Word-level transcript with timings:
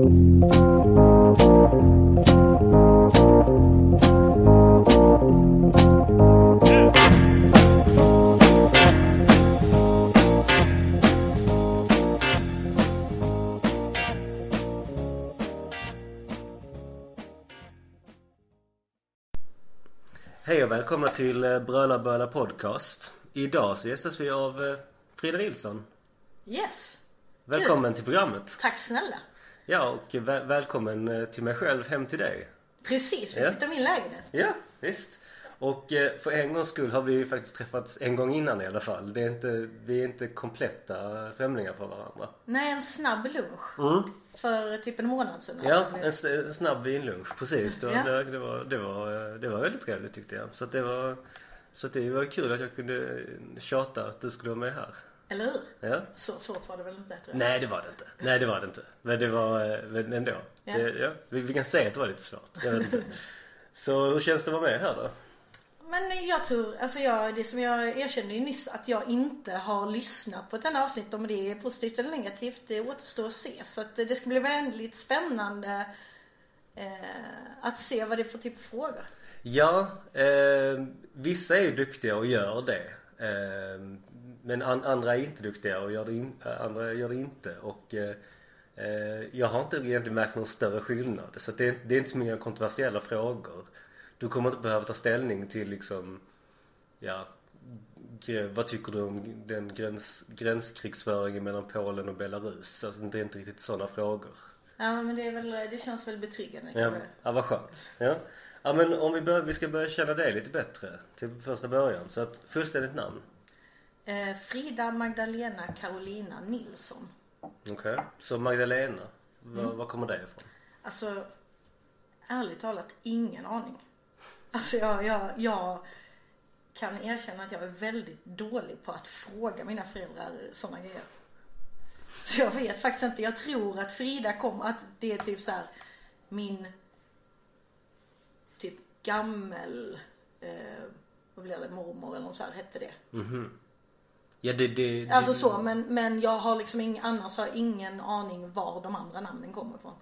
Hej 0.00 0.08
och 20.64 20.70
välkomna 20.70 21.08
till 21.08 21.44
eh, 21.44 21.58
Bröla 21.58 21.98
Böla 21.98 22.26
Podcast. 22.26 23.12
Idag 23.32 23.78
så 23.78 23.88
gästas 23.88 24.20
vi 24.20 24.30
av 24.30 24.64
eh, 24.64 24.78
Frida 25.16 25.38
Nilsson. 25.38 25.84
Yes! 26.46 26.98
Välkommen 27.44 27.94
till 27.94 28.04
programmet. 28.04 28.56
Tack 28.60 28.78
snälla! 28.78 29.16
Ja 29.70 29.88
och 29.88 30.14
väl- 30.14 30.46
välkommen 30.46 31.08
eh, 31.08 31.24
till 31.24 31.42
mig 31.42 31.54
själv 31.54 31.86
hem 31.88 32.06
till 32.06 32.18
dig. 32.18 32.48
Precis, 32.82 33.36
vi 33.36 33.40
Ja. 33.40 33.50
sitter 33.50 33.66
i 33.66 33.68
min 33.68 33.82
lägenhet. 33.84 34.24
Ja, 34.30 34.54
visst. 34.80 35.18
Och 35.58 35.92
eh, 35.92 36.12
för 36.18 36.30
en 36.32 36.52
gångs 36.54 36.68
skull 36.68 36.90
har 36.90 37.02
vi 37.02 37.12
ju 37.12 37.26
faktiskt 37.26 37.54
träffats 37.56 37.98
en 38.00 38.16
gång 38.16 38.34
innan 38.34 38.60
i 38.60 38.66
alla 38.66 38.80
fall. 38.80 39.12
Det 39.12 39.22
är 39.22 39.26
inte, 39.30 39.68
vi 39.84 40.00
är 40.00 40.04
inte 40.04 40.26
kompletta 40.26 41.30
främlingar 41.36 41.72
för 41.72 41.86
varandra. 41.86 42.28
Nej, 42.44 42.72
en 42.72 42.82
snabb 42.82 43.26
lunch. 43.26 43.78
Mm. 43.78 44.02
För 44.36 44.78
typ 44.78 45.00
en 45.00 45.06
månad 45.06 45.42
sedan. 45.42 45.56
Ja, 45.64 45.86
en, 46.02 46.54
snabb 46.54 46.82
vinlunch. 46.84 47.38
Precis. 47.38 47.76
Det 47.80 47.86
var, 47.86 47.92
Ja. 47.94 48.02
det, 48.02 48.24
det, 48.24 48.38
var, 48.38 48.64
det, 48.64 48.78
var, 48.78 49.28
eh, 49.32 49.34
det 49.34 49.48
var 49.48 49.60
väldigt 49.60 49.80
trevligt 49.82 50.14
tyckte 50.14 50.34
jag. 50.34 50.48
Så 50.52 50.64
att 50.64 50.72
det 50.72 50.82
var 50.82 51.16
så 51.72 51.86
att 51.86 51.92
det 51.92 52.10
var 52.10 52.24
kul 52.24 52.52
att 52.52 52.60
jag 52.60 52.74
kunde 52.76 53.20
tjata 53.58 54.04
att 54.06 54.20
du 54.20 54.30
skulle 54.30 54.50
vara 54.50 54.58
med 54.60 54.74
här. 54.74 54.94
Eller 55.30 55.44
hur? 55.44 55.90
Ja. 55.90 56.02
Så 56.16 56.38
svårt 56.38 56.68
var 56.68 56.76
det 56.76 56.82
väl 56.82 56.94
inte 56.94 57.08
tror 57.08 57.20
jag. 57.26 57.36
Nej 57.36 57.60
det 57.60 57.66
var 57.66 57.82
det 57.82 57.88
inte. 57.88 58.04
Nej 58.18 58.38
det 58.38 58.46
var 58.46 58.60
det 58.60 58.66
inte. 58.66 58.82
Men 59.02 59.18
det 59.18 59.28
var 59.28 59.70
eh, 59.70 59.82
men 59.82 60.12
ändå. 60.12 60.36
Ja. 60.64 60.72
Det, 60.78 60.98
ja, 60.98 61.12
vi, 61.28 61.40
vi 61.40 61.54
kan 61.54 61.64
säga 61.64 61.88
att 61.88 61.94
det 61.94 62.00
var 62.00 62.06
lite 62.06 62.22
svårt. 62.22 62.50
Jag 62.64 62.72
vet 62.72 62.82
inte. 62.82 63.02
Så 63.74 64.10
hur 64.10 64.20
känns 64.20 64.44
det 64.44 64.50
att 64.50 64.60
vara 64.60 64.70
med 64.70 64.80
här 64.80 64.94
då? 64.94 65.10
Men 65.90 66.26
jag 66.26 66.44
tror, 66.44 66.76
alltså 66.76 66.98
jag, 66.98 67.34
det 67.34 67.44
som 67.44 67.58
jag 67.58 67.98
erkände 67.98 68.34
ju 68.34 68.40
nyss 68.40 68.68
att 68.68 68.88
jag 68.88 69.08
inte 69.08 69.52
har 69.52 69.90
lyssnat 69.90 70.50
på 70.50 70.56
ett 70.56 70.64
enda 70.64 70.84
avsnitt 70.84 71.14
om 71.14 71.26
det 71.26 71.50
är 71.50 71.54
positivt 71.54 71.98
eller 71.98 72.10
negativt, 72.10 72.60
det 72.66 72.80
återstår 72.80 73.26
att 73.26 73.32
se. 73.32 73.64
Så 73.64 73.80
att 73.80 73.96
det 73.96 74.14
ska 74.14 74.28
bli 74.28 74.38
väldigt 74.38 74.96
spännande 74.96 75.86
eh, 76.74 77.60
att 77.60 77.80
se 77.80 78.04
vad 78.04 78.18
det 78.18 78.22
är 78.22 78.28
för 78.28 78.38
typ 78.38 78.56
av 78.58 78.62
frågor. 78.62 79.06
Ja, 79.42 79.80
eh, 80.12 80.84
vissa 81.12 81.58
är 81.58 81.62
ju 81.62 81.76
duktiga 81.76 82.16
och 82.16 82.26
gör 82.26 82.62
det. 82.62 82.92
Eh, 83.24 83.80
men 84.42 84.62
an, 84.62 84.84
andra 84.84 85.16
är 85.16 85.20
inte 85.20 85.42
duktiga 85.42 85.80
och 85.80 85.92
gör 85.92 86.04
det, 86.04 86.12
in, 86.12 86.32
eh, 86.44 86.60
andra 86.60 86.92
gör 86.92 87.08
det 87.08 87.14
inte. 87.14 87.56
Och 87.58 87.94
eh, 87.94 88.14
eh, 88.76 89.36
jag 89.36 89.46
har 89.46 89.62
inte 89.62 89.76
egentligen 89.76 90.14
märkt 90.14 90.36
någon 90.36 90.46
större 90.46 90.80
skillnad. 90.80 91.34
Så 91.36 91.52
det, 91.52 91.68
är, 91.68 91.74
det 91.86 91.94
är 91.94 91.98
inte 91.98 92.10
så 92.10 92.18
många 92.18 92.36
kontroversiella 92.36 93.00
frågor. 93.00 93.64
Du 94.18 94.28
kommer 94.28 94.50
inte 94.50 94.62
behöva 94.62 94.84
ta 94.84 94.94
ställning 94.94 95.48
till 95.48 95.68
liksom, 95.68 96.20
ja, 96.98 97.26
vad 98.50 98.66
tycker 98.66 98.92
du 98.92 99.00
om 99.00 99.42
den 99.46 99.74
gräns, 99.74 100.24
gränskrigsföringen 100.26 101.44
mellan 101.44 101.68
Polen 101.68 102.08
och 102.08 102.14
Belarus? 102.14 102.84
Alltså 102.84 103.00
det 103.00 103.18
är 103.18 103.22
inte 103.22 103.38
riktigt 103.38 103.60
sådana 103.60 103.86
frågor. 103.86 104.34
Ja 104.76 105.02
men 105.02 105.16
det 105.16 105.26
är 105.26 105.32
väl, 105.32 105.50
det 105.50 105.82
känns 105.84 106.08
väl 106.08 106.18
betryggande 106.18 106.72
Ja, 106.74 106.92
ja 107.22 107.32
vad 107.32 107.44
skönt. 107.44 107.88
Ja. 107.98 108.16
ja 108.62 108.72
men 108.72 108.94
om 108.94 109.12
vi, 109.12 109.20
bör, 109.20 109.42
vi 109.42 109.54
ska 109.54 109.68
börja 109.68 109.88
känna 109.88 110.14
dig 110.14 110.32
lite 110.32 110.50
bättre 110.50 110.98
till 111.16 111.28
första 111.44 111.68
början. 111.68 112.08
Så 112.08 112.20
att 112.20 112.38
fullständigt 112.48 112.94
namn. 112.94 113.20
Eh, 114.04 114.36
Frida 114.36 114.90
Magdalena 114.90 115.72
Carolina 115.72 116.40
Nilsson. 116.40 117.08
Okej. 117.68 117.98
Så 118.18 118.38
Magdalena. 118.38 119.02
Var, 119.42 119.62
Mm. 119.62 119.78
var 119.78 119.86
kommer 119.86 120.06
det 120.06 120.16
ifrån? 120.16 120.44
Alltså, 120.82 121.26
ärligt 122.28 122.60
talat, 122.60 122.94
ingen 123.02 123.46
aning. 123.46 123.78
Alltså 124.50 124.76
jag, 124.76 125.06
jag, 125.06 125.30
jag 125.36 125.78
kan 126.74 127.02
erkänna 127.02 127.44
att 127.44 127.52
jag 127.52 127.62
är 127.62 127.66
väldigt 127.68 128.24
dålig 128.24 128.82
på 128.84 128.92
att 128.92 129.08
fråga 129.08 129.64
mina 129.64 129.84
föräldrar 129.84 130.32
sådana 130.52 130.80
grejer. 130.80 131.02
Så 132.24 132.40
jag 132.40 132.50
vet 132.50 132.82
faktiskt 132.82 133.02
inte. 133.04 133.22
Jag 133.22 133.36
tror 133.36 133.78
att 133.78 133.92
Frida 133.92 134.32
kom, 134.38 134.60
att 134.62 134.84
det 135.00 135.12
är 135.12 135.18
typ 135.18 135.40
så 135.40 135.50
här 135.50 135.66
min 136.28 136.72
typ 138.58 138.74
gammel, 139.02 139.98
eh, 140.40 140.82
vad 141.34 141.44
blir 141.44 141.58
det, 141.58 141.68
mormor 141.68 142.16
eller 142.16 142.26
något 142.26 142.36
så 142.36 142.44
här 142.44 142.52
hette 142.52 142.78
det. 142.78 142.92
Mhm. 143.10 143.58
Ja 144.40 144.52
det, 144.52 144.68
det, 144.68 145.04
det 145.04 145.10
Alltså 145.10 145.34
så, 145.34 145.58
men, 145.58 145.80
men 145.80 146.20
jag 146.20 146.38
har 146.38 146.56
liksom 146.56 146.80
ingen, 146.80 147.04
annars 147.04 147.36
har 147.36 147.46
jag 147.46 147.56
ingen 147.56 148.00
aning 148.00 148.52
var 148.52 148.82
de 148.82 148.96
andra 148.96 149.20
namnen 149.20 149.52
kommer 149.52 149.76
ifrån. 149.76 149.94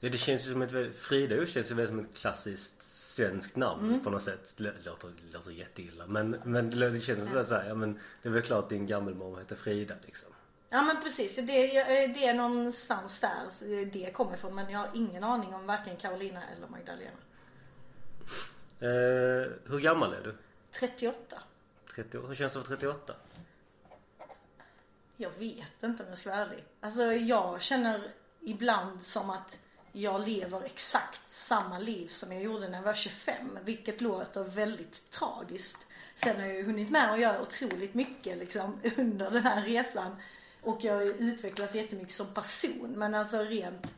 Ja 0.00 0.08
det 0.08 0.18
känns 0.18 0.46
ju 0.46 0.52
som 0.52 0.62
ett 0.62 0.96
Frida 0.96 1.46
känns 1.46 1.70
ju 1.70 1.86
som 1.86 1.98
ett 1.98 2.16
klassiskt 2.16 2.82
svenskt 2.82 3.56
namn 3.56 3.88
Mm. 3.88 4.00
på 4.04 4.10
något 4.10 4.22
sätt. 4.22 4.54
Det 4.56 4.72
låter, 4.84 5.12
låter 5.32 5.50
jätteilla. 5.50 6.06
Men, 6.06 6.36
men 6.44 6.70
det, 6.70 7.00
känns 7.00 7.18
som 7.18 7.38
att 7.38 7.48
säga, 7.48 7.68
ja 7.68 7.74
men 7.74 7.98
det 8.22 8.28
är 8.28 8.32
väl 8.32 8.42
klart 8.42 8.68
din 8.68 8.86
gammelmormor 8.86 9.38
heter 9.38 9.56
Frida 9.56 9.94
liksom. 10.06 10.28
Ja 10.70 10.82
men 10.82 11.02
precis, 11.02 11.36
det, 11.36 11.42
det 11.42 12.26
är 12.26 12.34
någonstans 12.34 13.20
där 13.20 13.84
det 13.84 14.10
kommer 14.12 14.34
ifrån 14.34 14.54
men 14.54 14.70
jag 14.70 14.78
har 14.78 14.90
ingen 14.94 15.24
aning 15.24 15.54
om 15.54 15.66
varken 15.66 15.96
Carolina 15.96 16.40
eller 16.56 16.68
Magdalena. 16.68 17.18
Eh, 18.80 19.50
hur 19.64 19.80
gammal 19.80 20.12
är 20.12 20.22
du? 20.24 20.34
38. 20.70 21.42
30 21.94 22.18
år? 22.18 22.28
Hur 22.28 22.34
känns 22.34 22.52
det 22.52 22.60
att 22.60 22.68
vara 22.68 22.76
38? 22.78 23.14
Jag 25.16 25.30
vet 25.30 25.82
inte 25.82 26.02
om 26.02 26.08
jag 26.08 26.18
ska 26.18 26.30
vara 26.30 26.40
ärlig. 26.40 26.64
Alltså 26.80 27.12
jag 27.12 27.62
känner 27.62 28.12
ibland 28.40 29.02
som 29.02 29.30
att 29.30 29.58
jag 29.92 30.28
lever 30.28 30.62
exakt 30.62 31.30
samma 31.30 31.78
liv 31.78 32.08
som 32.08 32.32
jag 32.32 32.42
gjorde 32.42 32.68
när 32.68 32.78
jag 32.78 32.84
var 32.84 32.94
25. 32.94 33.58
Vilket 33.64 34.00
låter 34.00 34.44
väldigt 34.44 35.10
tragiskt. 35.10 35.86
Sen 36.14 36.36
har 36.36 36.46
jag 36.46 36.56
ju 36.56 36.62
hunnit 36.62 36.90
med 36.90 37.12
att 37.12 37.20
göra 37.20 37.42
otroligt 37.42 37.94
mycket 37.94 38.38
liksom 38.38 38.80
under 38.96 39.30
den 39.30 39.42
här 39.42 39.62
resan. 39.62 40.16
Och 40.62 40.84
jag 40.84 40.94
har 40.94 41.02
utvecklats 41.02 41.74
jättemycket 41.74 42.14
som 42.14 42.34
person. 42.34 42.92
Men 42.96 43.14
alltså 43.14 43.38
rent 43.38 43.92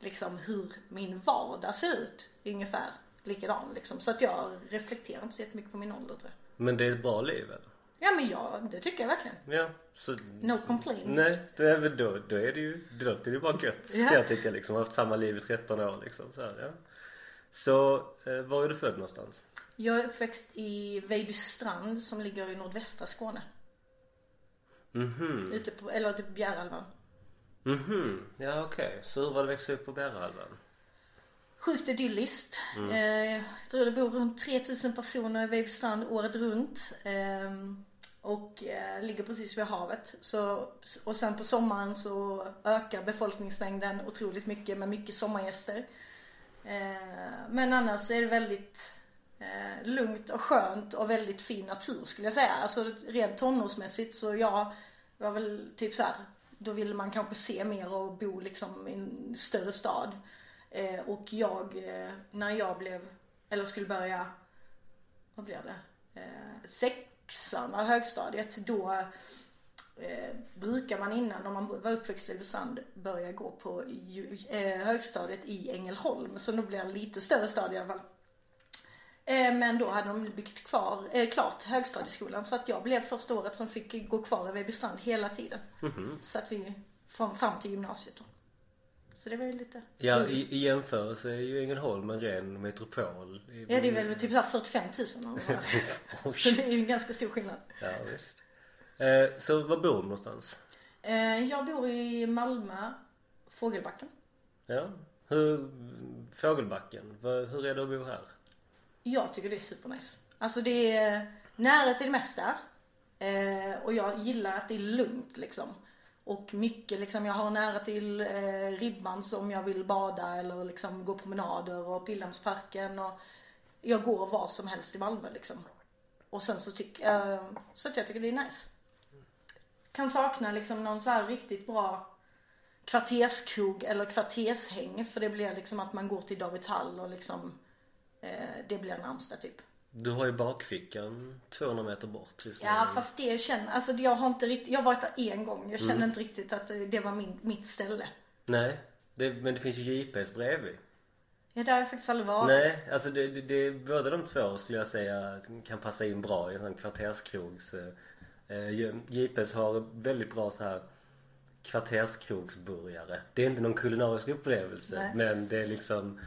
liksom 0.00 0.38
hur 0.38 0.72
min 0.88 1.18
vardag 1.18 1.74
ser 1.74 1.96
ut 1.96 2.30
är 2.44 2.52
ungefär 2.52 2.90
likadan 3.22 3.64
liksom. 3.74 4.00
Så 4.00 4.10
att 4.10 4.20
jag 4.20 4.58
reflekterar 4.68 5.22
inte 5.22 5.34
så 5.34 5.42
jättemycket 5.42 5.72
på 5.72 5.78
min 5.78 5.92
ålder 5.92 6.14
tror 6.14 6.20
jag. 6.22 6.64
Men 6.64 6.76
det 6.76 6.84
är 6.84 6.92
ett 6.92 7.02
bra 7.02 7.22
liv 7.22 7.44
eller? 7.44 7.75
Ja 7.98 8.10
men 8.10 8.28
ja, 8.28 8.60
det 8.70 8.80
tycker 8.80 9.00
jag 9.00 9.08
verkligen. 9.08 9.36
Ja, 9.46 9.70
så... 9.94 10.16
No 10.40 10.58
complaints. 10.66 11.04
Nej, 11.06 11.38
då 11.56 11.62
är, 11.64 11.78
väl 11.78 11.96
då, 11.96 12.18
då 12.28 12.36
är 12.36 12.52
det 12.52 12.60
ju, 12.60 12.88
det 12.98 13.04
låter 13.04 13.30
ju 13.30 13.40
bara 13.40 13.58
gött 13.62 13.86
ska 13.86 14.14
jag 14.14 14.28
tycka 14.28 14.50
liksom. 14.50 14.76
Har 14.76 14.82
haft 14.82 14.94
samma 14.94 15.16
liv 15.16 15.36
i 15.36 15.40
13 15.40 15.80
år 15.80 16.00
liksom. 16.04 16.32
Så, 16.34 16.40
här, 16.40 16.54
ja. 16.60 16.68
så 17.50 17.96
eh, 18.24 18.40
var 18.40 18.64
är 18.64 18.68
du 18.68 18.76
född 18.76 18.92
någonstans? 18.92 19.42
Jag 19.76 20.00
är 20.00 20.04
uppväxt 20.04 20.50
i 20.52 21.00
Vejbystrand 21.00 22.02
som 22.02 22.20
ligger 22.20 22.48
i 22.48 22.56
nordvästra 22.56 23.06
Skåne. 23.06 23.42
Mhm, 24.92 25.52
Ute 25.52 25.70
på, 25.70 25.90
eller 25.90 26.12
typ 26.12 26.28
Bjärhalvön. 26.28 26.84
mhm, 27.62 28.26
ja 28.36 28.64
okej. 28.64 29.00
Så 29.02 29.20
hur 29.20 29.30
var 29.30 29.34
det 29.34 29.52
att 29.52 29.58
växa 29.58 29.72
upp 29.72 29.84
på 29.84 29.92
Bjärehalvön? 29.92 30.56
Sjukt 31.66 31.88
idylliskt. 31.88 32.58
Mm. 32.76 32.90
Eh, 32.90 33.32
jag 33.32 33.70
tror 33.70 33.84
det 33.84 33.90
bor 33.90 34.10
runt 34.10 34.38
3000 34.38 34.92
personer 34.92 35.44
i 35.44 35.46
Vejbystrand 35.46 36.04
året 36.10 36.34
runt. 36.34 36.92
Eh, 37.02 37.52
och 38.20 38.64
eh, 38.64 39.02
ligger 39.02 39.24
precis 39.24 39.58
vid 39.58 39.64
havet. 39.64 40.14
Så, 40.20 40.68
och 41.04 41.16
sen 41.16 41.36
på 41.36 41.44
sommaren 41.44 41.94
så 41.94 42.46
ökar 42.64 43.02
befolkningsmängden 43.02 44.00
otroligt 44.06 44.46
mycket 44.46 44.78
med 44.78 44.88
mycket 44.88 45.14
sommargäster. 45.14 45.86
Eh, 46.64 47.32
men 47.50 47.72
annars 47.72 48.10
är 48.10 48.20
det 48.20 48.26
väldigt 48.26 48.92
eh, 49.38 49.86
lugnt 49.86 50.30
och 50.30 50.40
skönt 50.40 50.94
och 50.94 51.10
väldigt 51.10 51.42
fin 51.42 51.66
natur 51.66 52.04
skulle 52.04 52.26
jag 52.26 52.34
säga. 52.34 52.52
Alltså 52.52 52.84
rent 53.08 53.38
tonårsmässigt 53.38 54.14
så 54.14 54.34
jag 54.34 54.72
var 55.18 55.30
väl 55.30 55.70
typ 55.76 55.94
så 55.94 56.02
här. 56.02 56.16
Då 56.58 56.72
ville 56.72 56.94
man 56.94 57.10
kanske 57.10 57.34
se 57.34 57.64
mer 57.64 57.92
och 57.92 58.12
bo 58.12 58.40
liksom 58.40 58.88
i 58.88 58.92
en 58.92 59.36
större 59.36 59.72
stad. 59.72 60.12
Eh, 60.76 61.00
och 61.00 61.32
jag, 61.32 61.76
eh, 61.76 62.12
när 62.30 62.50
jag 62.50 62.78
blev, 62.78 63.00
eller 63.48 63.64
skulle 63.64 63.86
börja, 63.86 64.26
vad 65.34 65.46
blev 65.46 65.60
det? 65.64 65.76
Eh, 66.20 66.68
sexan 66.68 67.74
av 67.74 67.86
högstadiet, 67.86 68.56
då 68.56 68.92
eh, 69.96 70.36
brukar 70.54 70.98
man 70.98 71.12
innan, 71.12 71.46
om 71.46 71.52
man 71.52 71.80
var 71.82 71.92
uppväxt 71.92 72.28
i 72.28 72.32
Ulricehamn, 72.32 72.78
börja 72.94 73.32
gå 73.32 73.50
på 73.50 73.82
eh, 74.48 74.78
högstadiet 74.78 75.44
i 75.44 75.70
Ängelholm. 75.70 76.38
Så 76.38 76.52
nu 76.52 76.62
blir 76.62 76.84
det 76.84 76.92
lite 76.92 77.20
större 77.20 77.48
stad 77.48 77.72
i 77.72 77.76
alla 77.76 77.86
fall. 77.86 78.00
Eh, 79.24 79.54
men 79.54 79.78
då 79.78 79.90
hade 79.90 80.08
de 80.08 80.30
byggt 80.30 80.66
kvar, 80.66 81.08
eh, 81.12 81.30
klart 81.30 81.62
högstadieskolan 81.62 82.44
så 82.44 82.54
att 82.54 82.68
jag 82.68 82.82
blev 82.82 83.00
första 83.00 83.34
året 83.34 83.54
som 83.54 83.68
fick 83.68 84.08
gå 84.08 84.22
kvar 84.22 84.48
i 84.48 84.52
Vejbystrand 84.52 85.00
hela 85.00 85.28
tiden. 85.28 85.58
Så 86.20 86.38
att 86.38 86.52
vi, 86.52 86.72
fram, 87.08 87.36
fram 87.36 87.60
till 87.60 87.70
gymnasiet 87.70 88.16
då. 88.16 88.24
Så 89.26 89.30
det 89.30 89.36
var 89.36 89.44
ju 89.44 89.52
lite 89.52 89.82
Ja 89.98 90.26
i, 90.26 90.54
i 90.54 90.58
jämförelse 90.58 91.30
är 91.30 91.40
ju 91.40 91.62
Ängelholm 91.62 92.10
en 92.10 92.20
ren 92.20 92.60
metropol. 92.62 93.40
Ja 93.68 93.80
det 93.80 93.88
är 93.88 93.92
väl 93.92 94.20
typ 94.20 94.30
såhär 94.30 94.42
45 94.42 94.84
000 95.24 95.36
eller 95.44 95.60
vad. 96.24 96.34
Så 96.36 96.50
det 96.50 96.62
är 96.62 96.70
ju 96.70 96.78
en 96.78 96.86
ganska 96.86 97.14
stor 97.14 97.28
skillnad. 97.28 97.56
Ja 97.82 97.88
visst. 98.12 98.36
Eh, 98.98 99.38
så 99.40 99.62
var 99.62 99.76
bor 99.76 99.96
du 99.96 100.02
någonstans? 100.02 100.58
Eh, 101.02 101.44
Jag 101.44 101.66
bor 101.66 101.88
i 101.88 102.26
Malmö, 102.26 102.92
Fågelbacken. 103.50 104.08
Ja. 104.66 104.88
Hur, 105.28 105.68
Fågelbacken, 106.34 107.16
hur 107.22 107.66
är 107.66 107.74
det 107.74 107.82
att 107.82 107.88
bo 107.88 108.04
här? 108.04 108.20
Jag 109.02 109.34
tycker 109.34 109.50
det 109.50 109.56
är 109.56 109.60
supernice. 109.60 110.18
Alltså 110.38 110.60
det 110.60 110.96
är 110.96 111.32
nära 111.56 111.94
till 111.94 112.06
det 112.06 112.12
mesta. 112.12 112.58
Eh, 113.18 113.82
och 113.84 113.92
jag 113.92 114.18
gillar 114.18 114.56
att 114.56 114.68
det 114.68 114.74
är 114.74 114.78
lugnt 114.78 115.36
liksom. 115.36 115.68
Och 116.26 116.54
mycket 116.54 117.00
liksom, 117.00 117.26
jag 117.26 117.34
har 117.34 117.50
nära 117.50 117.78
till 117.78 118.20
eh, 118.20 118.70
Ribban 118.70 119.24
som 119.24 119.50
jag 119.50 119.62
vill 119.62 119.84
bada 119.84 120.36
eller 120.36 120.64
liksom 120.64 121.04
gå 121.04 121.18
promenader 121.18 121.88
och 121.88 122.06
Pildammsparken 122.06 122.98
och 122.98 123.20
jag 123.82 124.02
går 124.02 124.26
var 124.26 124.48
som 124.48 124.66
helst 124.66 124.94
i 124.94 124.98
Malmö 124.98 125.30
liksom. 125.30 125.64
Och 126.30 126.42
sen 126.42 126.60
så 126.60 126.72
tycker 126.72 127.32
eh, 127.32 127.44
så 127.74 127.88
att 127.88 127.96
jag 127.96 128.06
tycker 128.06 128.20
det 128.20 128.28
är 128.28 128.44
nice. 128.44 128.68
Kan 129.92 130.10
sakna 130.10 130.52
liksom 130.52 130.84
någon 130.84 131.00
så 131.00 131.10
här 131.10 131.26
riktigt 131.26 131.66
bra 131.66 132.16
kvarterskrog 132.84 133.84
eller 133.84 134.04
kvartershäng 134.04 135.04
för 135.04 135.20
det 135.20 135.30
blir 135.30 135.54
liksom 135.54 135.80
att 135.80 135.92
man 135.92 136.08
går 136.08 136.22
till 136.22 136.38
Davids 136.38 136.66
hall 136.66 137.00
och 137.00 137.10
liksom 137.10 137.58
eh, 138.20 138.66
det 138.68 138.78
blir 138.78 138.98
närmsta 138.98 139.36
typ. 139.36 139.62
Du 139.98 140.10
har 140.10 140.26
ju 140.26 140.32
bakfickan 140.32 141.40
200 141.50 141.82
meter 141.84 142.06
bort 142.06 142.46
visst? 142.46 142.62
Ja 142.62 142.90
fast 142.94 143.16
det 143.16 143.38
känner, 143.40 143.72
alltså 143.72 143.92
jag 143.92 144.14
har 144.14 144.26
inte 144.26 144.46
riktigt, 144.46 144.72
jag 144.72 144.78
har 144.78 144.84
varit 144.84 145.00
där 145.00 145.12
en 145.32 145.44
gång. 145.44 145.70
Jag 145.70 145.80
känner 145.80 145.94
Mm. 145.94 146.08
inte 146.08 146.20
riktigt 146.20 146.52
att 146.52 146.68
det, 146.68 146.86
det 146.86 147.00
var 147.00 147.12
min, 147.12 147.38
mitt 147.42 147.66
ställe. 147.66 148.08
Nej, 148.44 148.80
det, 149.14 149.32
men 149.32 149.54
det 149.54 149.60
finns 149.60 149.76
ju 149.76 150.04
JP's 150.04 150.34
bredvid. 150.34 150.76
Ja 151.52 151.64
där 151.64 151.72
har 151.72 151.78
jag 151.78 151.90
faktiskt 151.90 152.10
aldrig 152.10 152.26
varit. 152.26 152.46
Nej, 152.48 152.88
alltså 152.92 153.10
det, 153.10 153.26
det, 153.26 153.40
det, 153.40 153.70
båda 153.70 154.10
de 154.10 154.26
två 154.26 154.58
skulle 154.58 154.78
jag 154.78 154.86
säga 154.86 155.40
kan 155.66 155.78
passa 155.78 156.06
in 156.06 156.22
bra 156.22 156.52
i 156.52 156.54
en 156.54 156.60
sån 156.60 156.74
kvarterskrogs 156.74 157.74
eh, 157.74 157.88
eh, 158.48 158.68
JP's 159.08 159.54
har 159.54 159.86
väldigt 160.02 160.34
bra 160.34 160.50
så 160.50 160.64
här 160.64 160.82
kvarterskrogsburgare. 161.62 163.20
Det 163.34 163.44
är 163.44 163.50
inte 163.50 163.60
någon 163.62 163.74
kulinarisk 163.74 164.28
upplevelse 164.28 164.98
Nej. 164.98 165.12
men 165.14 165.48
det 165.48 165.58
är 165.62 165.66
liksom 165.66 166.20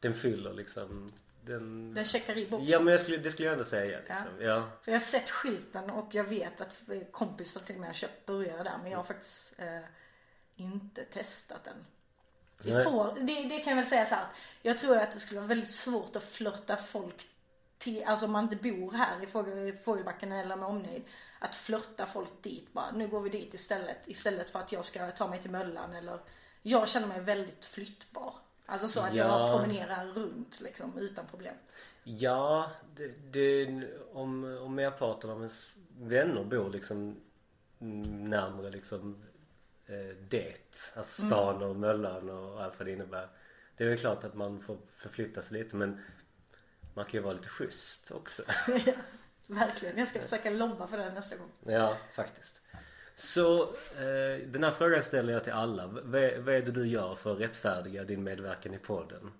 Den 0.00 0.14
fyller 0.14 0.52
liksom 0.52 1.12
den... 1.46 1.94
Den 1.94 2.04
checkar 2.04 2.38
i 2.38 2.46
boxen. 2.46 2.68
Ja 2.68 2.80
men 2.80 2.92
jag 2.92 3.00
skulle, 3.00 3.16
det 3.16 3.32
skulle 3.32 3.46
jag 3.46 3.52
ändå 3.52 3.64
säga 3.64 3.98
liksom. 3.98 4.40
Ja. 4.40 4.70
För 4.82 4.92
jag 4.92 4.94
har 4.94 5.04
sett 5.04 5.30
skylten 5.30 5.90
och 5.90 6.14
jag 6.14 6.24
vet 6.24 6.60
att 6.60 6.82
kompisar 7.10 7.60
till 7.60 7.78
med 7.78 7.88
har 7.88 7.94
köpt 7.94 8.26
burgare 8.26 8.62
där 8.62 8.78
men 8.82 8.90
jag 8.90 8.98
har 8.98 9.04
faktiskt 9.04 9.54
eh, 9.58 9.80
inte 10.56 11.04
testat 11.04 11.64
den. 11.64 11.86
Får, 12.84 13.14
det, 13.20 13.42
det 13.42 13.58
kan 13.58 13.70
jag 13.70 13.76
väl 13.76 13.86
säga 13.86 14.06
så 14.06 14.14
här. 14.14 14.26
Jag 14.62 14.78
tror 14.78 14.96
att 14.96 15.12
det 15.12 15.20
skulle 15.20 15.40
vara 15.40 15.48
väldigt 15.48 15.70
svårt 15.70 16.16
att 16.16 16.24
flörta 16.24 16.76
folk 16.76 17.28
till, 17.78 18.04
alltså 18.04 18.26
om 18.26 18.32
man 18.32 18.44
inte 18.44 18.56
bor 18.56 18.92
här 18.92 19.22
i 19.22 19.26
Fågel, 19.26 19.76
Fågelbacken 19.84 20.32
eller 20.32 20.56
med 20.56 20.68
omnejd. 20.68 21.02
Att 21.38 21.54
flörta 21.54 22.06
folk 22.06 22.42
dit 22.42 22.72
bara, 22.72 22.90
nu 22.90 23.08
går 23.08 23.20
vi 23.20 23.30
dit 23.30 23.54
istället. 23.54 23.98
Istället 24.06 24.50
för 24.50 24.58
att 24.58 24.72
jag 24.72 24.84
ska 24.84 25.10
ta 25.10 25.28
mig 25.28 25.42
till 25.42 25.50
Möllan 25.50 25.92
eller 25.92 26.18
Jag 26.62 26.88
känner 26.88 27.06
mig 27.06 27.20
väldigt 27.20 27.64
flyttbar. 27.64 28.34
Alltså 28.66 28.88
så 28.88 29.00
att 29.00 29.14
Ja. 29.14 29.24
jag 29.28 29.60
promenerar 29.60 30.06
runt 30.06 30.60
liksom 30.60 30.98
utan 30.98 31.26
problem. 31.26 31.54
Ja, 32.04 32.70
det, 32.96 33.08
det, 33.32 33.84
om, 34.12 34.58
om 34.58 34.74
merparten 34.74 35.30
av 35.30 35.38
ens 35.38 35.70
vänner 35.98 36.44
bor 36.44 36.70
liksom 36.70 37.16
mm, 37.80 38.30
närmare 38.30 38.70
liksom 38.70 39.24
eh, 39.86 40.16
det. 40.28 40.92
Alltså 40.96 41.26
stan 41.26 41.62
och 41.62 41.76
Möllan 41.76 42.30
och 42.30 42.62
allt 42.62 42.78
vad 42.78 42.86
det 42.88 42.92
innebär. 42.92 43.28
Det 43.76 43.84
är 43.84 43.88
väl 43.88 43.98
klart 43.98 44.24
att 44.24 44.34
man 44.34 44.60
får 44.60 44.78
förflytta 44.96 45.42
sig 45.42 45.58
lite 45.62 45.76
men 45.76 46.00
man 46.94 47.04
kan 47.04 47.12
ju 47.12 47.20
vara 47.20 47.34
lite 47.34 47.48
schysst 47.48 48.10
också. 48.10 48.42
Verkligen. 49.46 49.98
Jag 49.98 50.08
ska 50.08 50.20
försöka 50.20 50.50
lobba 50.50 50.86
för 50.86 50.98
det 50.98 51.12
nästa 51.12 51.36
gång. 51.36 51.50
ja, 51.66 51.96
faktiskt. 52.14 52.60
Så 53.16 53.62
eh, 53.62 54.46
den 54.46 54.64
här 54.64 54.70
frågan 54.70 55.02
ställer 55.02 55.32
jag 55.32 55.44
till 55.44 55.52
alla. 55.52 55.86
V- 55.86 56.38
vad 56.38 56.54
är 56.54 56.62
det 56.62 56.70
du 56.70 56.86
gör 56.88 57.14
för 57.14 57.32
att 57.32 57.40
rättfärdiga 57.40 58.04
din 58.04 58.22
medverkan 58.24 58.74
i 58.74 58.78
podden? 58.78 59.32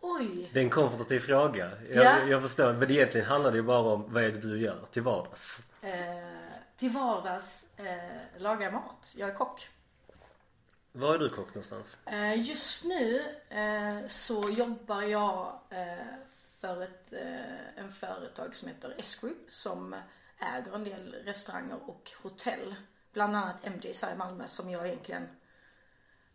Oj. 0.00 0.50
Det 0.52 0.58
är 0.60 0.64
en 0.64 0.70
konfrontativ 0.70 1.20
fråga. 1.20 1.70
Jag, 1.90 2.04
Ja. 2.04 2.18
jag 2.26 2.42
förstår. 2.42 2.72
Men 2.72 2.90
egentligen 2.90 3.26
handlar 3.26 3.50
det 3.50 3.56
ju 3.56 3.62
bara 3.62 3.78
om 3.92 4.12
vad 4.12 4.24
är 4.24 4.30
det 4.30 4.38
du 4.40 4.58
gör 4.60 4.86
till 4.90 5.02
vardags? 5.02 5.62
Eh, 5.82 5.92
till 6.76 6.90
vardags 6.90 7.64
eh, 7.76 8.40
lagar 8.42 8.70
mat. 8.70 9.12
Jag 9.16 9.30
är 9.30 9.34
kock. 9.34 9.68
Var 10.92 11.14
är 11.14 11.18
du 11.18 11.28
kock 11.28 11.54
någonstans? 11.54 11.98
Eh, 12.06 12.48
just 12.48 12.84
nu 12.84 13.20
eh, 13.48 14.06
så 14.08 14.50
jobbar 14.50 15.02
jag 15.02 15.60
eh, 15.70 16.04
för 16.60 16.82
ett 16.82 17.12
eh, 17.12 17.78
en 17.84 17.92
företag 17.92 18.54
som 18.54 18.68
heter 18.68 18.94
S-Group 18.98 19.36
som 19.48 19.94
äger 20.38 20.74
en 20.74 20.84
del 20.84 21.12
restauranger 21.12 21.90
och 21.90 22.12
hotell. 22.22 22.74
Bland 23.12 23.36
annat 23.36 23.64
MJs 23.64 24.02
här 24.02 24.12
i 24.12 24.16
Malmö 24.16 24.48
som 24.48 24.70
jag 24.70 24.86
egentligen 24.86 25.28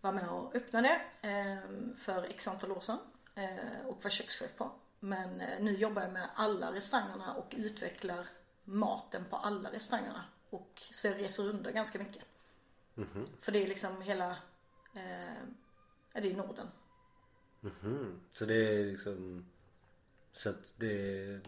var 0.02 0.12
med 0.12 0.30
och 0.30 0.56
öppnade 0.56 1.02
eh, 1.22 1.58
för 1.98 2.24
x 2.24 2.48
antal 2.48 2.72
år 2.72 2.80
sedan 2.80 3.00
eh, 3.36 3.86
och 3.86 4.04
var 4.04 4.10
kökschef 4.10 4.56
på. 4.58 4.72
Men 5.00 5.42
eh, 5.42 5.64
nu 5.64 5.76
jobbar 5.78 6.02
jag 6.02 6.14
med 6.14 6.30
alla 6.36 6.74
restaurangerna 6.74 7.34
och 7.34 7.54
utvecklar 7.58 8.28
maten 8.64 9.26
på 9.30 9.36
alla 9.36 9.72
restaurangerna. 9.72 10.26
Och 10.50 10.82
så 10.92 11.08
jag 11.08 11.20
reser 11.20 11.44
runt 11.44 11.68
ganska 11.68 12.00
mycket. 12.00 12.24
För 13.40 13.52
det 13.52 13.64
är 13.64 13.68
liksom 13.68 14.02
hela, 14.02 14.32
eh, 14.96 15.44
ja 16.14 16.22
det 16.22 16.32
är 16.32 16.36
Norden. 16.36 16.68
Mhm. 17.60 18.22
Så 18.32 18.46
det 18.46 18.56
är 18.56 18.86
liksom 18.86 19.46
Så 20.34 20.50
att 20.50 20.74
det 20.78 21.20
är 21.20 21.42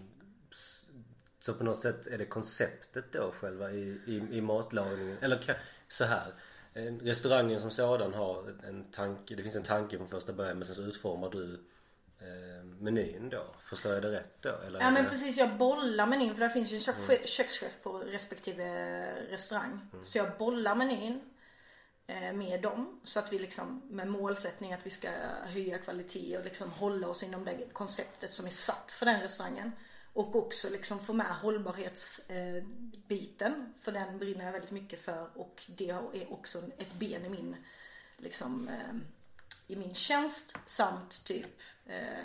Så 1.46 1.54
på 1.54 1.64
något 1.64 1.80
sätt 1.80 2.08
är 2.08 2.18
det 2.18 2.26
konceptet 2.26 3.12
då 3.12 3.32
själva 3.40 3.72
i, 3.72 4.00
i, 4.06 4.38
i 4.38 4.42
matlagningen 4.42 5.18
eller 5.22 5.38
ka- 5.38 5.56
så 5.88 6.06
här 6.06 6.34
eh, 6.74 6.94
Restaurangen 6.94 7.62
som 7.62 7.72
sådan 7.72 8.14
har 8.14 8.54
en 8.68 8.92
tanke, 8.92 9.36
det 9.36 9.44
finns 9.44 9.56
en 9.56 9.64
tanke 9.64 9.98
från 9.98 10.08
första 10.08 10.34
början 10.34 10.58
men 10.58 10.68
sen 10.68 10.76
så 10.76 10.82
utformar 10.82 11.30
du 11.30 11.54
eh, 12.20 12.64
menyn 12.64 13.30
då. 13.30 13.46
Förstår 13.70 13.94
jag 13.94 14.02
det 14.02 14.12
rätt 14.12 14.42
då? 14.42 14.50
Eller 14.68 14.82
Ja 14.82 14.92
men 14.92 15.10
precis, 15.10 15.38
jag 15.38 15.58
bollar 15.58 16.06
menyn 16.06 16.34
för 16.34 16.40
där 16.40 16.50
finns 16.50 16.72
ju 16.72 16.76
en 16.76 16.82
kök, 16.82 17.28
kökschef 17.28 17.72
på 17.84 17.98
respektive 18.00 18.66
restaurang. 19.30 19.80
Så 20.04 20.18
jag 20.18 20.38
bollar 20.38 20.76
menyn 20.76 21.22
eh, 22.08 22.34
med 22.34 22.62
dem 22.62 23.02
så 23.04 23.20
att 23.20 23.34
vi 23.34 23.40
liksom 23.40 23.82
med 23.90 24.08
målsättning 24.08 24.74
att 24.74 24.86
vi 24.86 24.90
ska 24.90 25.10
höja 25.44 25.78
kvalitet 25.78 26.38
och 26.38 26.44
liksom 26.44 26.72
hålla 26.72 27.08
oss 27.08 27.24
inom 27.24 27.46
det 27.46 27.74
konceptet 27.74 28.32
som 28.32 28.46
är 28.46 28.50
satt 28.50 28.92
för 28.92 29.06
den 29.06 29.22
restaurangen. 29.22 29.72
Och 30.14 30.36
också 30.36 30.70
liksom 30.70 31.00
få 31.00 31.14
med 31.14 31.36
hållbarhetsbiten 31.36 32.92
biten, 33.08 33.74
för 33.80 33.92
den 33.92 34.20
brinner 34.20 34.46
jag 34.46 34.52
väldigt 34.52 34.72
mycket 34.72 35.02
för 35.02 35.38
och 35.38 35.64
det 35.68 35.90
är 35.90 36.34
också 36.34 36.62
ett 36.78 36.94
ben 36.94 37.26
i 37.26 37.30
min 37.30 37.56
liksom 38.18 38.68
eh, 38.68 38.96
i 39.68 39.76
min 39.76 39.94
tjänst 39.94 40.56
samt 40.66 41.26
typ 41.26 41.60
eh, 41.86 42.24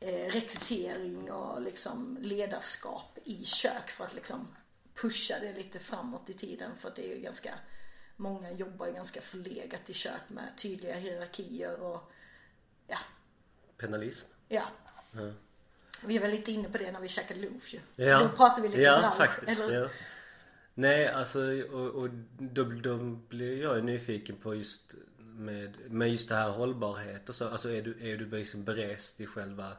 eh, 0.00 0.32
rekrytering 0.32 1.32
och 1.32 1.62
liksom 1.62 2.18
ledarskap 2.20 3.18
i 3.24 3.44
kök 3.44 3.88
för 3.88 4.04
att 4.04 4.14
liksom 4.14 4.48
pusha 4.94 5.38
det 5.40 5.52
lite 5.52 5.78
framåt 5.78 6.30
i 6.30 6.34
tiden 6.34 6.76
för 6.76 6.88
att 6.88 6.96
det 6.96 7.12
är 7.12 7.16
ju 7.16 7.22
ganska 7.22 7.54
Många 8.16 8.50
jobbar 8.50 8.86
ju 8.86 8.92
ganska 8.92 9.20
förlegat 9.20 9.90
i 9.90 9.94
kök 9.94 10.28
med 10.28 10.58
tydliga 10.58 10.94
hierarkier 10.94 11.80
och 11.80 12.12
ja, 12.86 12.98
Penalism? 13.76 14.26
ja. 14.48 14.68
Ja. 15.12 15.32
Vi 16.06 16.18
var 16.18 16.28
lite 16.28 16.52
inne 16.52 16.68
på 16.68 16.78
det 16.78 16.92
när 16.92 17.00
vi 17.00 17.08
käkade 17.08 17.40
lunch 17.40 17.74
ju. 17.74 18.04
Ja, 18.04 18.18
Då 18.18 18.28
pratade 18.28 18.62
vi 18.62 18.68
lite 18.68 18.80
ja 18.80 18.98
bransch, 18.98 19.16
faktiskt. 19.16 19.60
eller? 19.60 19.80
Ja. 19.80 19.88
Nej 20.74 21.08
alltså 21.08 21.40
och, 21.72 21.90
och 21.90 22.08
då, 22.38 22.64
då 22.64 22.96
blir 23.28 23.62
jag 23.62 23.84
nyfiken 23.84 24.36
på 24.36 24.54
just 24.54 24.94
med, 25.18 25.90
med 25.90 26.10
just 26.10 26.28
det 26.28 26.34
här 26.34 26.50
hållbarhet 26.50 27.28
och 27.28 27.34
så. 27.34 27.48
Alltså 27.48 27.70
är 27.70 27.82
du, 27.82 28.12
är 28.12 28.16
du 28.16 28.30
liksom 28.30 28.64
berest 28.64 29.20
i 29.20 29.26
själva 29.26 29.72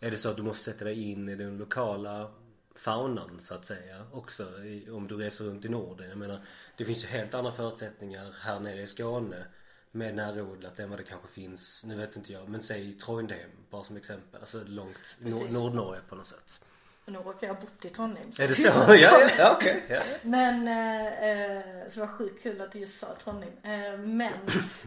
Är 0.00 0.10
det 0.10 0.16
så 0.16 0.30
att 0.30 0.36
du 0.36 0.42
måste 0.42 0.64
sätta 0.72 0.84
dig 0.84 1.10
in 1.10 1.28
i 1.28 1.34
den 1.36 1.58
lokala 1.58 2.30
faunan 2.74 3.40
så 3.40 3.54
att 3.54 3.64
säga 3.64 4.06
också 4.12 4.64
i, 4.64 4.90
om 4.90 5.08
du 5.08 5.16
reser 5.16 5.44
runt 5.44 5.64
i 5.64 5.68
Norden. 5.68 6.08
Jag 6.08 6.18
menar 6.18 6.40
det 6.76 6.84
finns 6.84 7.04
ju 7.04 7.08
helt 7.08 7.34
andra 7.34 7.52
förutsättningar 7.52 8.34
här 8.40 8.60
nere 8.60 8.82
i 8.82 8.86
Skåne 8.86 9.44
med 9.94 10.14
närodlat 10.14 10.78
än 10.78 10.90
vad 10.90 10.98
det 10.98 11.02
kanske 11.02 11.28
finns, 11.28 11.84
nu 11.84 11.96
vet 11.96 12.16
inte 12.16 12.32
jag, 12.32 12.48
men 12.48 12.62
säg 12.62 12.92
Trondheim 12.92 13.50
bara 13.70 13.84
som 13.84 13.96
exempel. 13.96 14.40
Alltså 14.40 14.64
långt 14.64 15.16
Precis. 15.22 15.50
Nordnorge 15.50 16.00
på 16.08 16.14
något 16.14 16.26
sätt. 16.26 16.60
Nu 17.06 17.18
råkar 17.18 17.46
jag 17.46 17.54
ha 17.54 17.60
bott 17.60 17.84
i 17.84 17.90
Trondheim. 17.90 18.32
Är 18.38 18.48
det 18.48 18.54
så? 18.54 18.68
ja, 18.88 18.94
ja, 18.94 19.30
ja 19.38 19.56
okej. 19.56 19.84
Ja. 19.88 20.02
Men, 20.22 20.68
eh, 20.68 21.06
eh, 21.06 21.88
så 21.90 22.00
det 22.00 22.06
var 22.06 22.12
sjukt 22.12 22.42
kul 22.42 22.60
att 22.60 22.72
du 22.72 22.78
just 22.78 22.98
sa 22.98 23.06
Trondheim. 23.24 23.52
Eh, 23.62 23.98
men 23.98 24.32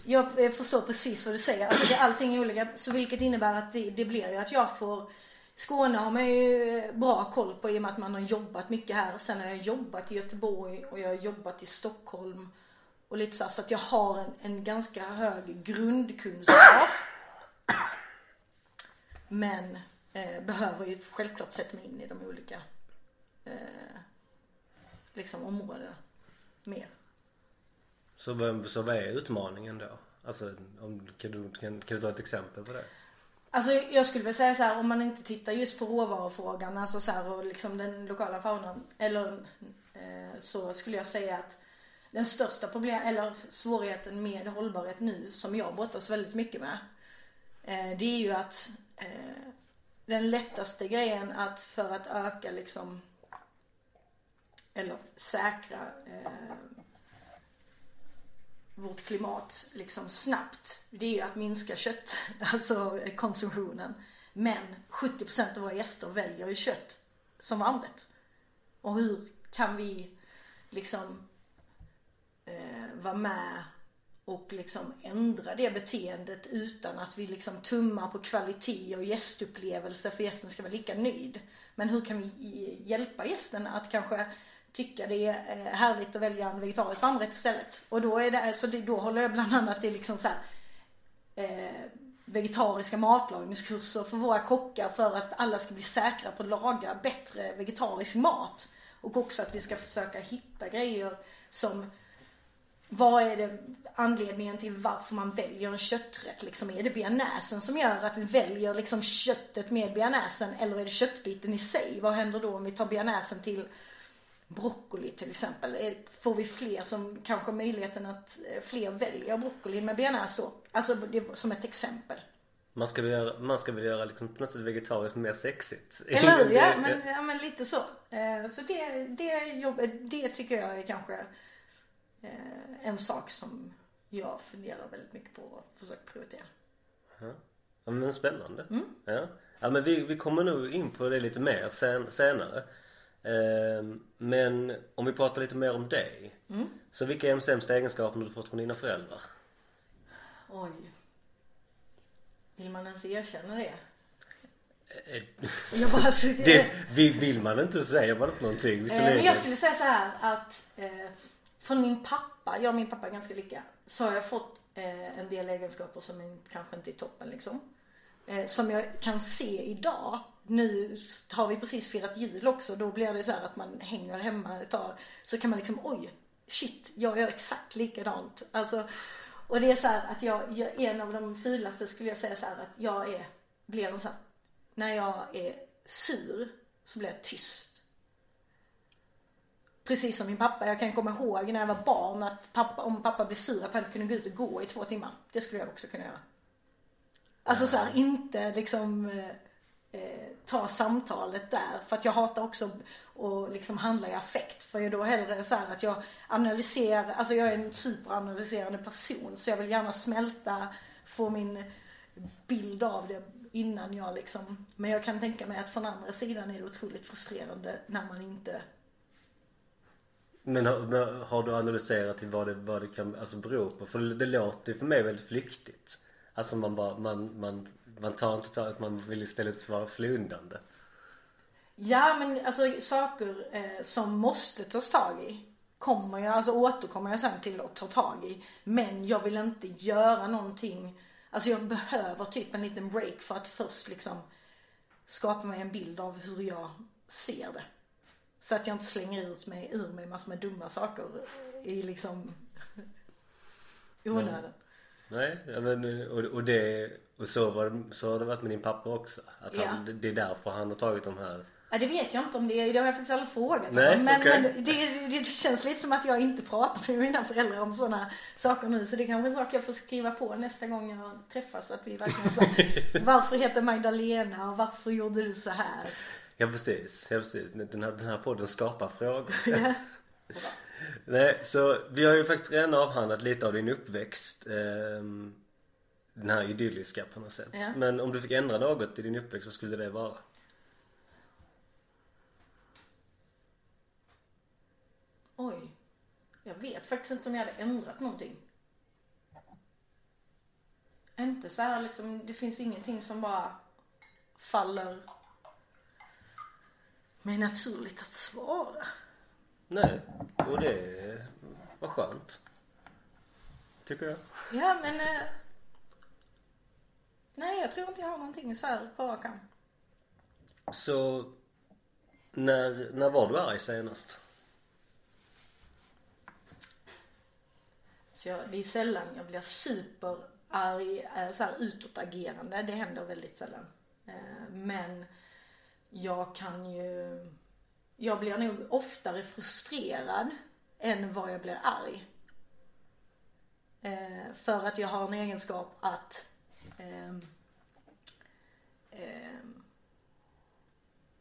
jag 0.06 0.56
förstår 0.56 0.82
precis 0.82 1.26
vad 1.26 1.36
du 1.36 1.40
säger. 1.40 1.68
Alltså 1.68 1.88
det, 1.88 1.96
allting 1.96 2.36
är 2.36 2.40
olika. 2.40 2.68
Så 2.76 2.92
vilket 2.92 3.22
innebär 3.22 3.54
att 3.56 3.74
det, 3.74 3.90
det 3.90 4.06
blir 4.06 4.32
ju 4.32 4.38
att 4.38 4.52
jag 4.52 4.78
får 4.78 5.12
Skåne 5.58 5.98
har 5.98 6.12
man 6.12 6.26
ju 6.26 6.78
eh, 6.78 6.94
bra 6.94 7.32
koll 7.32 7.56
på 7.56 7.70
i 7.70 7.78
och 7.78 7.82
med 7.82 7.92
att 7.92 7.98
man 7.98 8.14
har 8.14 8.22
jobbat 8.22 8.70
mycket 8.70 8.96
här. 8.96 9.18
Sen 9.18 9.40
har 9.40 9.48
jag 9.48 9.58
jobbat 9.58 10.12
i 10.12 10.16
Göteborg 10.16 10.86
och 10.86 11.00
jag 11.00 11.08
har 11.08 11.16
jobbat 11.16 11.64
i 11.64 11.66
Stockholm. 11.66 12.50
Och 13.08 13.18
lite 13.18 13.38
så, 13.38 13.44
här, 13.44 13.52
så 13.52 13.62
att 13.62 13.72
jag 13.72 13.78
har 13.78 14.20
en, 14.20 14.34
en 14.42 14.64
ganska 14.64 15.06
hög 15.10 15.64
grundkunskap. 15.64 16.90
Men 19.28 19.78
eh, 20.14 20.44
behöver 20.44 20.86
ju 20.86 21.00
självklart 21.12 21.54
sätta 21.54 21.78
mig 21.78 21.86
in 21.86 22.02
i 22.02 22.08
de 22.08 22.22
olika 22.22 22.62
eh, 23.46 24.00
liksom 25.14 25.44
områdena 25.44 25.96
mer. 26.64 26.88
Så, 28.18 28.64
så 28.68 28.82
vad 28.82 28.96
är 28.96 29.02
utmaningen 29.02 29.78
då? 29.78 29.90
Alltså 30.24 30.54
om, 30.82 31.08
kan, 31.18 31.32
du, 31.32 31.50
kan, 31.50 31.82
kan 31.82 31.96
du 31.96 32.02
ta 32.02 32.10
ett 32.10 32.20
exempel 32.20 32.66
på 32.66 32.74
det? 32.74 32.86
Alltså 33.52 33.72
jag 33.72 34.06
skulle 34.06 34.24
väl 34.24 34.36
säga 34.36 34.56
så 34.56 34.64
här 34.64 34.80
om 34.80 34.88
man 34.88 35.02
inte 35.02 35.24
tittar 35.24 35.52
just 35.52 35.80
på 35.80 35.86
råvarufrågan 35.86 36.78
alltså 36.78 37.00
så 37.00 37.12
här, 37.12 37.32
och 37.32 37.46
liksom 37.46 37.78
den 37.78 38.06
lokala 38.06 38.42
faunan 38.42 38.84
eller 38.98 39.46
eh, 39.94 40.40
så 40.40 40.74
skulle 40.74 40.98
jag 40.98 41.08
säga 41.08 41.38
att 41.38 41.58
den 42.12 42.26
största 42.26 42.68
problem 42.68 43.02
eller 43.02 43.34
svårigheten 43.50 44.22
med 44.22 44.48
hållbarhet 44.48 45.00
nu 45.00 45.32
som 45.32 45.56
jag 45.56 45.76
brottas 45.76 46.10
väldigt 46.10 46.36
mycket 46.36 46.62
med 46.62 46.78
eh, 47.64 47.98
det 47.98 48.06
är 48.06 48.18
ju 48.18 48.32
att 48.32 48.72
eh, 48.96 49.52
den 50.06 50.30
lättaste 50.30 50.88
grejen 50.88 51.32
att 51.32 51.60
för 51.60 51.90
att 51.90 52.08
öka 52.08 52.52
liksom 52.52 53.02
eller 54.74 54.98
säkra 55.16 55.92
eh, 56.06 56.32
vårt 58.76 59.02
klimat 59.02 59.68
liksom 59.74 60.10
snabbt 60.10 60.82
det 60.90 61.06
är 61.06 61.10
ju 61.10 61.22
att 61.22 61.36
minska 61.36 61.76
kött, 61.76 62.18
alltså 62.54 63.00
konsumtionen. 63.16 63.94
Men 64.34 64.76
70% 64.90 65.56
av 65.56 65.62
våra 65.62 65.74
gäster 65.74 66.08
väljer 66.08 66.48
ju 66.48 66.56
kött 66.56 67.00
som 67.40 67.60
varmrätt. 67.60 68.08
Och 68.82 68.96
hur 68.96 69.28
kan 69.52 69.76
vi 69.76 70.18
liksom 70.70 71.30
eh, 72.48 73.01
vara 73.01 73.13
med 73.13 73.63
och 74.25 74.54
liksom 74.54 74.94
ändra 75.01 75.56
det 75.56 75.74
beteendet 75.74 76.48
utan 76.48 77.00
att 77.00 77.18
vi 77.18 77.27
liksom 77.27 77.62
tummar 77.62 78.08
på 78.08 78.20
kvalitet 78.20 78.96
och 78.96 79.04
gästupplevelse 79.04 80.12
för 80.12 80.24
gästen 80.24 80.50
ska 80.50 80.63
vara 80.63 80.74
lika 80.74 80.96
nöjd. 80.96 81.39
Men 81.75 81.89
hur 81.89 82.01
kan 82.01 82.22
vi 82.22 82.77
hjälpa 82.86 83.25
gästen 83.25 83.68
att 83.68 83.92
kanske 83.92 84.25
tycka 84.72 85.08
det 85.08 85.25
är 85.25 85.58
eh, 85.58 85.74
härligt 85.74 86.16
att 86.16 86.22
välja 86.22 86.50
en 86.50 86.60
vegetarisk 86.60 87.01
varmrätt 87.01 87.34
istället. 87.34 87.82
Och 87.89 88.01
då 88.01 88.20
är 88.20 88.32
det, 88.32 88.54
så 88.54 88.68
det, 88.68 88.82
då 88.82 88.98
håller 88.98 89.22
jag 89.22 89.32
bland 89.32 89.54
annat 89.54 89.84
i 89.84 89.89
liksom 89.89 90.18
så 90.18 90.27
här, 90.27 90.38
eh, 91.36 91.92
vegetariska 92.25 92.98
matlagningskurser 92.98 94.04
för 94.04 94.18
våra 94.18 94.39
kockar 94.39 94.89
för 94.89 95.16
att 95.16 95.34
alla 95.38 95.60
ska 95.60 95.74
bli 95.74 95.84
säkra 95.84 96.32
på 96.32 96.44
att 96.44 96.50
laga 96.50 96.98
bättre 97.04 97.54
vegetarisk 97.56 98.16
mat. 98.16 98.68
Och 99.01 99.18
också 99.18 99.42
att 99.42 99.56
vi 99.56 99.62
ska 99.62 99.75
försöka 99.75 100.20
hitta 100.20 100.70
grejer 100.70 101.18
som 101.50 101.92
vad 102.89 103.24
är 103.24 103.38
det 103.38 103.58
anledningen 103.96 104.58
till 104.58 104.74
varför 104.74 105.15
man 105.15 105.32
väljer 105.32 105.72
en 105.72 105.77
kötträtt 105.77 106.44
liksom? 106.44 106.70
Är 106.70 106.84
det 106.84 106.89
bearnaisen 106.89 107.62
som 107.62 107.77
gör 107.77 108.03
att 108.03 108.17
vi 108.17 108.24
väljer 108.24 108.74
liksom 108.74 109.01
köttet 109.01 109.72
med 109.72 109.94
bearnaisen 109.94 110.53
eller 110.60 110.79
är 110.79 110.84
det 110.84 110.89
köttbiten 110.89 111.53
i 111.53 111.60
sig? 111.60 112.00
Vad 112.01 112.13
händer 112.13 112.39
då 112.39 112.56
om 112.56 112.63
vi 112.63 112.72
tar 112.72 112.86
bearnaisen 112.86 113.41
till 113.41 113.67
broccoli 114.48 115.12
till 115.12 115.29
exempel. 115.29 115.96
Får 116.22 116.36
vi 116.36 116.44
fler 116.44 116.84
som 116.84 117.22
kanske 117.24 117.51
möjligheten 117.51 118.06
att 118.06 118.39
eh, 118.46 118.62
fler 118.62 118.91
väljer 118.91 119.38
broccoli 119.38 119.82
med 119.82 119.96
bearnaise 119.96 120.41
då? 120.41 120.51
Alltså 120.72 120.96
det, 120.96 121.38
som 121.38 121.51
ett 121.51 121.63
exempel. 121.63 122.17
Man 122.74 122.88
ska 122.88 123.01
väl 123.01 123.12
göra, 123.12 123.39
man 123.39 123.58
ska 123.58 123.72
väl 123.72 123.84
göra 123.84 124.06
liksom 124.06 124.27
på 124.27 124.39
något 124.39 124.51
sätt 124.51 124.62
vegetariskt 124.62 125.15
mer 125.15 125.34
sexigt. 125.34 126.01
Eller 126.08 126.38
hur? 126.38 126.51
Ja 126.51 126.74
men, 126.77 127.01
ja, 127.06 127.22
men 127.22 127.38
lite 127.38 127.65
så. 127.65 127.77
Eh, 128.10 128.50
så 128.51 128.62
det, 128.62 129.08
det, 129.08 129.46
jobbet, 129.46 130.12
det 130.12 130.29
tycker 130.29 130.62
jag 130.62 130.79
är 130.79 130.82
kanske 130.82 131.25
en 132.84 132.98
sak 132.98 133.30
som 133.30 133.74
jag 134.10 134.42
funderar 134.42 134.88
väldigt 134.92 135.14
mycket 135.14 135.34
på 135.36 135.42
och 135.42 135.74
försöker 135.76 136.06
prioritera. 136.06 136.44
Ja 137.86 137.92
men 137.92 138.14
spännande. 138.14 138.66
Mm. 138.70 138.86
Ja. 139.06 139.28
ja 139.60 139.70
men 139.70 139.84
vi, 139.84 140.04
vi 140.04 140.18
kommer 140.18 140.44
nog 140.44 140.74
in 140.74 140.92
på 140.92 141.10
det 141.10 141.20
lite 141.20 141.40
mer 141.40 141.70
sen, 141.72 142.12
senare. 142.12 142.64
Ehm, 143.24 144.04
men 144.18 144.76
om 144.96 145.06
vi 145.06 145.14
pratar 145.14 145.42
lite 145.42 145.56
mer 145.56 145.76
om 145.76 145.90
dig. 145.90 146.36
Mm. 146.50 146.70
Så 146.92 147.06
vilka 147.06 147.28
är 147.28 147.32
de 147.32 147.42
sämsta 147.42 147.76
egenskaperna 147.76 148.26
du 148.26 148.32
fått 148.32 148.50
från 148.50 148.58
dina 148.60 148.74
föräldrar? 148.74 149.22
Oj. 150.50 150.72
Vill 152.56 152.70
man 152.70 152.88
ens 152.88 153.06
erkänna 153.06 153.56
det? 153.56 153.74
Eh, 154.88 155.24
Jag 155.74 155.90
bara, 155.92 156.12
det, 156.46 156.72
vill, 156.92 157.20
vill 157.20 157.42
man 157.42 157.60
inte 157.60 157.80
så 157.80 157.86
säger 157.86 158.16
man 158.16 158.30
inte 158.30 158.44
någonting. 158.44 158.80
Eh, 158.88 159.04
men 159.04 159.24
jag 159.24 159.38
skulle 159.38 159.56
säga 159.56 159.74
så 159.74 159.84
här 159.84 160.12
att 160.22 160.68
eh, 160.76 161.10
från 161.68 161.82
min 161.82 162.04
pappa, 162.04 162.60
jag 162.62 162.70
och 162.70 162.76
min 162.76 162.90
pappa 162.90 163.08
är 163.08 163.12
ganska 163.12 163.36
lika, 163.36 163.64
så 163.88 164.06
har 164.06 164.14
jag 164.14 164.30
fått 164.30 164.62
eh, 164.74 165.20
en 165.20 165.30
del 165.30 165.50
egenskaper 165.50 166.02
som 166.02 166.22
är, 166.22 166.38
kanske 166.52 166.76
inte 166.76 166.92
är 166.92 166.94
toppen 166.94 167.30
liksom. 167.30 167.60
Eh, 168.28 168.46
som 168.46 168.72
jag 168.72 169.00
kan 169.00 169.20
se 169.20 169.64
idag 169.64 170.20
nu 170.44 170.98
har 171.32 171.48
vi 171.48 171.58
precis 171.58 171.90
firat 171.90 172.18
jul 172.18 172.48
också. 172.48 172.76
Då 172.76 172.92
blir 172.92 173.14
det 173.14 173.24
så 173.24 173.32
att 173.32 173.56
man 173.56 173.80
hänger 173.82 174.20
hemma 174.20 174.62
ett 174.62 174.70
tag. 174.70 174.98
Så 175.24 175.38
kan 175.38 175.50
man 175.50 175.60
liksom, 175.60 175.80
oj, 175.84 176.14
shit, 176.48 176.92
jag 176.96 177.20
gör 177.20 177.28
exakt 177.28 177.76
likadant. 177.76 178.44
Alltså, 178.52 178.88
och 179.48 179.62
det 179.62 179.72
är 179.72 179.76
så 179.76 179.88
att 179.88 180.24
jag, 180.24 180.58
jag, 180.58 180.82
en 180.82 181.02
av 181.02 181.14
de 181.14 181.36
fulaste 181.36 181.88
skulle 181.88 182.10
jag 182.10 182.18
säga 182.18 182.36
så 182.36 182.46
att 182.46 182.70
jag 182.78 183.14
är, 183.14 183.28
blir 183.66 183.88
en 183.88 184.00
sån 184.00 184.12
när 184.76 184.96
jag 184.96 185.36
är 185.36 185.56
sur 185.86 186.52
så 186.84 187.00
blir 187.00 187.10
jag 187.10 187.24
tyst. 187.24 187.77
Precis 189.88 190.17
som 190.17 190.27
min 190.27 190.38
pappa. 190.38 190.67
Jag 190.67 190.79
kan 190.79 190.94
komma 190.94 191.12
ihåg 191.12 191.53
när 191.53 191.60
jag 191.60 191.67
var 191.67 191.84
barn 191.86 192.24
att 192.24 192.53
pappa, 192.53 192.82
om 192.82 193.03
pappa 193.03 193.25
blev 193.25 193.36
sur 193.36 193.65
att 193.65 193.74
han 193.74 193.84
kunde 193.91 194.08
gå 194.08 194.13
ut 194.13 194.25
och 194.25 194.36
gå 194.36 194.62
i 194.62 194.65
två 194.65 194.84
timmar. 194.84 195.12
Det 195.32 195.41
skulle 195.41 195.60
jag 195.60 195.70
också 195.70 195.88
kunna 195.88 196.03
göra. 196.03 196.20
Alltså 197.44 197.67
så 197.67 197.77
här, 197.77 197.91
inte 197.96 198.51
liksom 198.51 199.10
eh, 199.10 199.29
eh 200.01 200.27
ta 200.46 200.67
samtalet 200.67 201.51
där. 201.51 201.79
För 201.88 201.96
att 201.96 202.06
jag 202.06 202.12
hatar 202.12 202.44
också 202.44 202.70
att 203.20 203.53
liksom 203.53 203.77
handla 203.77 204.10
i 204.10 204.13
affekt. 204.13 204.63
För 204.63 204.79
jag 204.79 204.86
är 204.86 204.91
då 204.91 205.03
hellre 205.03 205.44
så 205.44 205.56
att 205.56 205.84
jag 205.84 206.03
analyserar, 206.27 207.13
alltså 207.13 207.34
jag 207.34 207.48
är 207.48 207.53
en 207.53 207.74
superanalyserande 207.74 208.77
person. 208.77 209.32
Så 209.36 209.50
jag 209.50 209.58
vill 209.58 209.70
gärna 209.70 209.94
smälta, 209.94 210.67
få 211.06 211.29
min 211.29 211.63
bild 212.48 212.84
av 212.84 213.08
det 213.08 213.24
innan 213.51 213.94
jag 213.94 214.15
liksom, 214.15 214.65
men 214.75 214.91
jag 214.91 215.03
kan 215.03 215.20
tänka 215.20 215.48
mig 215.48 215.58
att 215.58 215.70
från 215.70 215.86
andra 215.86 216.13
sidan 216.13 216.51
är 216.51 216.60
det 216.60 216.65
otroligt 216.65 217.06
frustrerande 217.06 217.79
när 217.88 218.06
man 218.06 218.22
inte 218.22 218.62
men 220.48 220.66
har, 220.66 221.25
har 221.25 221.44
du 221.44 221.56
analyserat 221.56 222.18
till 222.18 222.27
vad 222.27 222.48
det, 222.48 222.54
vad 222.54 222.82
det 222.82 222.88
kan 222.88 223.16
alltså 223.16 223.38
bero 223.38 223.70
på? 223.70 223.86
För 223.86 224.00
det 224.00 224.25
låter 224.25 224.74
ju 224.74 224.80
för 224.80 224.86
mig 224.86 225.04
väldigt 225.04 225.27
flyktigt. 225.27 225.98
Alltså 226.34 226.56
man 226.56 226.75
bara, 226.75 226.98
man, 226.98 227.39
man 227.39 227.68
man 228.00 228.16
tar 228.16 228.36
inte 228.36 228.50
tag 228.50 228.68
att 228.68 228.80
man 228.80 228.98
vill 228.98 229.24
istället 229.24 229.70
vara 229.70 229.88
flundande. 229.88 230.58
Ja 231.75 232.16
men 232.20 232.46
alltså 232.46 232.82
saker 232.82 233.48
eh, 233.51 233.84
som 233.84 234.18
måste 234.18 234.63
tas 234.63 234.89
tag 234.89 235.24
i 235.24 235.46
kommer 235.77 236.20
jag, 236.20 236.34
alltså 236.34 236.51
återkommer 236.51 237.12
jag 237.12 237.20
sen 237.20 237.42
till 237.42 237.62
att 237.62 237.75
ta 237.75 237.88
tag 237.88 238.25
i. 238.25 238.44
Men 238.63 239.08
jag 239.08 239.24
vill 239.24 239.38
inte 239.38 239.68
göra 239.68 240.27
någonting, 240.27 241.00
alltså 241.30 241.50
jag 241.50 241.63
behöver 241.63 242.25
typ 242.25 242.56
en 242.56 242.62
liten 242.62 242.89
break 242.89 243.20
för 243.20 243.36
att 243.36 243.48
först 243.48 243.89
liksom 243.89 244.18
skapa 245.06 245.44
mig 245.44 245.62
en 245.62 245.72
bild 245.72 246.00
av 246.00 246.18
hur 246.18 246.42
jag 246.42 246.70
ser 247.08 247.51
det. 247.54 247.63
Så 248.41 248.56
att 248.56 248.67
jag 248.67 248.75
inte 248.75 248.86
slänger 248.86 249.32
ut 249.32 249.48
mig, 249.48 249.70
ur 249.74 249.88
mig 249.88 250.06
massor 250.06 250.29
med 250.29 250.39
dumma 250.39 250.70
saker 250.70 251.06
i 251.63 251.82
liksom 251.82 252.34
onödan. 254.06 254.53
Nej, 255.08 255.38
men 255.46 256.08
och, 256.12 256.20
och 256.20 256.44
det 256.44 256.91
och 257.17 257.29
så, 257.29 257.50
var, 257.50 257.84
så 257.91 258.12
har 258.12 258.20
det 258.20 258.25
varit 258.25 258.41
med 258.41 258.51
din 258.51 258.62
pappa 258.62 258.89
också? 258.89 259.22
Att 259.39 259.56
han, 259.56 259.86
ja. 259.88 259.94
det 259.94 260.08
är 260.08 260.13
därför 260.13 260.51
han 260.51 260.67
har 260.67 260.75
tagit 260.75 261.03
de 261.03 261.17
här 261.17 261.46
Ja 261.70 261.77
det 261.77 261.86
vet 261.86 262.13
jag 262.13 262.24
inte 262.24 262.38
om 262.38 262.48
det 262.48 262.53
är, 262.53 262.74
det 262.74 262.79
har 262.79 262.86
jag 262.86 262.96
faktiskt 262.96 263.12
aldrig 263.12 263.29
frågat 263.29 263.72
Nej, 263.72 263.98
men, 263.98 264.22
okay. 264.22 264.41
men 264.41 264.63
det, 264.63 264.74
det, 264.74 265.08
det, 265.08 265.24
känns 265.24 265.65
lite 265.65 265.82
som 265.82 265.91
att 265.91 266.06
jag 266.06 266.22
inte 266.22 266.41
pratar 266.41 266.94
med 266.94 267.00
mina 267.00 267.24
föräldrar 267.24 267.60
om 267.60 267.74
sådana 267.74 268.12
saker 268.36 268.67
nu 268.67 268.86
så 268.86 268.96
det 268.96 269.03
är 269.03 269.08
kanske 269.08 269.27
är 269.27 269.32
en 269.32 269.38
sak 269.38 269.53
jag 269.53 269.63
får 269.63 269.74
skriva 269.74 270.12
på 270.12 270.36
nästa 270.36 270.67
gång 270.67 270.89
jag 271.00 271.20
träffas 271.34 271.72
att 271.72 271.82
vi 271.84 271.98
verkligen 271.98 272.34
så 272.34 272.41
Varför 273.06 273.36
heter 273.36 273.62
Magdalena 273.62 274.51
och 274.51 274.58
varför 274.58 274.91
gjorde 274.91 275.24
du 275.24 275.34
så 275.34 275.50
här? 275.50 275.89
Ja 276.38 276.48
precis, 276.48 277.08
ja 277.12 277.20
precis. 277.20 277.48
Den 277.53 277.84
här, 277.84 277.91
den 277.91 278.08
här 278.08 278.17
podden 278.17 278.48
skapar 278.48 278.89
frågor. 278.89 279.36
Ja. 279.46 279.74
Nej, 281.06 281.41
så 281.44 281.82
vi 281.89 282.06
har 282.06 282.13
ju 282.13 282.25
faktiskt 282.25 282.51
redan 282.51 282.74
avhandlat 282.74 283.22
lite 283.22 283.48
av 283.48 283.53
din 283.53 283.70
uppväxt. 283.70 284.48
Eh, 284.48 285.03
den 286.13 286.29
här 286.29 286.50
idylliska 286.50 287.06
på 287.13 287.20
något 287.20 287.34
sätt. 287.34 287.50
Ja. 287.51 287.74
Men 287.75 288.00
om 288.00 288.12
du 288.12 288.22
fick 288.22 288.32
ändra 288.32 288.58
något 288.58 289.00
i 289.00 289.01
din 289.01 289.15
uppväxt, 289.15 289.46
vad 289.46 289.53
skulle 289.53 289.77
det 289.77 289.89
vara? 289.89 290.17
Oj. 295.36 295.72
Jag 296.44 296.56
vet 296.56 296.88
faktiskt 296.88 297.12
inte 297.12 297.29
om 297.29 297.36
jag 297.36 297.46
hade 297.46 297.58
ändrat 297.58 298.00
någonting. 298.00 298.36
Inte 301.20 301.50
så 301.50 301.62
här 301.62 301.82
liksom, 301.82 302.22
det 302.25 302.34
finns 302.34 302.60
ingenting 302.60 303.01
som 303.01 303.22
bara 303.22 303.56
faller 304.39 305.00
mig 307.28 307.38
naturligt 307.38 308.02
att 308.02 308.14
svara. 308.14 308.88
Nej, 309.68 310.02
och 310.36 310.62
det 310.62 311.26
var 311.80 311.90
skönt. 311.90 312.40
Tycker 313.86 314.06
jag. 314.06 314.18
Ja 314.54 314.80
men 314.82 315.00
eh, 315.00 315.22
Nej, 317.36 317.60
jag 317.60 317.72
tror 317.72 317.90
inte 317.90 318.02
jag 318.02 318.08
har 318.10 318.18
någonting 318.18 318.56
så 318.56 318.68
här 318.68 318.90
på 318.96 319.08
rak 319.08 319.26
Så 320.74 321.32
när, 322.32 322.92
när 322.94 323.10
var 323.10 323.28
du 323.30 323.40
arg 323.40 323.60
senast? 323.60 324.20
Så 328.14 328.30
jag, 328.30 328.50
det 328.52 328.58
är 328.58 328.64
sällan 328.64 329.08
jag 329.16 329.26
blir 329.26 329.42
superarg, 329.42 331.00
eh, 331.00 331.32
så 331.32 331.44
här 331.44 331.56
utåtagerande. 331.60 332.62
Det 332.64 332.74
händer 332.74 333.06
väldigt 333.06 333.38
sällan. 333.38 333.66
Eh, 334.06 334.50
Men 334.50 335.06
jag 335.89 336.36
kan 336.36 336.74
ju, 336.74 337.20
jag 337.96 338.20
blir 338.20 338.38
nog 338.38 338.56
oftare 338.70 339.24
frustrerad 339.24 340.29
än 340.79 341.13
vad 341.13 341.34
jag 341.34 341.41
blir 341.41 341.60
arg. 341.63 342.06
Eh, 343.82 344.34
För 344.44 344.65
att 344.67 344.77
jag 344.77 344.88
har 344.88 345.08
en 345.08 345.13
egenskap 345.13 345.75
att 345.79 346.27
ehm, 346.77 347.22
ehm, 348.91 349.63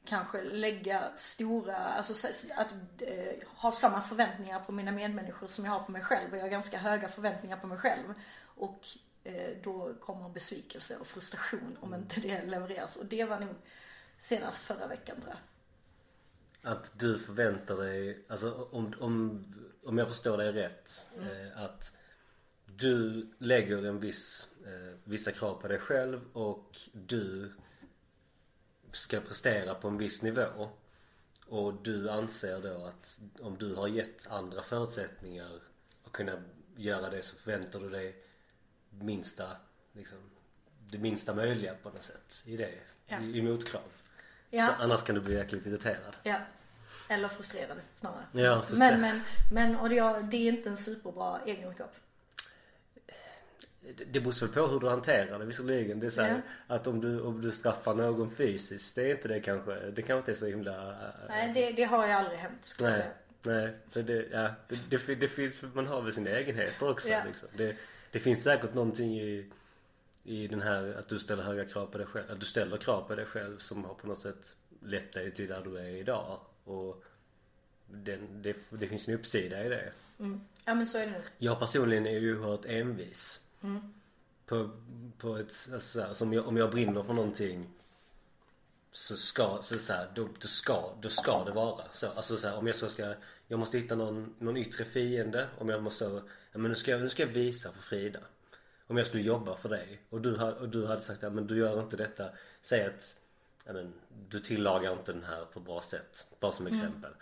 kanske 0.05 0.43
lägga 0.43 1.17
stora, 1.17 1.77
alltså 1.77 2.15
så- 2.15 2.53
att 2.57 2.73
eh, 3.03 3.49
ha 3.57 3.73
samma 3.73 4.03
förväntningar 4.03 4.61
på 4.61 4.73
mina 4.73 4.93
medmänniskor 4.93 5.47
som 5.47 5.65
jag 5.65 5.73
har 5.73 5.81
på 5.81 5.93
mig 5.93 6.03
själv. 6.03 6.31
Och 6.33 6.37
jag 6.39 6.43
har 6.43 6.49
ganska 6.49 6.79
höga 6.79 7.09
förväntningar 7.09 7.57
på 7.57 7.67
mig 7.67 7.79
själv. 7.79 8.15
Och 8.45 8.87
eh, 9.25 9.57
då 9.63 9.95
kommer 9.95 10.29
besvikelse 10.29 10.97
och 10.97 11.07
frustration 11.07 11.79
om 11.81 11.95
inte 11.95 12.21
det 12.21 12.43
levereras. 12.45 12.97
Och 12.97 13.07
det 13.07 13.25
var 13.25 13.41
nog 13.41 13.55
senast 14.19 14.65
förra 14.65 14.87
veckan 14.87 15.17
tror 15.21 15.29
jag. 15.35 15.39
Att 16.73 16.99
du 16.99 17.19
förväntar 17.19 17.77
dig, 17.77 18.25
alltså 18.29 18.69
om, 18.73 18.95
om, 19.01 19.45
om 19.85 19.99
jag 19.99 20.09
förstår 20.09 20.37
dig 20.39 20.53
rätt, 20.53 21.07
Mm. 21.17 21.29
eh, 21.47 21.63
att 21.65 21.93
du 22.67 23.27
lägger 23.39 23.85
en 23.87 24.01
viss, 24.01 24.49
eh, 24.67 24.95
vissa 25.05 25.33
krav 25.33 25.61
på 25.61 25.69
dig 25.69 25.79
själv 25.79 26.21
och 26.33 26.79
du 26.93 27.53
ska 28.93 29.21
prestera 29.21 29.75
på 29.75 29.89
en 29.89 29.99
viss 29.99 30.23
nivå. 30.23 30.69
Och 31.47 31.75
du 31.83 32.11
anser 32.11 32.61
då 32.61 32.85
att 32.85 33.21
om 33.41 33.59
du 33.59 33.75
har 33.75 33.89
gett 33.89 34.27
andra 34.27 34.63
förutsättningar 34.63 35.61
att 36.05 36.13
kunna 36.13 36.43
göra 36.77 37.11
det 37.11 37.23
så 37.23 37.37
förväntar 37.37 37.81
du 37.81 37.91
dig 37.91 38.23
minsta, 38.91 39.57
liksom, 39.93 40.19
det 40.91 40.99
minsta 40.99 41.35
möjliga 41.35 41.75
på 41.75 41.91
något 41.91 42.03
sätt 42.03 42.43
i 42.45 42.57
det, 42.57 42.79
Ja. 43.07 43.21
i, 43.21 43.39
i 43.39 43.43
motkrav. 43.43 43.83
Ja. 44.51 44.67
Så 44.79 44.83
annars 44.83 45.03
kan 45.03 45.15
du 45.15 45.21
bli 45.21 45.35
jäkligt 45.35 45.67
irriterad. 45.67 46.17
Ja. 46.23 46.37
Eller 47.09 47.29
frustrerad 47.29 47.77
snarare. 47.95 48.25
Ja, 48.33 48.63
frustrerad. 48.69 49.01
Men, 49.01 49.01
men, 49.01 49.21
men 49.71 49.77
och 49.77 49.89
det, 49.89 49.99
är- 49.99 50.23
det 50.23 50.37
är 50.37 50.49
inte 50.53 50.69
en 50.69 50.77
superbra 50.77 51.41
egenskap. 51.47 51.95
Det- 53.97 54.21
beror 54.21 54.41
väl 54.41 54.49
på 54.49 54.67
hur 54.67 54.81
du 54.81 54.89
hanterar 54.89 55.39
det 55.39 55.45
visserligen. 55.45 56.01
Det 56.01 56.07
är 56.07 56.11
så 56.11 56.23
här, 56.23 56.43
Ja. 56.69 56.75
att 56.75 56.87
om 56.87 57.01
du, 57.01 57.21
om 57.21 57.41
du 57.41 57.51
straffar 57.53 57.95
någon 57.95 58.31
fysiskt, 58.31 58.95
det 58.95 59.03
är 59.11 59.11
inte 59.15 59.29
det 59.29 59.41
kanske, 59.41 59.75
det 59.75 60.03
kanske 60.03 60.17
inte 60.19 60.31
är 60.31 60.35
så 60.35 60.47
himla... 60.47 60.91
äh, 60.91 61.09
Nej, 61.29 61.53
det, 61.55 61.73
det 61.73 61.85
har 61.85 62.07
ju 62.07 62.13
aldrig 62.13 62.39
hänt 62.39 62.65
skulle 62.65 62.89
jag 62.91 62.99
nej, 62.99 63.07
säga. 63.43 63.73
nej. 63.93 64.03
Det, 64.05 64.29
ja, 64.33 64.51
det, 64.69 65.07
det, 65.07 65.15
det 65.15 65.29
finns, 65.29 65.57
man 65.75 65.87
har 65.87 66.03
väl 66.03 66.13
sina 66.13 66.31
egenheter 66.31 66.91
också 66.91 67.09
Ja. 67.09 67.23
liksom. 67.27 67.49
Det, 67.57 67.77
det 68.11 68.19
finns 68.19 68.43
säkert 68.43 68.75
någonting 68.75 69.21
i, 69.21 69.51
i 70.27 70.47
den 70.47 70.63
här 70.63 70.95
att 70.99 71.09
du 71.09 71.19
ställer 71.19 71.43
höga 71.43 71.65
krav 71.65 71.87
på 71.87 71.99
dig 71.99 72.07
själv, 72.07 72.31
att 72.31 72.41
du 72.41 72.47
ställer 72.47 72.77
krav 72.77 73.09
på 73.09 73.15
dig 73.15 73.27
själv 73.27 73.59
som 73.59 73.85
har 73.85 73.95
på 73.95 74.07
något 74.07 74.19
sätt 74.19 74.57
lett 74.83 75.13
dig 75.13 75.31
till 75.31 75.49
där 75.49 75.63
du 75.65 75.79
är 75.79 75.89
idag. 75.89 76.41
Och 76.65 77.05
den, 77.87 78.43
det, 78.43 78.57
det 78.71 78.89
finns 78.89 79.09
en 79.09 79.15
uppsida 79.15 79.65
i 79.65 79.69
det. 79.69 79.93
Mm. 80.19 80.41
Ja 80.65 80.75
men 80.75 80.87
så 80.87 80.99
är 80.99 81.07
det 81.07 81.13
nog. 81.13 81.23
Jag 81.39 81.59
personligen 81.59 82.07
är 82.07 82.19
ju 82.19 82.39
oerhört 82.39 82.65
envis. 82.65 83.41
Mm. 83.61 83.95
På, 84.47 84.71
på 85.19 85.37
ett, 85.37 85.69
alltså 85.73 85.81
så 85.81 86.01
här, 86.01 86.15
som 86.15 86.33
jag, 86.33 86.49
om 86.49 86.57
jag 86.57 86.71
brinner 86.71 87.03
för 87.03 87.13
någonting 87.13 87.69
så 88.93 89.17
ska, 89.17 89.59
så 89.63 89.79
så 89.79 89.93
här, 89.93 90.09
då, 90.15 90.29
då 90.41 90.49
ska, 90.49 90.95
då 91.01 91.09
ska 91.09 91.45
det 91.45 91.53
vara 91.53 91.85
så. 91.93 92.07
Alltså 92.07 92.37
så 92.37 92.49
här, 92.49 92.57
om 92.57 92.67
jag 92.67 92.77
så 92.77 92.89
ska, 92.89 93.15
jag 93.49 93.59
måste 93.59 93.79
hitta 93.79 93.95
någon, 93.95 94.35
någon 94.39 94.57
yttre 94.57 94.85
fiende. 94.85 95.49
Om 95.59 95.69
jag 95.69 95.83
måste, 95.83 96.05
ja 96.53 96.59
men 96.59 96.71
nu 96.71 96.77
ska 96.77 96.91
jag, 96.91 97.01
nu 97.01 97.11
ska 97.11 97.23
jag 97.23 97.31
visa 97.31 97.73
för 97.73 97.83
Frida. 97.83 98.21
Om 98.87 98.97
jag 98.97 99.07
skulle 99.07 99.23
jobba 99.23 99.57
för 99.57 99.69
dig 99.69 100.01
och 100.11 100.21
du, 100.21 100.37
ha- 100.37 100.53
och 100.53 100.69
du 100.69 100.87
hade 100.87 101.03
sagt 101.03 101.23
ja 101.23 101.31
men 101.31 101.47
du 101.47 101.57
gör 101.57 101.81
inte 101.81 101.97
detta. 101.97 102.29
Säg 102.63 102.85
att, 102.85 103.17
ja 103.65 103.73
men 103.73 103.93
du 104.29 104.41
tillagar 104.41 104.93
inte 104.93 105.13
den 105.13 105.25
här 105.25 105.45
på 105.45 105.61
bra 105.61 105.81
sätt. 105.83 106.27
Bara 106.41 106.53
som 106.53 106.67
exempel. 106.67 107.13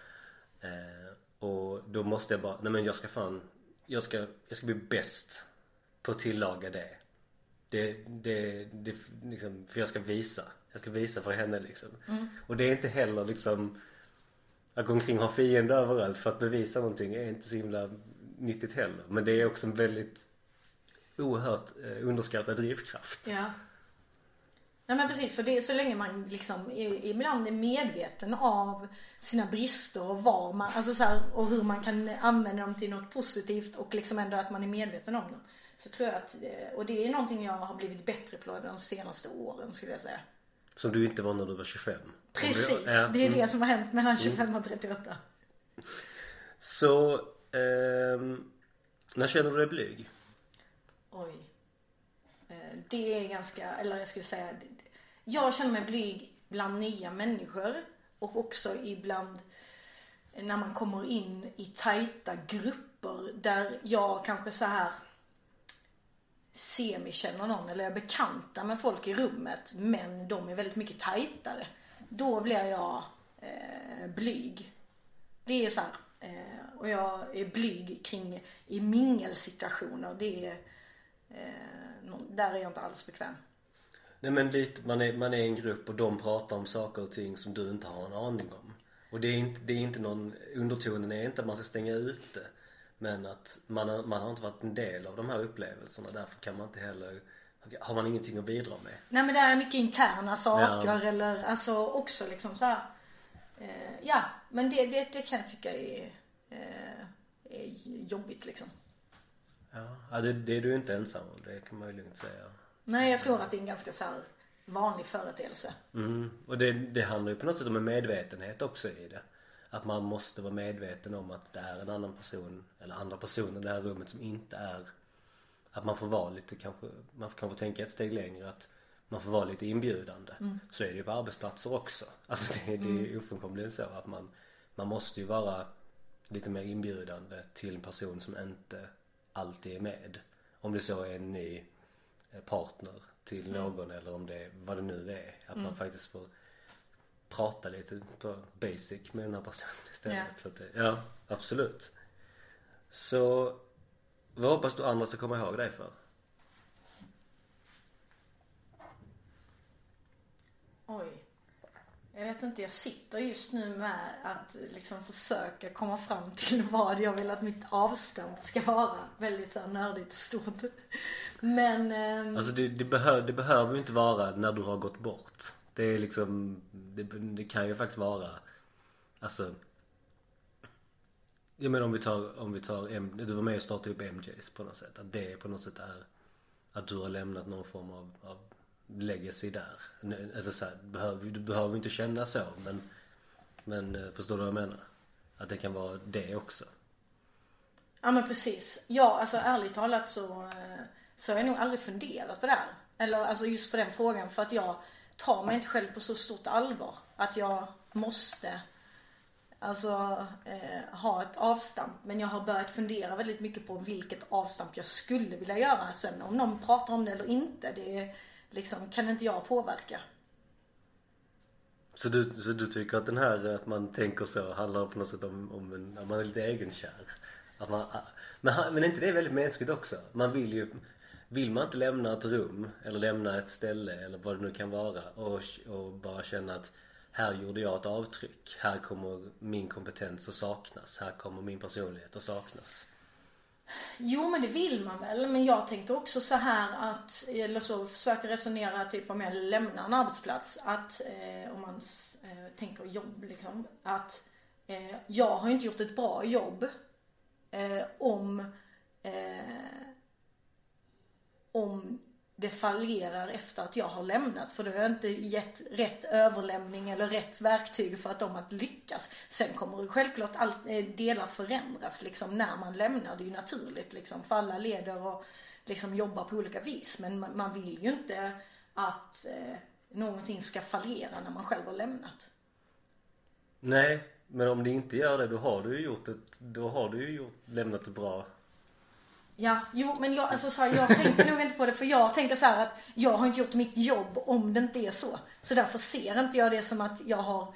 Eh, 0.60 1.12
och 1.38 1.82
då 1.88 2.02
måste 2.02 2.34
jag 2.34 2.40
bara, 2.40 2.58
nej 2.62 2.72
men 2.72 2.84
jag 2.84 2.94
ska 2.94 3.08
fan, 3.08 3.40
jag 3.86 4.02
ska, 4.02 4.26
jag 4.48 4.56
ska 4.56 4.66
bli 4.66 4.74
bäst 4.74 5.42
på 6.02 6.12
att 6.12 6.18
tillaga 6.18 6.70
det. 6.70 6.90
Det, 7.68 7.92
det, 8.08 8.64
det 8.72 8.94
liksom, 9.24 9.66
för 9.68 9.80
jag 9.80 9.88
ska 9.88 10.00
visa. 10.00 10.42
Jag 10.72 10.80
ska 10.80 10.90
visa 10.90 11.22
för 11.22 11.32
henne 11.32 11.60
liksom. 11.60 11.88
Och 12.46 12.56
det 12.56 12.64
är 12.64 12.72
inte 12.72 12.88
heller 12.88 13.24
liksom 13.24 13.80
att 14.74 14.86
gå 14.86 14.92
omkring 14.92 15.18
och 15.18 15.24
ha 15.26 15.32
fiender 15.32 15.74
överallt 15.76 16.18
för 16.18 16.30
att 16.30 16.38
bevisa 16.38 16.80
någonting 16.80 17.14
är 17.14 17.28
inte 17.28 17.48
så 17.48 17.54
himla 17.54 17.90
nyttigt 18.38 18.72
heller. 18.72 19.04
Men 19.08 19.24
det 19.24 19.40
är 19.40 19.46
också 19.46 19.66
en 19.66 19.74
väldigt 19.74 20.23
oerhört 21.18 21.70
eh, 21.84 22.08
underskattad 22.08 22.56
drivkraft. 22.56 23.26
Ja. 23.26 23.50
Nej 24.86 24.96
men 24.96 25.08
precis, 25.08 25.34
för 25.34 25.42
det 25.42 25.56
är 25.56 25.60
så 25.60 25.74
länge 25.74 25.94
man 25.94 26.28
liksom 26.28 26.70
ibland 27.02 27.46
är 27.46 27.52
medveten 27.52 28.34
av 28.34 28.88
sina 29.20 29.46
brister 29.46 30.02
och 30.02 30.22
var 30.22 30.52
man, 30.52 30.72
alltså 30.74 30.94
så 30.94 31.04
här, 31.04 31.22
och 31.34 31.46
hur 31.46 31.62
man 31.62 31.82
kan 31.82 32.08
använda 32.08 32.62
dem 32.62 32.74
till 32.74 32.90
något 32.90 33.10
positivt 33.10 33.76
och 33.76 33.94
liksom 33.94 34.18
ändå 34.18 34.36
att 34.36 34.50
man 34.50 34.62
är 34.62 34.66
medveten 34.66 35.14
om 35.14 35.22
dem. 35.22 35.40
Så 35.78 35.88
tror 35.88 36.08
jag 36.08 36.16
att, 36.16 36.34
eh, 36.34 36.74
och 36.76 36.86
det 36.86 37.06
är 37.06 37.10
någonting 37.10 37.44
jag 37.44 37.52
har 37.52 37.74
blivit 37.74 38.06
bättre 38.06 38.36
på 38.36 38.60
de 38.60 38.78
senaste 38.78 39.28
åren 39.28 39.72
skulle 39.72 39.92
jag 39.92 40.00
säga. 40.00 40.20
Som 40.76 40.92
du 40.92 41.04
inte 41.04 41.22
var 41.22 41.34
när 41.34 41.46
du 41.46 41.54
var 41.54 41.64
25. 41.64 41.94
Precis, 42.32 42.68
det 42.86 42.90
är 42.90 43.14
mm. 43.14 43.32
det 43.32 43.48
som 43.48 43.62
har 43.62 43.68
hänt 43.68 43.92
mellan 43.92 44.18
25 44.18 44.54
och 44.54 44.64
38. 44.64 45.16
Så, 46.60 47.14
ehm, 47.52 48.50
när 49.14 49.26
känner 49.26 49.50
du 49.50 49.56
dig 49.56 49.66
blyg? 49.66 50.10
Oj. 51.16 51.34
Eh, 52.48 52.78
det 52.88 53.14
är 53.14 53.28
ganska, 53.28 53.74
eller 53.74 53.96
jag 53.96 54.08
skulle 54.08 54.24
säga, 54.24 54.54
jag 55.24 55.54
känner 55.54 55.72
mig 55.72 55.84
blyg 55.84 56.32
bland 56.48 56.80
nya 56.80 57.10
människor 57.10 57.84
och 58.18 58.36
också 58.36 58.74
ibland 58.74 59.38
när 60.32 60.56
man 60.56 60.74
kommer 60.74 61.04
in 61.04 61.52
i 61.56 61.64
tajta 61.64 62.34
grupper 62.34 63.32
där 63.34 63.80
jag 63.82 64.24
kanske 64.24 64.50
så 64.50 64.64
här 64.64 64.92
semikänner 66.52 67.46
någon 67.46 67.68
eller 67.68 67.84
är 67.84 67.94
bekanta 67.94 68.64
med 68.64 68.80
folk 68.80 69.06
i 69.06 69.14
rummet 69.14 69.72
men 69.74 70.28
de 70.28 70.48
är 70.48 70.54
väldigt 70.54 70.76
mycket 70.76 70.98
tajtare. 70.98 71.66
Då 72.08 72.40
blir 72.40 72.64
jag 72.64 73.04
eh, 73.40 74.10
blyg. 74.14 74.72
Det 75.44 75.66
är 75.66 75.70
så 75.70 75.80
här, 75.80 75.90
eh, 76.20 76.78
och 76.78 76.88
jag 76.88 77.36
är 77.36 77.44
blyg 77.44 78.04
kring 78.04 78.42
i 78.66 78.80
mingelsituationer. 78.80 80.14
Det 80.18 80.46
är, 80.46 80.52
eh, 80.52 80.58
där 82.28 82.50
är 82.50 82.58
jag 82.58 82.70
inte 82.70 82.80
alls 82.80 83.06
bekväm. 83.06 83.34
Nej 84.20 84.32
men 84.32 84.50
lite, 84.50 84.86
man 84.86 85.00
är, 85.00 85.12
man 85.12 85.34
är 85.34 85.38
en 85.38 85.54
grupp 85.54 85.88
och 85.88 85.94
de 85.94 86.18
pratar 86.18 86.56
om 86.56 86.66
saker 86.66 87.02
och 87.02 87.12
ting 87.12 87.36
som 87.36 87.54
du 87.54 87.70
inte 87.70 87.86
har 87.86 88.06
en 88.06 88.12
aning 88.12 88.52
om. 88.52 88.74
Och 89.12 89.20
det 89.20 89.28
är 89.28 89.36
inte, 89.36 89.60
det 89.60 89.72
är 89.72 89.76
inte 89.76 89.98
någon, 89.98 90.34
undertonen 90.54 91.12
är 91.12 91.24
inte 91.24 91.40
att 91.40 91.46
man 91.46 91.56
ska 91.56 91.64
stänga 91.64 91.92
ute. 91.92 92.40
Men 92.98 93.26
att 93.26 93.58
man 93.66 93.88
har, 93.88 94.02
man 94.02 94.22
har 94.22 94.30
inte 94.30 94.42
varit 94.42 94.62
en 94.62 94.74
del 94.74 95.06
av 95.06 95.16
de 95.16 95.28
här 95.28 95.38
upplevelserna. 95.38 96.10
Därför 96.10 96.34
kan 96.34 96.56
man 96.56 96.66
inte 96.66 96.80
heller, 96.80 97.20
har 97.80 97.94
man 97.94 98.06
ingenting 98.06 98.38
att 98.38 98.44
bidra 98.44 98.74
med. 98.84 98.94
Nej 99.08 99.22
men 99.22 99.34
det 99.34 99.40
är 99.40 99.56
mycket 99.56 99.74
interna 99.74 100.36
saker 100.36 100.86
Ja. 100.86 101.02
eller 101.02 101.42
alltså 101.42 101.86
också 101.86 102.24
liksom 102.30 102.54
så 102.54 102.64
här. 102.64 102.90
Eh, 103.58 104.00
ja, 104.02 104.24
men 104.48 104.70
det, 104.70 104.86
det, 104.86 105.08
det 105.12 105.22
kan 105.22 105.38
jag 105.38 105.48
tycka 105.48 105.72
är, 105.72 106.12
eh, 106.50 107.00
är 107.44 107.66
jobbigt 108.08 108.44
liksom. 108.44 108.70
Ja, 109.74 109.96
ja 110.10 110.20
det, 110.20 110.32
det 110.32 110.56
är 110.56 110.60
du 110.60 110.74
inte 110.74 110.94
ensam 110.94 111.22
om, 111.34 111.42
det 111.44 111.60
kan 111.68 111.78
man 111.78 111.88
ju 111.88 111.96
lugnt 111.96 112.16
säga. 112.16 112.44
Nej, 112.84 113.10
jag 113.10 113.20
tror 113.20 113.40
att 113.40 113.50
det 113.50 113.56
är 113.56 113.60
en 113.60 113.66
ganska 113.66 113.92
så 113.92 114.04
här 114.04 114.22
vanlig 114.64 115.06
företeelse. 115.06 115.74
Mm. 115.94 116.30
Och 116.46 116.58
det, 116.58 116.72
det 116.72 117.02
handlar 117.02 117.32
ju 117.32 117.38
på 117.38 117.46
något 117.46 117.58
sätt 117.58 117.66
om 117.66 117.76
en 117.76 117.84
medvetenhet 117.84 118.62
också 118.62 118.88
i 118.88 119.08
det. 119.08 119.22
Att 119.70 119.84
man 119.84 120.04
måste 120.04 120.42
vara 120.42 120.52
medveten 120.52 121.14
om 121.14 121.30
att 121.30 121.52
det 121.52 121.60
är 121.60 121.80
en 121.80 121.90
annan 121.90 122.12
person, 122.12 122.64
eller 122.80 122.94
andra 122.94 123.16
personer 123.16 123.60
i 123.60 123.62
det 123.62 123.70
här 123.70 123.80
rummet 123.80 124.08
som 124.08 124.20
inte 124.20 124.56
är 124.56 124.88
att 125.74 125.84
man 125.84 125.96
får 125.96 126.06
vara 126.06 126.30
lite 126.30 126.56
kanske, 126.56 126.86
man 127.16 127.30
får 127.30 127.38
kanske 127.38 127.58
tänka 127.58 127.82
ett 127.82 127.90
steg 127.90 128.12
längre 128.12 128.48
att 128.48 128.68
man 129.08 129.20
får 129.20 129.30
vara 129.30 129.44
lite 129.44 129.66
inbjudande. 129.66 130.32
Så 130.70 130.84
är 130.84 130.88
det 130.88 130.94
ju 130.94 131.02
på 131.02 131.12
arbetsplatser 131.12 131.72
också. 131.72 132.04
Alltså 132.26 132.54
det, 132.66 132.76
det 132.76 132.88
är 132.88 133.06
ju 133.06 133.18
ofrånkomligen 133.18 133.70
så 133.70 133.82
att 133.82 134.06
man, 134.06 134.30
man 134.74 134.86
måste 134.86 135.20
ju 135.20 135.26
vara 135.26 135.66
lite 136.28 136.50
mer 136.50 136.62
inbjudande 136.62 137.42
till 137.54 137.74
en 137.74 137.80
person 137.80 138.20
som 138.20 138.38
inte 138.38 138.88
alltid 139.34 139.76
är 139.76 139.80
med. 139.80 140.20
Om 140.60 140.72
det 140.72 140.80
så 140.80 141.02
är 141.02 141.16
en 141.16 141.32
ny 141.32 141.64
eh, 142.32 142.40
partner 142.40 143.02
till 143.24 143.52
någon 143.52 143.90
eller 143.90 144.14
om 144.14 144.26
det 144.26 144.44
är 144.44 144.50
vad 144.64 144.76
det 144.76 144.82
nu 144.82 145.12
är. 145.12 145.34
Att 145.46 145.56
man 145.56 145.76
faktiskt 145.76 146.06
får 146.06 146.28
prata 147.28 147.68
lite 147.68 148.00
på 148.18 148.42
basic 148.60 149.12
med 149.12 149.24
den 149.24 149.34
här 149.34 149.40
personen 149.40 149.74
istället. 149.92 150.18
Ja. 150.18 150.34
För 150.36 150.48
att 150.48 150.56
det, 150.56 150.70
ja, 150.74 151.02
absolut. 151.28 151.92
Så 152.90 153.56
vad 154.34 154.50
hoppas 154.50 154.76
du 154.76 154.84
andra 154.84 155.06
ska 155.06 155.16
komma 155.16 155.38
ihåg 155.38 155.56
dig 155.56 155.70
för? 155.70 155.90
Oj. 160.86 161.23
Jag 162.16 162.24
vet 162.24 162.42
inte, 162.42 162.62
jag 162.62 162.70
sitter 162.70 163.18
just 163.18 163.52
nu 163.52 163.76
med 163.76 164.14
att 164.24 164.56
liksom 164.74 165.04
försöka 165.04 165.70
komma 165.70 165.98
fram 165.98 166.30
till 166.36 166.62
vad 166.70 167.00
jag 167.00 167.12
vill 167.12 167.30
att 167.30 167.42
mitt 167.42 167.64
avstamp 167.70 168.44
ska 168.44 168.62
vara. 168.62 168.98
Väldigt 169.18 169.52
så 169.52 169.58
här 169.60 169.68
nördigt 169.68 170.12
och 170.12 170.18
stort. 170.18 170.62
Men... 171.40 171.92
ehm, 171.92 172.36
Alltså 172.36 172.52
det, 172.52 172.68
det, 172.68 172.84
behö, 172.84 173.20
det 173.20 173.32
behöver 173.32 173.72
ju 173.72 173.78
inte 173.78 173.92
vara 173.92 174.36
när 174.36 174.52
du 174.52 174.62
har 174.62 174.76
gått 174.76 174.98
bort. 174.98 175.42
Det 175.74 175.84
är 175.84 175.98
liksom, 175.98 176.62
det, 176.72 177.02
det 177.02 177.44
kan 177.44 177.66
ju 177.68 177.76
faktiskt 177.76 177.98
vara, 177.98 178.30
alltså 179.20 179.54
Jag 181.56 181.70
menar 181.70 181.84
om 181.86 181.92
vi 181.92 181.98
tar, 181.98 182.38
om 182.40 182.52
vi 182.52 182.60
tar, 182.60 182.88
M, 182.88 183.10
du 183.14 183.34
var 183.34 183.42
med 183.42 183.56
och 183.56 183.62
startade 183.62 183.90
upp 183.90 184.14
MJs 184.14 184.50
på 184.50 184.64
något 184.64 184.76
sätt. 184.76 184.98
Att 184.98 185.12
det 185.12 185.36
på 185.40 185.48
något 185.48 185.62
sätt 185.62 185.78
är 185.78 186.04
att 186.72 186.86
du 186.86 186.96
har 186.96 187.08
lämnat 187.08 187.46
någon 187.46 187.64
form 187.64 187.90
av, 187.90 188.10
av 188.22 188.38
lägger 188.86 189.32
sig 189.32 189.50
där. 189.50 189.80
Alltså 190.36 190.52
så 190.52 190.64
här, 190.64 190.78
du, 190.82 190.88
behöver, 190.88 191.24
du 191.24 191.40
behöver 191.40 191.76
inte 191.76 191.88
känna 191.88 192.26
så 192.26 192.42
men, 192.64 192.82
men 193.64 193.96
eh, 193.96 194.10
förstår 194.12 194.36
du 194.36 194.38
vad 194.38 194.46
jag 194.46 194.68
menar? 194.68 194.84
Att 195.38 195.48
det 195.48 195.56
kan 195.56 195.72
vara 195.72 195.98
det 196.04 196.36
också. 196.36 196.64
Ja 198.00 198.10
men 198.10 198.28
precis. 198.28 198.84
Ja 198.86 199.20
alltså 199.20 199.36
ärligt 199.36 199.74
talat 199.74 200.08
så, 200.08 200.42
eh, 200.42 200.84
så 201.16 201.32
har 201.32 201.38
jag 201.38 201.46
nog 201.46 201.56
aldrig 201.56 201.80
funderat 201.80 202.40
på 202.40 202.46
det 202.46 202.52
här. 202.52 202.68
Eller 202.98 203.18
alltså 203.18 203.46
just 203.46 203.70
på 203.70 203.76
den 203.76 203.92
frågan 203.92 204.30
för 204.30 204.42
att 204.42 204.52
jag 204.52 204.76
tar 205.16 205.44
mig 205.44 205.54
inte 205.54 205.66
själv 205.66 205.94
på 205.94 206.00
så 206.00 206.14
stort 206.14 206.46
allvar. 206.46 206.94
Att 207.16 207.36
jag 207.36 207.66
måste 207.92 208.60
alltså 209.58 210.26
eh, 210.44 210.98
ha 210.98 211.22
ett 211.22 211.36
avstamp. 211.36 211.92
Men 212.02 212.20
jag 212.20 212.28
har 212.28 212.40
börjat 212.40 212.70
fundera 212.70 213.16
väldigt 213.16 213.40
mycket 213.40 213.66
på 213.66 213.78
vilket 213.78 214.26
avstamp 214.28 214.76
jag 214.76 214.86
skulle 214.86 215.36
vilja 215.36 215.58
göra. 215.58 215.92
Sen 215.92 216.22
om 216.22 216.36
någon 216.36 216.58
pratar 216.58 216.94
om 216.94 217.04
det 217.04 217.12
eller 217.12 217.30
inte, 217.30 217.72
det 217.72 218.14
liksom, 218.54 218.90
kan 218.90 219.08
inte 219.08 219.24
jag 219.24 219.48
påverka. 219.48 220.00
Så 221.94 222.08
du, 222.08 222.30
så 222.30 222.52
du 222.52 222.66
tycker 222.66 222.96
att 222.96 223.06
den 223.06 223.16
här 223.16 223.54
att 223.54 223.66
man 223.66 223.92
tänker 223.92 224.24
så 224.24 224.52
handlar 224.52 224.86
på 224.86 224.98
något 224.98 225.08
sätt 225.08 225.24
om, 225.24 225.52
om 225.52 225.72
en, 225.72 225.98
att 225.98 226.06
man 226.06 226.20
är 226.20 226.24
lite 226.24 226.44
egenkär? 226.44 226.94
Att 227.58 227.70
man, 227.70 227.80
ah, 227.80 228.08
men, 228.40 228.74
men 228.74 228.84
är 228.84 228.88
inte 228.88 229.00
det 229.00 229.12
väldigt 229.12 229.34
mänskligt 229.34 229.70
också? 229.70 229.96
Man 230.12 230.32
vill 230.32 230.52
ju 230.52 230.70
Vill 231.28 231.50
man 231.50 231.64
inte 231.64 231.76
lämna 231.76 232.12
ett 232.12 232.24
rum 232.24 232.68
eller 232.84 232.98
lämna 232.98 233.38
ett 233.38 233.48
ställe 233.48 234.04
eller 234.04 234.18
vad 234.18 234.36
det 234.36 234.42
nu 234.42 234.50
kan 234.50 234.70
vara 234.70 235.02
och, 235.10 235.42
och 235.68 235.92
bara 235.92 236.22
känna 236.22 236.54
att 236.54 236.72
här 237.12 237.34
gjorde 237.34 237.60
jag 237.60 237.80
ett 237.80 237.86
avtryck. 237.86 238.56
Här 238.58 238.78
kommer 238.78 239.30
min 239.38 239.68
kompetens 239.68 240.28
att 240.28 240.34
saknas. 240.34 240.98
Här 240.98 241.10
kommer 241.10 241.42
min 241.42 241.58
personlighet 241.58 242.16
att 242.16 242.22
saknas. 242.22 242.86
Jo 243.98 244.30
men 244.30 244.42
det 244.42 244.48
vill 244.48 244.84
man 244.84 245.00
väl. 245.00 245.26
Men 245.26 245.44
jag 245.44 245.68
tänkte 245.68 245.92
också 245.92 246.20
så 246.20 246.34
här 246.34 246.90
att, 246.90 247.24
eller 247.28 247.60
så 247.60 247.86
försöker 247.86 248.28
resonera 248.28 248.84
typ 248.84 249.10
om 249.10 249.20
jag 249.20 249.34
lämnar 249.34 249.84
en 249.84 249.94
arbetsplats. 249.94 250.58
Att 250.64 251.00
eh, 251.00 251.54
om 251.54 251.60
man 251.60 251.80
eh, 252.22 252.52
tänker 252.58 252.84
jobb 252.84 253.24
liksom. 253.24 253.66
Att 253.82 254.22
eh, 254.66 254.96
jag 255.06 255.36
har 255.36 255.50
inte 255.50 255.66
gjort 255.66 255.80
ett 255.80 255.96
bra 255.96 256.24
jobb 256.24 256.66
eh, 257.50 257.82
om 257.98 258.52
eh, 259.02 259.84
om 261.52 261.98
det 262.36 262.48
fallerar 262.48 263.28
efter 263.28 263.62
att 263.62 263.76
jag 263.76 263.88
har 263.88 264.02
lämnat. 264.02 264.52
För 264.52 264.64
då 264.64 264.70
har 264.70 264.76
jag 264.76 264.90
inte 264.90 265.08
gett 265.08 265.60
rätt 265.70 266.04
överlämning 266.04 266.90
eller 266.90 267.08
rätt 267.08 267.40
verktyg 267.40 267.98
för 267.98 268.10
att 268.10 268.20
de 268.20 268.36
att 268.36 268.52
lyckas. 268.52 269.10
Sen 269.28 269.54
kommer 269.54 269.82
ju 269.82 269.88
självklart 269.88 270.36
allt, 270.36 270.66
eh, 270.66 270.84
delar 270.84 271.26
förändras 271.26 272.02
liksom 272.02 272.38
när 272.38 272.56
man 272.56 272.72
lämnar. 272.72 273.16
Det 273.16 273.24
är 273.24 273.26
ju 273.26 273.32
naturligt 273.32 273.92
liksom. 273.92 274.22
För 274.22 274.34
alla 274.34 274.58
leder 274.58 275.06
och 275.06 275.24
liksom 275.64 275.94
jobbar 275.94 276.24
på 276.24 276.36
olika 276.36 276.60
vis. 276.60 276.98
Men 276.98 277.18
man, 277.18 277.36
man 277.36 277.52
vill 277.52 277.82
ju 277.82 277.92
inte 277.92 278.32
att 278.74 279.26
eh, 279.26 279.56
någonting 279.88 280.42
ska 280.42 280.60
fallera 280.60 281.20
när 281.20 281.30
man 281.30 281.44
själv 281.44 281.66
har 281.66 281.72
lämnat. 281.72 282.28
Nej, 283.60 284.08
men 284.26 284.48
om 284.48 284.64
det 284.64 284.70
inte 284.70 284.96
gör 284.96 285.18
det 285.18 285.26
då 285.26 285.38
har 285.38 285.62
du 285.62 285.78
ju 285.78 285.84
gjort 285.84 286.08
ett, 286.08 286.38
då 286.38 286.68
har 286.68 286.88
du 286.88 287.08
ju 287.08 287.16
gjort, 287.16 287.38
lämnat 287.44 287.82
ett 287.82 287.94
bra 287.94 288.26
Ja, 289.36 289.60
jo 289.72 289.96
men 290.00 290.14
jag, 290.14 290.32
alltså 290.32 290.50
så 290.50 290.62
här, 290.62 290.74
jag 290.74 290.88
tänker 290.88 291.24
nog 291.24 291.40
inte 291.40 291.56
på 291.56 291.66
det 291.66 291.72
för 291.72 291.84
jag 291.84 292.14
tänker 292.14 292.36
så 292.36 292.46
här 292.46 292.66
att 292.66 292.72
jag 292.94 293.10
har 293.10 293.26
inte 293.26 293.40
gjort 293.40 293.54
mitt 293.54 293.76
jobb 293.76 294.18
om 294.26 294.54
det 294.54 294.60
inte 294.60 294.78
är 294.78 294.90
så. 294.90 295.18
Så 295.40 295.54
därför 295.54 295.78
ser 295.78 296.20
inte 296.20 296.38
jag 296.38 296.52
det 296.52 296.62
som 296.62 296.80
att 296.80 297.00
jag 297.06 297.16
har 297.16 297.54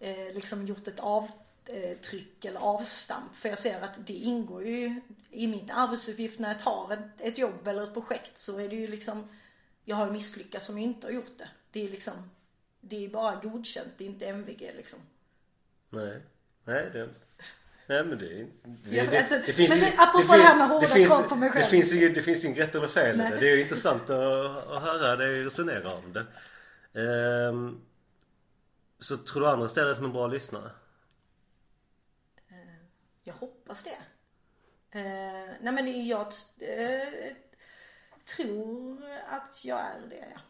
eh, 0.00 0.34
liksom 0.34 0.66
gjort 0.66 0.88
ett 0.88 1.00
avtryck 1.00 2.44
eller 2.44 2.60
avstamp. 2.60 3.36
För 3.36 3.48
jag 3.48 3.58
ser 3.58 3.82
att 3.82 4.06
det 4.06 4.12
ingår 4.12 4.66
ju 4.66 5.00
i 5.30 5.46
min 5.46 5.70
arbetsuppgift 5.70 6.38
när 6.38 6.48
jag 6.48 6.60
tar 6.60 6.92
ett, 6.92 7.20
ett 7.20 7.38
jobb 7.38 7.68
eller 7.68 7.82
ett 7.82 7.94
projekt 7.94 8.38
så 8.38 8.60
är 8.60 8.68
det 8.68 8.76
ju 8.76 8.86
liksom, 8.86 9.28
jag 9.84 9.96
har 9.96 10.06
ju 10.06 10.12
misslyckats 10.12 10.66
som 10.66 10.78
jag 10.78 10.84
inte 10.84 11.06
har 11.06 11.12
gjort 11.12 11.38
det. 11.38 11.48
Det 11.70 11.84
är 11.84 11.88
liksom, 11.88 12.30
det 12.80 13.04
är 13.04 13.08
bara 13.08 13.36
godkänt, 13.36 13.92
det 13.96 14.04
är 14.04 14.08
inte 14.08 14.26
MVG 14.26 14.60
liksom. 14.76 14.98
Nej, 15.90 16.20
nej 16.64 16.90
det 16.92 17.08
Nej 17.90 18.04
men 18.04 18.18
det, 18.18 18.46
det, 18.64 18.96
Jag 18.96 19.06
det, 19.06 19.10
vet 19.10 19.46
det, 19.46 19.52
finns 19.52 19.68
Men 19.70 19.78
ju, 19.78 19.84
det- 19.84 19.94
apropå 19.98 20.32
det 20.36 20.42
här 20.42 20.56
med 20.56 20.68
hårda 20.68 20.86
finns- 20.86 21.08
krav 21.08 21.22
på 21.22 21.36
mig 21.36 21.50
själv. 21.50 21.64
Det 21.64 21.70
finns 21.70 21.92
ju, 21.92 22.08
det 22.12 22.22
finns 22.22 22.44
ju 22.44 22.48
inget 22.48 22.58
rätt 22.60 22.74
eller 22.74 22.88
fel 22.88 23.16
Nej. 23.16 23.30
det. 23.30 23.36
Det 23.36 23.50
är 23.50 23.56
ju 23.56 23.62
intressant 23.62 24.02
att, 24.10 24.66
att 24.68 24.82
höra 24.82 25.16
dig 25.16 25.44
resonera 25.44 25.94
om 25.94 26.12
det. 26.12 26.26
Ehm, 27.02 27.80
så 29.00 29.16
tror 29.16 29.40
du 29.40 29.48
andra 29.48 29.68
dig 29.84 29.94
som 29.94 30.04
en 30.04 30.12
bra 30.12 30.26
lyssnare? 30.26 30.70
Jag 33.24 33.34
hoppas 33.34 33.82
det. 33.84 33.90
Eh, 34.98 35.54
nej 35.60 35.72
men 35.72 35.84
det- 35.84 35.90
jag 35.90 36.26
eh, 36.58 37.32
tror 38.36 39.04
att 39.28 39.64
jag 39.64 39.78
är 39.80 40.00
det 40.10 40.16
ja. 40.34 40.40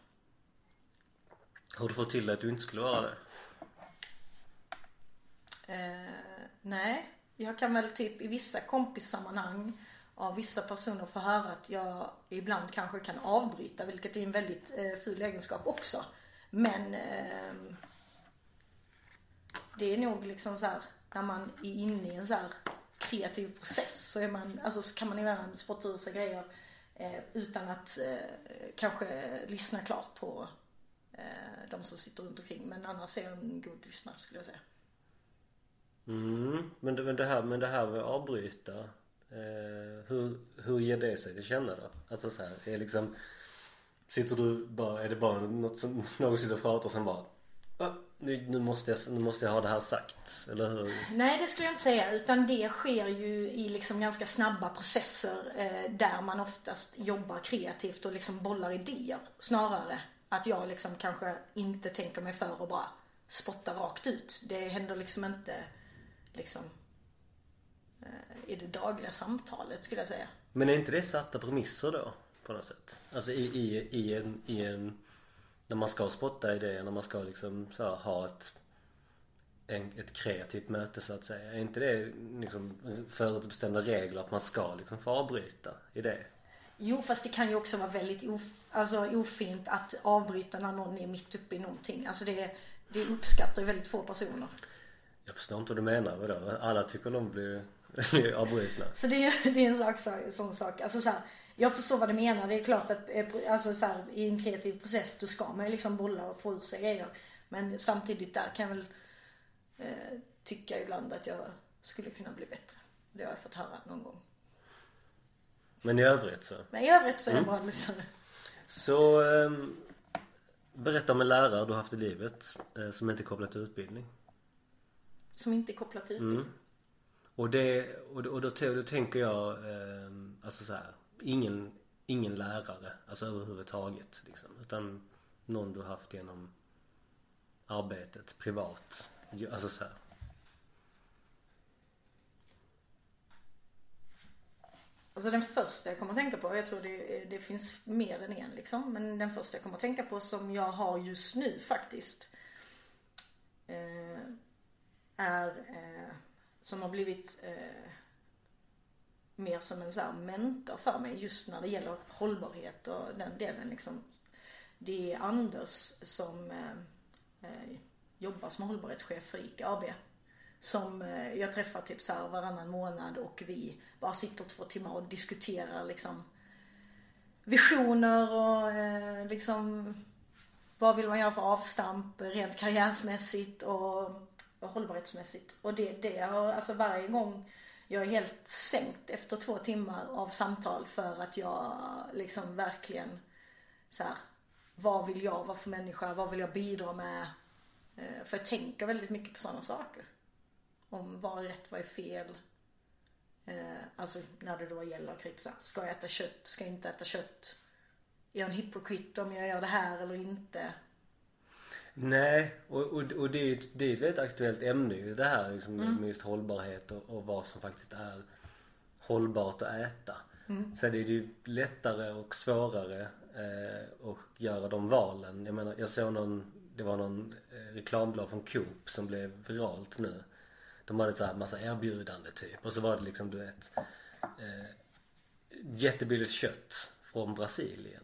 Har 1.77 1.87
du 1.87 1.93
fått 1.93 2.09
till 2.09 2.25
det 2.25 2.33
att 2.33 2.41
du 2.41 2.49
inte 2.49 2.61
skulle 2.61 2.81
vara 2.81 3.01
det? 3.01 3.13
Eh, 5.67 6.11
nej, 6.61 7.09
jag 7.41 7.57
kan 7.57 7.73
väl 7.73 7.91
typ 7.91 8.21
i 8.21 8.27
vissa 8.27 8.61
kompissammanhang 8.61 9.73
av 10.15 10.35
vissa 10.35 10.61
personer 10.61 11.05
få 11.05 11.19
höra 11.19 11.51
att 11.51 11.69
jag 11.69 12.09
ibland 12.29 12.71
kanske 12.71 12.99
kan 12.99 13.19
avbryta, 13.19 13.85
vilket 13.85 14.15
är 14.15 14.23
en 14.23 14.31
väldigt 14.31 14.71
eh, 14.75 14.97
ful 15.03 15.21
egenskap 15.21 15.67
också. 15.67 16.05
Men 16.49 16.93
eh, 16.93 17.53
det 19.79 19.93
är 19.93 19.97
nog 19.97 20.25
liksom 20.25 20.57
så 20.57 20.65
här 20.65 20.81
när 21.13 21.21
man 21.21 21.51
är 21.63 21.73
inne 21.73 22.13
i 22.13 22.15
en 22.15 22.27
så 22.27 22.33
här 22.33 22.53
kreativ 22.97 23.57
process 23.57 24.09
så 24.11 24.19
är 24.19 24.27
man, 24.27 24.59
alltså 24.63 24.81
så 24.81 24.95
kan 24.95 25.09
man 25.09 25.19
ibland 25.19 25.59
spotta 25.59 25.87
ur 25.87 25.97
sig 25.97 26.13
grejer 26.13 26.43
eh, 26.95 27.19
utan 27.33 27.69
att 27.69 27.97
eh, 27.97 28.17
kanske 28.75 29.39
lyssna 29.47 29.79
klart 29.79 30.15
på 30.19 30.47
eh, 31.11 31.69
de 31.69 31.83
som 31.83 31.97
sitter 31.97 32.23
runt 32.23 32.39
omkring. 32.39 32.69
Men 32.69 32.85
annars 32.85 33.17
är 33.17 33.23
jag 33.23 33.33
en 33.33 33.61
god 33.61 33.85
lyssnare 33.85 34.17
skulle 34.17 34.39
jag 34.39 34.45
säga. 34.45 34.59
Mm, 36.07 36.71
men 36.79 36.95
det, 36.95 37.03
men 37.03 37.15
det 37.15 37.25
här, 37.25 37.43
men 37.43 37.59
det 37.59 37.67
här 37.67 37.87
med 37.87 37.99
att 37.99 38.05
avbryta. 38.05 38.77
Eh, 39.31 40.05
hur, 40.07 40.37
hur 40.63 40.79
ger 40.79 40.97
det 40.97 41.17
sig 41.17 41.33
till 41.33 41.43
känna 41.43 41.75
då? 41.75 41.89
Alltså 42.09 42.29
så 42.29 42.43
här, 42.43 42.57
är 42.65 42.77
liksom 42.77 43.15
Sitter 44.11 44.35
du 44.35 44.65
bara, 44.65 45.03
är 45.03 45.09
det 45.09 45.15
bara 45.15 45.41
något 45.41 45.77
som 45.77 46.03
någon 46.17 46.37
sitter 46.37 46.53
och 46.53 46.61
pratar 46.61 46.85
och 46.85 46.91
sen 46.91 47.05
bara 47.05 47.25
ah, 47.77 47.93
nu, 48.17 48.45
nu, 48.49 48.59
måste 48.59 48.91
jag, 48.91 48.99
nu 49.09 49.19
måste 49.19 49.45
jag 49.45 49.51
ha 49.51 49.61
det 49.61 49.67
här 49.67 49.79
sagt, 49.79 50.47
eller 50.51 50.69
hur? 50.69 50.93
Nej 51.11 51.37
det 51.37 51.47
skulle 51.47 51.65
jag 51.65 51.71
inte 51.71 51.83
säga 51.83 52.11
utan 52.11 52.47
det 52.47 52.69
sker 52.69 53.07
ju 53.07 53.51
i 53.51 53.69
liksom 53.69 53.99
ganska 53.99 54.27
snabba 54.27 54.69
processer 54.69 55.53
eh, 55.55 55.91
där 55.91 56.21
man 56.21 56.39
oftast 56.39 56.93
jobbar 56.99 57.39
kreativt 57.39 58.05
och 58.05 58.11
liksom 58.11 58.43
bollar 58.43 58.71
idéer 58.71 59.19
snarare. 59.39 60.01
Att 60.29 60.45
jag 60.45 60.67
liksom 60.67 60.95
kanske 60.95 61.35
inte 61.53 61.89
tänker 61.89 62.21
mig 62.21 62.33
för 62.33 62.61
och 62.61 62.67
bara 62.67 62.87
spottar 63.27 63.73
rakt 63.73 64.07
ut. 64.07 64.41
Det 64.49 64.67
händer 64.67 64.95
liksom 64.95 65.25
inte 65.25 65.55
liksom 66.33 66.61
eh, 68.01 68.49
i 68.51 68.55
det 68.55 68.67
dagliga 68.67 69.11
samtalet 69.11 69.83
skulle 69.83 70.01
jag 70.01 70.07
säga. 70.07 70.27
Men 70.53 70.69
är 70.69 70.73
inte 70.73 70.91
det 70.91 71.03
satta 71.03 71.39
premisser 71.39 71.91
då? 71.91 72.13
På 72.43 72.53
något 72.53 72.65
sätt? 72.65 72.99
Alltså 73.11 73.31
i, 73.31 73.45
i, 73.45 73.87
i 73.91 74.15
en, 74.15 74.41
i 74.45 74.65
en 74.65 74.97
När 75.67 75.77
man 75.77 75.89
ska 75.89 76.09
spotta 76.09 76.55
idéer, 76.55 76.83
när 76.83 76.91
man 76.91 77.03
ska 77.03 77.19
liksom 77.19 77.67
så 77.77 77.83
här, 77.83 77.95
ha 77.95 78.25
ett 78.25 78.53
en, 79.67 79.91
ett 79.97 80.13
kreativt 80.13 80.69
möte 80.69 81.01
så 81.01 81.13
att 81.13 81.25
säga. 81.25 81.51
Är 81.51 81.59
inte 81.59 81.79
det 81.79 82.11
liksom 82.39 82.77
förutbestämda 83.09 83.81
regler 83.81 84.21
att 84.21 84.31
man 84.31 84.39
ska 84.39 84.75
liksom 84.75 84.97
få 84.97 85.11
avbryta 85.11 85.73
i 85.93 86.01
det? 86.01 86.25
Jo 86.77 87.01
fast 87.01 87.23
det 87.23 87.29
kan 87.29 87.49
ju 87.49 87.55
också 87.55 87.77
vara 87.77 87.89
väldigt 87.89 88.29
of, 88.29 88.41
alltså, 88.71 89.05
ofint 89.05 89.67
att 89.67 89.95
avbryta 90.01 90.59
när 90.59 90.71
någon 90.71 90.97
är 90.97 91.07
mitt 91.07 91.35
uppe 91.35 91.55
i 91.55 91.59
någonting. 91.59 92.07
Alltså 92.07 92.25
det, 92.25 92.55
det 92.87 93.05
uppskattar 93.05 93.61
ju 93.61 93.65
väldigt 93.65 93.87
få 93.87 94.03
personer. 94.03 94.47
Jag 95.25 95.35
förstår 95.35 95.59
inte 95.59 95.73
vad 95.73 95.77
du 95.77 95.81
menar 95.81 96.17
med 96.17 96.29
det. 96.29 96.57
Alla 96.61 96.83
tycker 96.83 97.11
de 97.11 97.31
blir, 97.31 97.63
avbrutna. 98.35 98.85
Så 98.93 99.07
det 99.07 99.23
är, 99.23 99.33
det 99.53 99.65
är 99.65 99.69
en 99.69 99.77
sak, 99.77 99.99
så, 99.99 100.31
sån 100.31 100.55
sak. 100.55 100.81
Alltså 100.81 101.01
så 101.01 101.09
här, 101.09 101.21
jag 101.55 101.75
förstår 101.75 101.97
vad 101.97 102.09
du 102.09 102.13
menar. 102.13 102.47
Det 102.47 102.59
är 102.59 102.63
klart 102.63 102.91
att 102.91 103.09
eh, 103.09 103.25
alltså, 103.49 103.73
så 103.73 103.85
här, 103.85 104.03
i 104.13 104.29
en 104.29 104.43
kreativ 104.43 104.79
process 104.79 105.17
då 105.19 105.27
ska 105.27 105.53
man 105.53 105.65
ju 105.65 105.71
liksom 105.71 105.97
bolla 105.97 106.25
och 106.25 106.41
få 106.41 106.53
ur 106.53 106.59
sig 106.59 106.81
grejer. 106.81 107.07
Men 107.49 107.79
samtidigt 107.79 108.33
där 108.33 108.51
kan 108.55 108.69
jag 108.69 108.75
väl 108.75 108.85
eh, 109.77 110.19
tycka 110.43 110.83
ibland 110.83 111.13
att 111.13 111.27
jag 111.27 111.45
skulle 111.81 112.09
kunna 112.09 112.31
bli 112.31 112.45
bättre. 112.45 112.75
Det 113.11 113.23
har 113.23 113.31
jag 113.31 113.39
fått 113.39 113.53
höra 113.55 113.81
någon 113.85 114.03
gång. 114.03 114.21
Men 115.81 115.99
i 115.99 116.03
övrigt 116.03 116.43
så. 116.43 116.55
Men 116.69 116.83
i 116.83 116.89
övrigt 116.89 117.21
så 117.21 117.31
är 117.31 117.35
jag 117.35 117.45
bra 117.45 117.63
lyssnare. 117.63 118.03
Så 118.67 119.21
ehm, 119.21 119.75
berätta 120.73 121.13
om 121.13 121.21
en 121.21 121.27
lärare 121.27 121.65
du 121.65 121.73
haft 121.73 121.93
i 121.93 121.97
livet 121.97 122.57
eh, 122.77 122.91
som 122.91 123.09
inte 123.09 123.23
är 123.23 123.25
kopplad 123.25 123.51
till 123.51 123.61
utbildning. 123.61 124.05
Som 125.41 125.53
inte 125.53 125.71
är 125.71 125.75
kopplat 125.75 126.07
till 126.07 126.15
utbildning. 126.15 126.39
Mm. 126.39 126.53
Och 127.35 127.49
det, 127.49 127.97
och, 127.97 128.25
och 128.25 128.41
då, 128.41 128.49
då, 128.49 128.73
då 128.73 128.83
tänker 128.83 129.19
jag, 129.19 129.49
eh, 129.51 130.11
alltså 130.41 130.63
så 130.63 130.73
här, 130.73 130.93
ingen, 131.21 131.71
ingen 132.05 132.35
lärare, 132.35 132.93
alltså 133.07 133.25
överhuvudtaget 133.25 134.21
liksom. 134.25 134.49
Utan 134.61 135.09
någon 135.45 135.73
du 135.73 135.81
haft 135.81 136.13
genom 136.13 136.49
arbetet, 137.67 138.37
privat. 138.37 139.09
Alltså 139.51 139.69
så 139.69 139.83
här. 139.83 139.93
Alltså 145.13 145.31
den 145.31 145.41
första 145.41 145.89
jag 145.89 145.99
kommer 145.99 146.11
att 146.11 146.17
tänka 146.17 146.37
på, 146.37 146.55
jag 146.55 146.67
tror 146.67 146.81
det, 146.81 147.25
det 147.29 147.39
finns 147.39 147.75
mer 147.83 148.21
än 148.21 148.33
en 148.33 148.51
liksom. 148.51 148.93
Men 148.93 149.17
den 149.17 149.31
första 149.31 149.57
jag 149.57 149.63
kommer 149.63 149.75
att 149.75 149.81
tänka 149.81 150.03
på 150.03 150.19
som 150.19 150.53
jag 150.53 150.71
har 150.71 150.97
just 150.97 151.35
nu 151.35 151.59
faktiskt. 151.59 152.29
Eh, 153.67 154.33
är, 155.21 155.47
eh, 155.47 156.13
som 156.61 156.81
har 156.81 156.89
blivit 156.89 157.39
eh, 157.43 157.91
mer 159.35 159.59
som 159.59 159.81
en 159.81 159.93
så 159.93 160.01
här 160.01 160.13
mentor 160.13 160.77
för 160.77 160.99
mig 160.99 161.15
just 161.15 161.47
när 161.47 161.61
det 161.61 161.67
gäller 161.67 161.97
hållbarhet 162.07 162.87
och 162.87 163.05
den 163.17 163.37
delen 163.37 163.69
liksom. 163.69 164.03
Det 164.77 165.13
är 165.13 165.19
Anders 165.19 165.93
som 166.01 166.51
eh, 166.51 166.71
eh 167.41 167.77
jobbar 168.17 168.49
som 168.49 168.67
hållbarhetschef 168.67 169.23
för 169.23 169.37
ICA 169.37 169.69
AB. 169.69 169.83
Som 170.59 171.01
eh, 171.01 171.33
jag 171.33 171.53
träffar 171.53 171.81
typ 171.81 172.01
så 172.01 172.13
här 172.13 172.27
varannan 172.27 172.69
månad 172.69 173.17
och 173.17 173.43
vi 173.47 173.81
bara 173.99 174.13
sitter 174.13 174.43
två 174.43 174.63
timmar 174.63 174.91
och 174.91 175.03
diskuterar 175.03 175.85
liksom 175.85 176.23
visioner 177.43 178.31
och 178.31 178.71
eh, 178.71 179.27
liksom 179.27 179.93
vad 180.77 180.95
vill 180.95 181.09
man 181.09 181.19
göra 181.19 181.31
för 181.31 181.41
avstamp 181.41 182.21
rent 182.21 182.57
karriärsmässigt 182.57 183.63
och 183.63 184.30
hållbarhetsmässigt. 184.67 185.55
Och 185.61 185.73
det, 185.73 186.01
det 186.01 186.19
har, 186.19 186.53
alltså 186.53 186.73
varje 186.73 187.07
gång 187.07 187.51
jag 187.87 188.03
är 188.03 188.07
helt 188.07 188.47
sänkt 188.47 189.09
efter 189.09 189.37
två 189.37 189.57
timmar 189.57 190.07
av 190.07 190.29
samtal 190.29 190.85
för 190.85 191.21
att 191.21 191.37
jag 191.37 191.77
liksom 192.13 192.55
verkligen 192.55 193.19
så 193.89 194.03
här, 194.03 194.17
vad 194.75 195.07
vill 195.07 195.23
jag 195.23 195.43
vara 195.43 195.57
för 195.57 195.69
människa, 195.69 196.13
vad 196.13 196.31
vill 196.31 196.39
jag 196.39 196.53
bidra 196.53 196.93
med? 196.93 197.27
Eh, 197.95 198.23
för 198.25 198.37
jag 198.37 198.45
tänker 198.45 198.85
väldigt 198.85 199.09
mycket 199.09 199.33
på 199.33 199.39
sådana 199.39 199.61
saker. 199.61 200.05
Om 200.89 201.21
vad 201.21 201.45
är 201.45 201.49
rätt, 201.49 201.71
vad 201.71 201.79
är 201.79 201.85
fel? 201.85 202.37
Eh, 203.45 203.77
alltså 203.95 204.19
när 204.39 204.57
det 204.57 204.65
då 204.65 204.83
gäller 204.83 205.15
typ 205.15 205.39
så 205.39 205.49
här, 205.49 205.57
ska 205.61 205.81
jag 205.81 205.89
äta 205.89 206.07
kött, 206.07 206.39
ska 206.43 206.63
jag 206.63 206.73
inte 206.73 206.89
äta 206.89 207.05
kött? 207.05 207.55
Är 208.33 208.39
jag 208.39 208.49
en 208.49 208.55
hypokrit 208.55 209.17
om 209.17 209.31
jag 209.31 209.47
gör 209.47 209.61
det 209.61 209.67
här 209.67 209.97
eller 209.97 210.15
inte? 210.15 210.73
Nej, 211.93 212.55
och, 212.67 212.83
och, 212.83 213.11
och 213.11 213.31
det, 213.31 213.39
är 213.39 213.53
ett, 213.53 213.67
det 213.73 213.85
är 213.85 213.93
ett 213.93 214.01
väldigt 214.01 214.19
aktuellt 214.19 214.61
ämne 214.61 214.95
ju 214.95 215.15
det 215.15 215.23
här 215.23 215.51
liksom, 215.51 215.79
mm. 215.79 215.95
med 215.95 216.07
just 216.07 216.21
hållbarhet 216.21 216.91
och, 216.91 217.03
och 217.09 217.25
vad 217.25 217.45
som 217.45 217.61
faktiskt 217.61 217.93
är 217.93 218.23
hållbart 218.99 219.61
att 219.61 219.73
äta. 219.73 220.15
Mm. 220.47 220.75
Sen 220.75 220.89
är 220.89 220.91
det 220.91 221.11
ju 221.11 221.29
lättare 221.43 222.11
och 222.11 222.35
svårare 222.35 223.01
eh, 223.35 224.09
att 224.09 224.41
göra 224.41 224.67
de 224.67 224.89
valen. 224.89 225.45
Jag 225.45 225.55
menar, 225.55 225.75
jag 225.77 225.89
såg 225.89 226.13
någon, 226.13 226.51
det 226.75 226.83
var 226.83 226.97
någon 226.97 227.35
eh, 227.51 227.75
reklamblad 227.75 228.29
från 228.29 228.43
Coop 228.43 228.89
som 228.89 229.07
blev 229.07 229.31
viralt 229.47 229.97
nu. 229.97 230.23
De 230.85 230.99
hade 230.99 231.13
så 231.13 231.25
här 231.25 231.33
massa 231.33 231.61
erbjudande 231.61 232.31
typ 232.31 232.65
och 232.65 232.73
så 232.73 232.81
var 232.81 232.97
det 232.97 233.03
liksom 233.03 233.29
du 233.29 233.37
vet 233.37 233.71
eh, 234.21 234.69
jättebilligt 235.61 236.31
kött 236.31 236.91
från 237.01 237.35
Brasilien. 237.35 238.03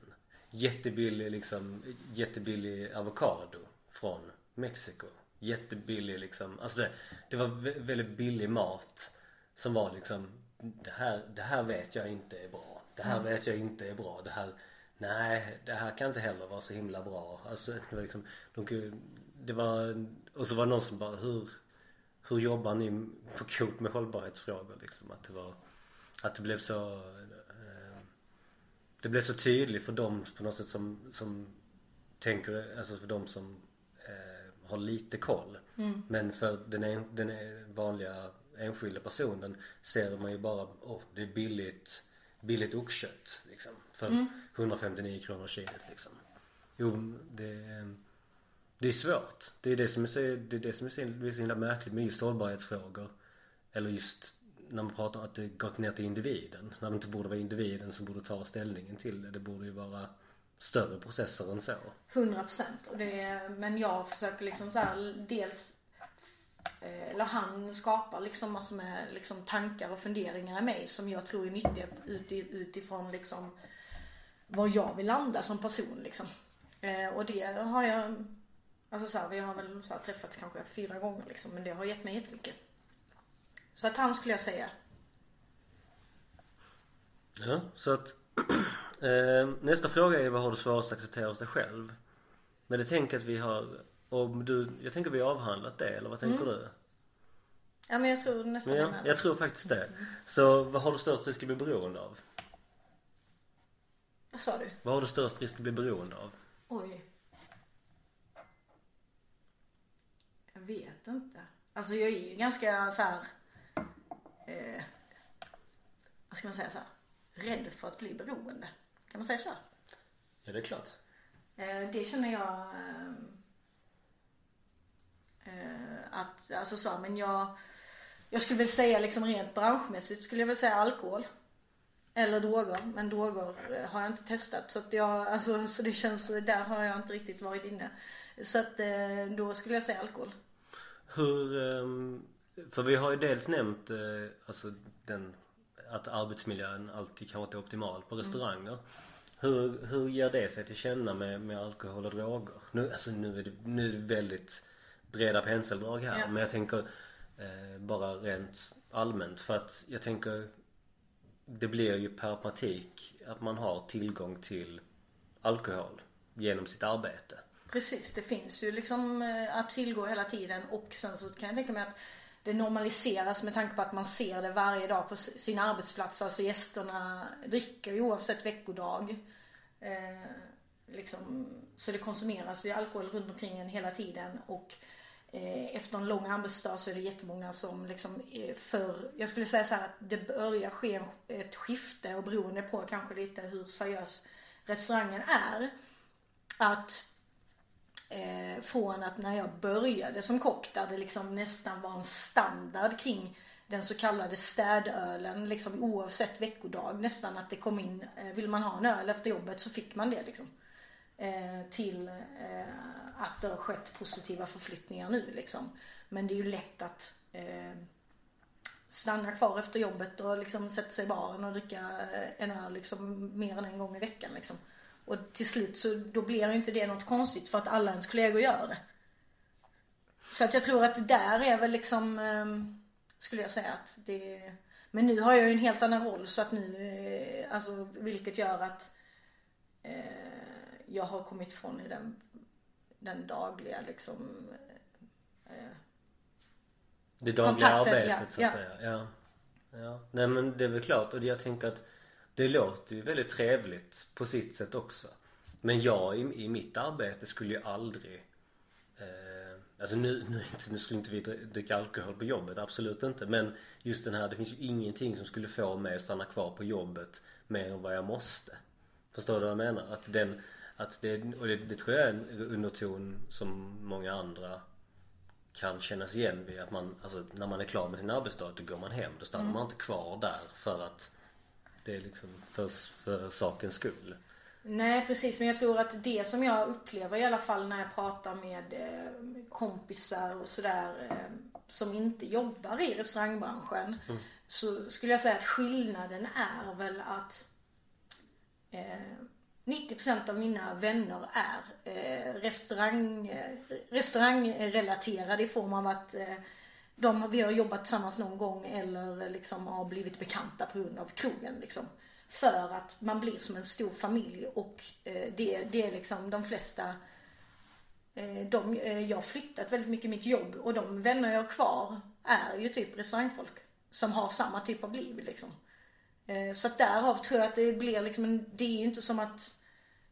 Jättebillig 0.50 1.32
liksom, 1.32 1.84
jättebillig 2.14 2.94
avokado 2.94 3.67
från 4.00 4.32
Mexiko. 4.56 5.08
Jättebillig 5.40 6.20
liksom, 6.20 6.60
alltså 6.60 6.78
det, 6.80 6.92
det 7.30 7.36
var 7.36 7.48
väldigt 7.80 8.18
billig 8.18 8.50
mat 8.50 9.12
som 9.56 9.74
var 9.74 9.94
liksom 9.94 10.28
det 10.60 10.92
här, 10.92 11.22
det 11.36 11.42
här 11.42 11.64
vet 11.64 11.96
jag 11.96 12.08
inte 12.08 12.38
är 12.38 12.50
bra. 12.50 12.82
Det 12.96 13.04
här 13.04 13.20
mm. 13.20 13.24
vet 13.24 13.48
jag 13.48 13.58
inte 13.58 13.90
är 13.90 13.96
bra. 13.96 14.22
Det 14.24 14.30
här, 14.30 14.54
nej 14.98 15.60
det 15.66 15.74
här 15.74 15.98
kan 15.98 16.08
inte 16.08 16.20
heller 16.20 16.48
vara 16.48 16.62
så 16.62 16.74
himla 16.74 17.04
bra. 17.04 17.42
Alltså 17.50 17.72
det 17.90 17.96
var 17.96 18.02
liksom, 18.02 18.26
de, 18.54 18.94
det 19.34 19.54
var, 19.54 20.06
och 20.34 20.48
så 20.48 20.56
var 20.56 20.66
det 20.66 20.70
någon 20.70 20.82
som 20.82 20.98
bara 20.98 21.16
hur 21.16 21.50
hur 22.30 22.40
jobbar 22.40 22.76
ni 22.76 23.08
på 23.38 23.46
Coop 23.46 23.80
med 23.80 23.92
hållbarhetsfrågor 23.92 24.78
liksom? 24.82 25.12
Att 25.12 25.24
det 25.24 25.34
var, 25.34 25.54
att 26.22 26.36
det 26.36 26.42
blev 26.42 26.58
så 26.58 26.94
eh, 26.94 27.98
det 29.02 29.10
blev 29.10 29.22
så 29.22 29.34
tydligt 29.34 29.84
för 29.84 29.92
dem 29.92 30.26
på 30.38 30.44
något 30.44 30.56
sätt 30.56 30.68
som, 30.68 31.00
som 31.12 31.48
tänker, 32.20 32.78
alltså 32.78 32.98
för 32.98 33.08
dem 33.08 33.28
som 33.28 33.62
har 34.68 34.78
lite 34.78 35.18
koll. 35.18 35.58
Mm. 35.76 36.04
Men 36.08 36.34
för 36.34 36.60
den, 36.68 36.84
en, 36.84 37.16
den 37.16 37.32
vanliga 37.74 38.32
enskilda 38.58 39.00
personen 39.00 39.58
ser 39.82 40.18
man 40.18 40.32
ju 40.32 40.38
bara, 40.38 40.68
åh 40.82 40.98
oh, 40.98 41.02
det 41.16 41.22
är 41.22 41.34
billigt, 41.34 42.04
billigt 42.42 42.76
oxkött 42.76 43.42
liksom. 43.50 43.72
För 43.94 44.08
mm. 44.08 44.26
159 44.56 45.20
kronor 45.20 45.48
kilot 45.48 45.82
liksom. 45.90 46.12
Jo, 46.78 47.14
det 47.32 47.86
det 48.80 48.88
är 48.88 48.92
svårt. 48.92 49.52
Det 49.62 49.72
är 49.72 49.76
det 49.76 49.88
som 49.88 50.04
är 50.04 50.08
så, 50.08 50.20
det 50.20 50.56
är 50.56 50.60
det 50.60 50.74
som 50.74 50.88
är 50.88 50.92
så, 50.92 51.02
det 51.02 51.28
är 51.28 51.32
så 51.32 51.38
himla 51.38 51.56
märkligt 51.56 51.94
med 51.94 52.06
just 52.06 52.22
hållbarhetsfrågor. 52.22 53.10
Eller 53.72 53.90
just 53.90 54.34
när 54.70 54.84
man 54.84 54.96
pratar 54.96 55.20
om 55.20 55.26
att 55.26 55.36
det 55.36 55.48
gått 55.48 55.78
ner 55.78 55.92
till 55.92 56.06
individen. 56.06 56.74
När 56.80 56.90
det 56.90 56.96
inte 56.96 57.08
borde 57.08 57.30
vara 57.30 57.40
individen 57.40 57.92
som 57.92 58.06
borde 58.06 58.22
ta 58.22 58.46
ställningen 58.46 58.96
till 58.96 59.22
det. 59.22 59.32
Det 59.32 59.40
borde 59.40 59.66
ju 59.66 59.72
vara 59.72 60.10
större 60.60 61.00
processer 61.00 61.52
än 61.52 61.62
så. 61.62 61.76
100 62.14 62.44
procent. 62.44 62.90
Men 63.50 63.78
jag 63.78 64.10
försöker 64.10 64.46
liksom 64.46 64.72
så 64.72 64.80
här, 64.80 65.16
dels 65.30 65.74
eh, 66.82 67.10
eller 67.12 67.26
han 67.26 67.76
skapar 67.76 68.22
liksom 68.22 68.52
massor 68.52 68.76
med 68.76 69.08
liksom 69.14 69.46
tankar 69.46 69.90
och 69.90 70.00
funderingar 70.00 70.60
i 70.60 70.62
mig 70.62 70.88
som 70.88 71.10
jag 71.10 71.26
tror 71.26 71.48
är 71.48 71.52
nyttiga 71.52 71.88
utifrån 72.30 73.12
liksom 73.12 73.58
var 74.48 74.72
jag 74.76 74.96
vill 74.96 75.06
landa 75.06 75.44
som 75.44 75.58
person 75.58 76.00
liksom. 76.04 76.28
Eh, 76.82 77.08
och 77.08 77.26
det 77.26 77.44
har 77.44 77.84
jag 77.84 78.26
Alltså 78.90 79.10
så 79.10 79.18
här, 79.18 79.30
vi 79.30 79.40
har 79.40 79.54
väl 79.54 79.84
så 79.84 79.94
här, 79.94 80.02
träffats 80.02 80.36
kanske 80.36 80.64
fyra 80.64 81.00
gånger 81.00 81.26
liksom 81.28 81.52
men 81.52 81.64
det 81.64 81.72
har 81.72 81.86
gett 81.86 82.04
mig 82.04 82.16
jättemycket. 82.16 82.56
Så 83.74 83.88
att 83.88 83.98
han 83.98 84.16
skulle 84.16 84.34
jag 84.34 84.42
säga. 84.42 84.70
Ja, 87.34 87.62
så 87.76 87.94
att 87.94 88.08
eh, 89.02 89.50
nästa 89.62 89.90
fråga 89.90 90.20
är 90.20 90.30
vad 90.30 90.42
har 90.42 90.52
du 90.52 90.58
svårast 90.58 90.92
att 90.92 90.98
acceptera 90.98 91.28
hos 91.28 91.40
dig 91.40 91.48
själv? 91.48 91.94
Men 92.68 92.80
det 92.80 92.86
tänker 92.86 93.18
att 93.18 93.24
vi 93.24 93.38
har, 93.38 93.68
om 94.10 94.46
du, 94.46 94.70
jag 94.82 94.94
tänker 94.94 95.12
vi 95.12 95.20
har 95.20 95.32
avhandlat 95.32 95.78
det 95.78 95.90
eller 95.90 96.10
vad 96.10 96.20
tänker 96.20 96.44
mm. 96.44 96.56
du? 96.56 96.68
Ja 97.88 98.00
men 98.00 98.10
jag 98.10 98.24
tror 98.24 98.44
nästan 98.44 98.76
ja, 98.76 98.88
det 98.88 99.10
Jag 99.10 99.18
tror 99.18 99.36
faktiskt 99.36 99.70
det. 99.70 99.90
Så 100.26 100.64
vad 100.64 100.82
har 100.82 100.92
du 100.92 100.98
störst 100.98 101.28
risk 101.28 101.44
att 101.44 101.48
bli 101.48 101.56
beroende 101.56 102.00
av? 102.00 102.20
Vad 104.32 104.42
sa 104.42 104.58
du? 104.58 104.70
Vad 104.82 104.94
har 104.94 105.02
du 105.02 105.08
störst 105.08 105.42
risk 105.42 105.56
att 105.56 105.62
bli 105.62 105.72
beroende 105.72 106.16
av? 106.16 106.32
Oj. 106.68 107.06
vet 110.68 111.08
inte. 111.08 111.40
Alltså 111.74 111.94
jag 111.94 112.10
är 112.10 112.30
ju 112.30 112.36
ganska 112.36 112.92
så 112.92 113.02
här, 113.02 113.20
eh, 114.48 114.84
vad 116.30 116.38
ska 116.38 116.48
man 116.48 116.58
säga 116.58 116.70
så 116.70 116.78
här, 116.78 116.88
rädd 117.34 117.74
för 117.74 117.88
att 117.88 117.98
bli 117.98 118.14
beroende. 118.14 118.68
Kan 119.12 119.20
man 119.20 119.28
säga 119.28 119.40
så? 119.40 119.50
Ja 120.44 120.54
det 120.54 120.60
är 120.60 120.64
klart. 120.64 120.90
Eh, 121.58 121.92
det 121.92 122.04
känner 122.04 122.32
jag 122.32 122.76
eh, 122.76 123.12
eh, 125.46 126.00
att, 126.12 126.52
alltså 126.52 126.78
så, 126.78 126.98
men 126.98 127.18
jag, 127.18 127.58
jag 128.30 128.42
skulle 128.42 128.58
väl 128.58 128.68
säga 128.68 129.00
liksom 129.00 129.26
rent 129.26 129.54
branschmässigt 129.54 130.24
skulle 130.24 130.42
jag 130.42 130.48
väl 130.48 130.58
säga 130.58 130.76
alkohol. 130.76 131.28
Eller 132.14 132.40
droger, 132.40 132.86
men 132.86 133.10
droger 133.10 133.86
har 133.88 134.02
jag 134.02 134.12
inte 134.12 134.24
testat 134.24 134.72
så 134.72 134.80
att 134.80 134.94
jag, 134.94 135.28
alltså 135.28 135.68
så 135.68 135.82
det 135.82 135.92
känns, 135.92 136.28
där 136.28 136.60
har 136.60 136.84
jag 136.84 136.98
inte 136.98 137.14
riktigt 137.14 137.42
varit 137.42 137.66
inne. 137.66 137.90
Så 138.44 138.60
att 138.60 138.78
då 139.38 139.54
skulle 139.54 139.76
jag 139.76 139.84
säga 139.84 140.00
alkohol. 140.00 140.34
Hur, 141.16 141.62
ehm, 141.62 142.28
för 142.72 142.84
vi 142.84 142.96
har 142.96 143.12
ju 143.12 143.18
dels 143.18 143.48
nämnt 143.48 143.90
alltså 144.46 144.74
den 145.06 145.34
att 145.92 146.08
arbetsmiljön 146.08 146.90
alltid 146.96 147.32
kanske 147.32 147.44
inte 147.44 147.58
är 147.58 147.60
optimal 147.60 148.02
på 148.02 148.16
restauranger. 148.16 148.72
Mm. 148.72 148.84
Hur, 149.40 149.86
hur 149.86 150.10
ger 150.10 150.30
det 150.30 150.54
sig 150.54 150.66
till 150.66 150.76
känna 150.76 151.14
med, 151.14 151.42
med 151.42 151.60
alkohol 151.60 152.06
och 152.06 152.12
droger? 152.12 152.56
Nu, 152.72 152.92
alltså 152.92 153.12
nu 153.12 153.40
är 153.40 153.44
det, 153.44 153.52
nu 153.64 153.90
är 153.90 153.94
det 153.94 154.16
väldigt 154.16 154.64
breda 155.12 155.42
penseldrag 155.42 156.00
här 156.00 156.20
ja. 156.20 156.28
men 156.28 156.42
jag 156.42 156.50
tänker 156.50 156.80
eh, 157.38 157.80
bara 157.80 158.14
rent 158.14 158.72
allmänt 158.92 159.40
för 159.40 159.56
att 159.56 159.84
jag 159.88 160.02
tänker 160.02 160.48
det 161.46 161.68
blir 161.68 161.96
ju 161.96 162.10
per 162.10 162.30
automatik 162.30 163.16
att 163.28 163.42
man 163.42 163.58
har 163.58 163.88
tillgång 163.88 164.42
till 164.42 164.82
alkohol 165.42 166.02
genom 166.34 166.66
sitt 166.66 166.84
arbete. 166.84 167.40
Precis, 167.72 168.14
det 168.14 168.22
finns 168.22 168.64
ju 168.64 168.72
liksom 168.72 169.22
eh, 169.22 169.58
att 169.58 169.70
tillgå 169.70 170.06
hela 170.06 170.24
tiden 170.24 170.62
och 170.70 170.94
sen 170.94 171.18
så 171.18 171.30
kan 171.30 171.50
jag 171.50 171.56
tänka 171.56 171.74
mig 171.74 171.82
att 171.82 171.96
det 172.48 172.54
normaliseras 172.54 173.44
med 173.44 173.54
tanke 173.54 173.76
på 173.76 173.82
att 173.82 173.94
man 173.94 174.06
ser 174.06 174.42
det 174.42 174.52
varje 174.52 174.88
dag 174.88 175.10
på 175.10 175.16
sin 175.16 175.60
arbetsplats. 175.60 176.22
Alltså 176.22 176.42
gästerna 176.42 177.28
dricker 177.46 177.94
ju 177.94 178.02
oavsett 178.02 178.46
veckodag. 178.46 179.16
Eh, 179.80 180.32
liksom 180.86 181.48
så 181.78 181.92
det 181.92 181.98
konsumeras 181.98 182.66
ju 182.66 182.72
alkohol 182.72 183.10
runt 183.10 183.30
omkring 183.30 183.60
en 183.60 183.70
hela 183.70 183.92
tiden 183.92 184.40
och 184.46 184.76
eh, 185.32 185.76
efter 185.76 185.98
en 185.98 186.08
lång 186.08 186.26
arbetsdag 186.26 186.78
så 186.78 186.90
är 186.90 186.96
det 186.96 187.02
jättemånga 187.02 187.54
som 187.54 187.86
liksom 187.86 188.22
eh, 188.32 188.56
för, 188.56 189.12
jag 189.16 189.30
skulle 189.30 189.46
säga 189.46 189.64
så 189.64 189.76
här 189.76 189.86
att 189.86 189.96
det 190.00 190.28
börjar 190.28 190.70
ske 190.70 191.02
ett 191.28 191.56
skifte 191.56 192.16
och 192.16 192.24
beroende 192.24 192.62
på 192.62 192.82
kanske 192.82 193.16
lite 193.16 193.42
hur 193.42 193.66
seriös 193.66 194.26
restaurangen 194.66 195.22
är. 195.22 195.70
Att 196.58 197.04
eh, 198.10 198.62
från 198.62 199.04
att 199.04 199.18
när 199.18 199.38
jag 199.38 199.50
började 199.62 200.22
som 200.22 200.40
kock 200.40 200.74
där 200.74 200.88
det 200.88 200.98
liksom 200.98 201.36
nästan 201.36 201.82
var 201.82 201.94
en 201.94 202.04
standard 202.04 203.00
kring 203.00 203.38
den 203.68 203.84
så 203.84 203.96
kallade 203.96 204.36
städölen 204.36 205.50
liksom 205.50 205.84
oavsett 205.84 206.42
veckodag 206.42 207.00
nästan 207.00 207.38
att 207.38 207.50
det 207.50 207.56
kom 207.56 207.80
in, 207.80 208.08
eh, 208.16 208.34
vill 208.36 208.50
man 208.50 208.64
ha 208.64 208.78
en 208.78 208.86
öl 208.86 209.10
efter 209.10 209.30
jobbet 209.30 209.60
så 209.60 209.70
fick 209.70 209.96
man 209.96 210.10
det 210.10 210.24
liksom. 210.24 210.48
Eh, 211.18 211.70
till 211.70 212.08
eh, 212.08 212.68
att 213.18 213.42
det 213.42 213.48
har 213.48 213.58
skett 213.58 213.94
positiva 214.00 214.46
förflyttningar 214.46 215.10
nu 215.10 215.32
liksom. 215.36 215.70
Men 216.10 216.28
det 216.28 216.34
är 216.34 216.36
ju 216.36 216.52
lätt 216.52 216.82
att 216.82 217.14
eh, 217.32 217.72
stanna 218.90 219.32
kvar 219.32 219.60
efter 219.60 219.80
jobbet 219.80 220.20
och 220.20 220.38
liksom 220.38 220.70
sätta 220.70 220.90
sig 220.90 221.06
i 221.06 221.08
baren 221.08 221.44
och 221.44 221.52
dricka 221.52 221.80
eh, 222.12 222.44
en 222.44 222.52
öl 222.52 222.74
liksom 222.74 223.32
mer 223.40 223.58
än 223.58 223.66
en 223.66 223.78
gång 223.78 223.96
i 223.96 224.00
veckan 224.00 224.32
liksom. 224.36 224.58
Och 225.08 225.34
till 225.34 225.50
slut 225.50 225.78
så 225.78 225.96
då 225.96 226.22
blir 226.22 226.48
ju 226.48 226.56
inte 226.56 226.72
det 226.72 226.88
något 226.88 227.06
konstigt 227.06 227.50
för 227.50 227.58
att 227.58 227.68
alla 227.68 227.92
ens 227.92 228.08
kollegor 228.08 228.42
gör 228.42 228.68
det. 228.68 228.78
Så 230.32 230.44
att 230.44 230.54
jag 230.54 230.64
tror 230.64 230.84
att 230.86 230.96
det 230.96 231.02
där 231.02 231.40
är 231.40 231.58
väl 231.58 231.72
liksom, 231.72 232.20
ehm, 232.20 232.84
skulle 233.20 233.42
jag 233.42 233.52
säga 233.52 233.74
att 233.74 233.98
det 234.06 234.52
Men 234.92 235.08
nu 235.08 235.22
har 235.22 235.34
jag 235.34 235.48
ju 235.48 235.52
en 235.52 235.60
helt 235.60 235.84
annan 235.84 236.04
roll 236.04 236.28
så 236.28 236.42
att 236.42 236.52
nu, 236.52 236.76
eh, 236.78 237.56
alltså 237.56 237.88
vilket 237.94 238.38
gör 238.38 238.60
att 238.60 238.92
eh, 239.84 240.04
jag 240.86 241.04
har 241.04 241.24
kommit 241.24 241.52
ifrån 241.52 241.82
i 241.82 241.88
den, 241.88 242.16
den 243.00 243.28
dagliga 243.28 243.82
liksom 243.88 244.48
eh, 245.46 245.54
Det 247.20 247.32
dagliga 247.32 247.48
Kontakten, 247.50 247.94
arbetet 247.94 248.10
ja, 248.20 248.26
så 248.30 248.42
att 248.42 248.42
ja. 248.42 248.52
säga. 248.52 248.92
Ja. 248.92 249.08
ja. 249.80 250.00
Nej 250.12 250.28
men 250.28 250.58
det 250.58 250.64
är 250.64 250.68
väl 250.70 250.82
klart 250.82 251.14
och 251.14 251.24
jag 251.24 251.44
tänker 251.44 251.68
att 251.68 251.84
det 252.38 252.48
låter 252.48 252.96
ju 252.96 253.02
väldigt 253.02 253.30
trevligt 253.30 254.08
på 254.14 254.26
sitt 254.26 254.56
sätt 254.56 254.76
också. 254.76 255.08
Men 255.62 255.82
jag 255.82 256.18
i, 256.18 256.44
i 256.44 256.50
mitt 256.50 256.78
arbete 256.78 257.26
skulle 257.26 257.54
ju 257.54 257.62
aldrig 257.64 258.26
eh, 258.98 259.60
Alltså 259.80 259.96
nu, 259.96 260.26
nu, 260.30 260.44
nu 260.70 260.80
skulle 260.80 260.98
inte 260.98 261.12
vi 261.12 261.22
dri- 261.22 261.46
dricka 261.46 261.78
alkohol 261.78 262.14
på 262.14 262.24
jobbet, 262.24 262.58
absolut 262.58 263.04
inte. 263.04 263.26
Men 263.26 263.56
just 263.82 264.06
den 264.06 264.14
här, 264.14 264.30
det 264.30 264.36
finns 264.36 264.54
ju 264.54 264.66
ingenting 264.66 265.18
som 265.18 265.26
skulle 265.26 265.48
få 265.48 265.78
mig 265.78 265.96
att 265.96 266.02
stanna 266.02 266.26
kvar 266.26 266.52
på 266.52 266.64
jobbet 266.64 267.22
mer 267.48 267.72
än 267.72 267.82
vad 267.82 267.96
jag 267.96 268.06
måste. 268.06 268.58
Förstår 269.14 269.34
du 269.34 269.40
vad 269.40 269.50
jag 269.50 269.58
menar? 269.58 269.94
Att 269.94 270.14
den, 270.14 270.42
att 270.76 271.02
det, 271.02 271.36
och 271.40 271.48
det, 271.48 271.56
det 271.56 271.76
tror 271.76 271.98
jag 271.98 272.08
är 272.08 272.14
en 272.14 272.30
underton 272.30 273.20
som 273.30 273.78
många 273.82 274.14
andra 274.14 274.62
kan 275.54 275.80
kännas 275.80 276.16
igen 276.16 276.46
vid 276.46 276.60
att 276.60 276.72
man, 276.72 276.96
alltså 277.02 277.26
när 277.32 277.48
man 277.48 277.62
är 277.62 277.66
klar 277.66 277.90
med 277.90 278.00
sin 278.00 278.10
arbetsdag 278.10 278.54
då 278.56 278.64
går 278.64 278.78
man 278.78 278.92
hem. 278.92 279.12
Då 279.20 279.26
stannar 279.26 279.54
man 279.54 279.64
inte 279.64 279.76
kvar 279.76 280.18
där 280.22 280.40
för 280.54 280.84
att 280.84 281.12
det 281.88 281.96
är 281.96 282.02
liksom 282.02 282.30
för, 282.52 282.68
för 283.04 283.30
sakens 283.30 283.74
skull. 283.74 284.16
Nej 284.62 285.08
precis 285.08 285.40
men 285.40 285.48
jag 285.48 285.58
tror 285.58 285.80
att 285.80 286.04
det 286.04 286.28
som 286.28 286.44
jag 286.44 286.70
upplever 286.70 287.18
i 287.18 287.24
alla 287.24 287.38
fall 287.38 287.68
när 287.68 287.80
jag 287.80 287.96
pratar 287.96 288.36
med 288.36 288.74
eh, 288.74 289.44
kompisar 289.50 290.36
och 290.36 290.50
sådär 290.50 291.08
eh, 291.10 291.58
som 291.68 291.94
inte 291.94 292.26
jobbar 292.26 292.82
i 292.82 292.94
restaurangbranschen 292.94 293.96
så 294.48 294.90
skulle 294.90 295.12
jag 295.12 295.22
säga 295.22 295.36
att 295.36 295.44
skillnaden 295.44 296.28
är 296.36 296.76
väl 296.76 297.02
att 297.02 297.48
eh, 298.72 299.18
90% 299.66 300.30
av 300.30 300.40
mina 300.40 300.74
vänner 300.74 301.28
är 301.34 301.62
eh, 301.84 302.34
restaurang, 302.34 303.28
eh, 303.28 303.58
restaurangrelaterade 303.90 305.44
i 305.44 305.48
form 305.48 305.74
av 305.74 305.88
att 305.88 306.14
eh, 306.14 306.34
de, 307.00 307.30
vi 307.32 307.42
har 307.42 307.52
jobbat 307.52 307.86
tillsammans 307.86 308.20
någon 308.20 308.38
gång 308.38 308.66
eller 308.66 309.30
liksom 309.30 309.68
har 309.68 309.86
blivit 309.86 310.20
bekanta 310.20 310.66
på 310.66 310.80
grund 310.80 311.00
av 311.00 311.06
krogen 311.06 311.56
liksom. 311.62 311.86
För 312.30 312.74
att 312.74 313.02
man 313.02 313.20
blir 313.20 313.40
som 313.40 313.56
en 313.56 313.66
stor 313.66 313.90
familj 313.90 314.48
och 314.48 314.84
eh, 315.04 315.34
det, 315.38 315.68
det 315.72 315.88
är 315.88 315.92
liksom 315.92 316.30
de 316.30 316.44
flesta 316.44 316.96
eh, 318.16 318.48
de, 318.50 318.78
eh, 318.78 319.00
jag 319.00 319.18
har 319.18 319.22
flyttat 319.22 319.72
väldigt 319.72 319.90
mycket 319.90 320.06
i 320.06 320.10
mitt 320.10 320.26
jobb 320.26 320.56
och 320.56 320.74
de 320.74 321.02
vänner 321.02 321.34
jag 321.34 321.44
har 321.44 321.50
kvar 321.50 322.02
är 322.24 322.58
ju 322.58 322.70
typ 322.70 322.98
restaurangfolk. 322.98 323.60
Som 323.92 324.12
har 324.12 324.30
samma 324.30 324.60
typ 324.60 324.84
av 324.84 324.94
liv 324.94 325.24
liksom. 325.26 325.50
Eh, 326.26 326.54
så 326.54 326.68
att 326.68 326.78
därav 326.78 327.18
tror 327.18 327.40
jag 327.40 327.50
att 327.50 327.56
det 327.56 327.74
blir 327.74 328.02
liksom 328.02 328.24
en, 328.24 328.46
det 328.54 328.64
är 328.64 328.80
ju 328.80 328.86
inte 328.86 329.02
som 329.02 329.20
att 329.20 329.54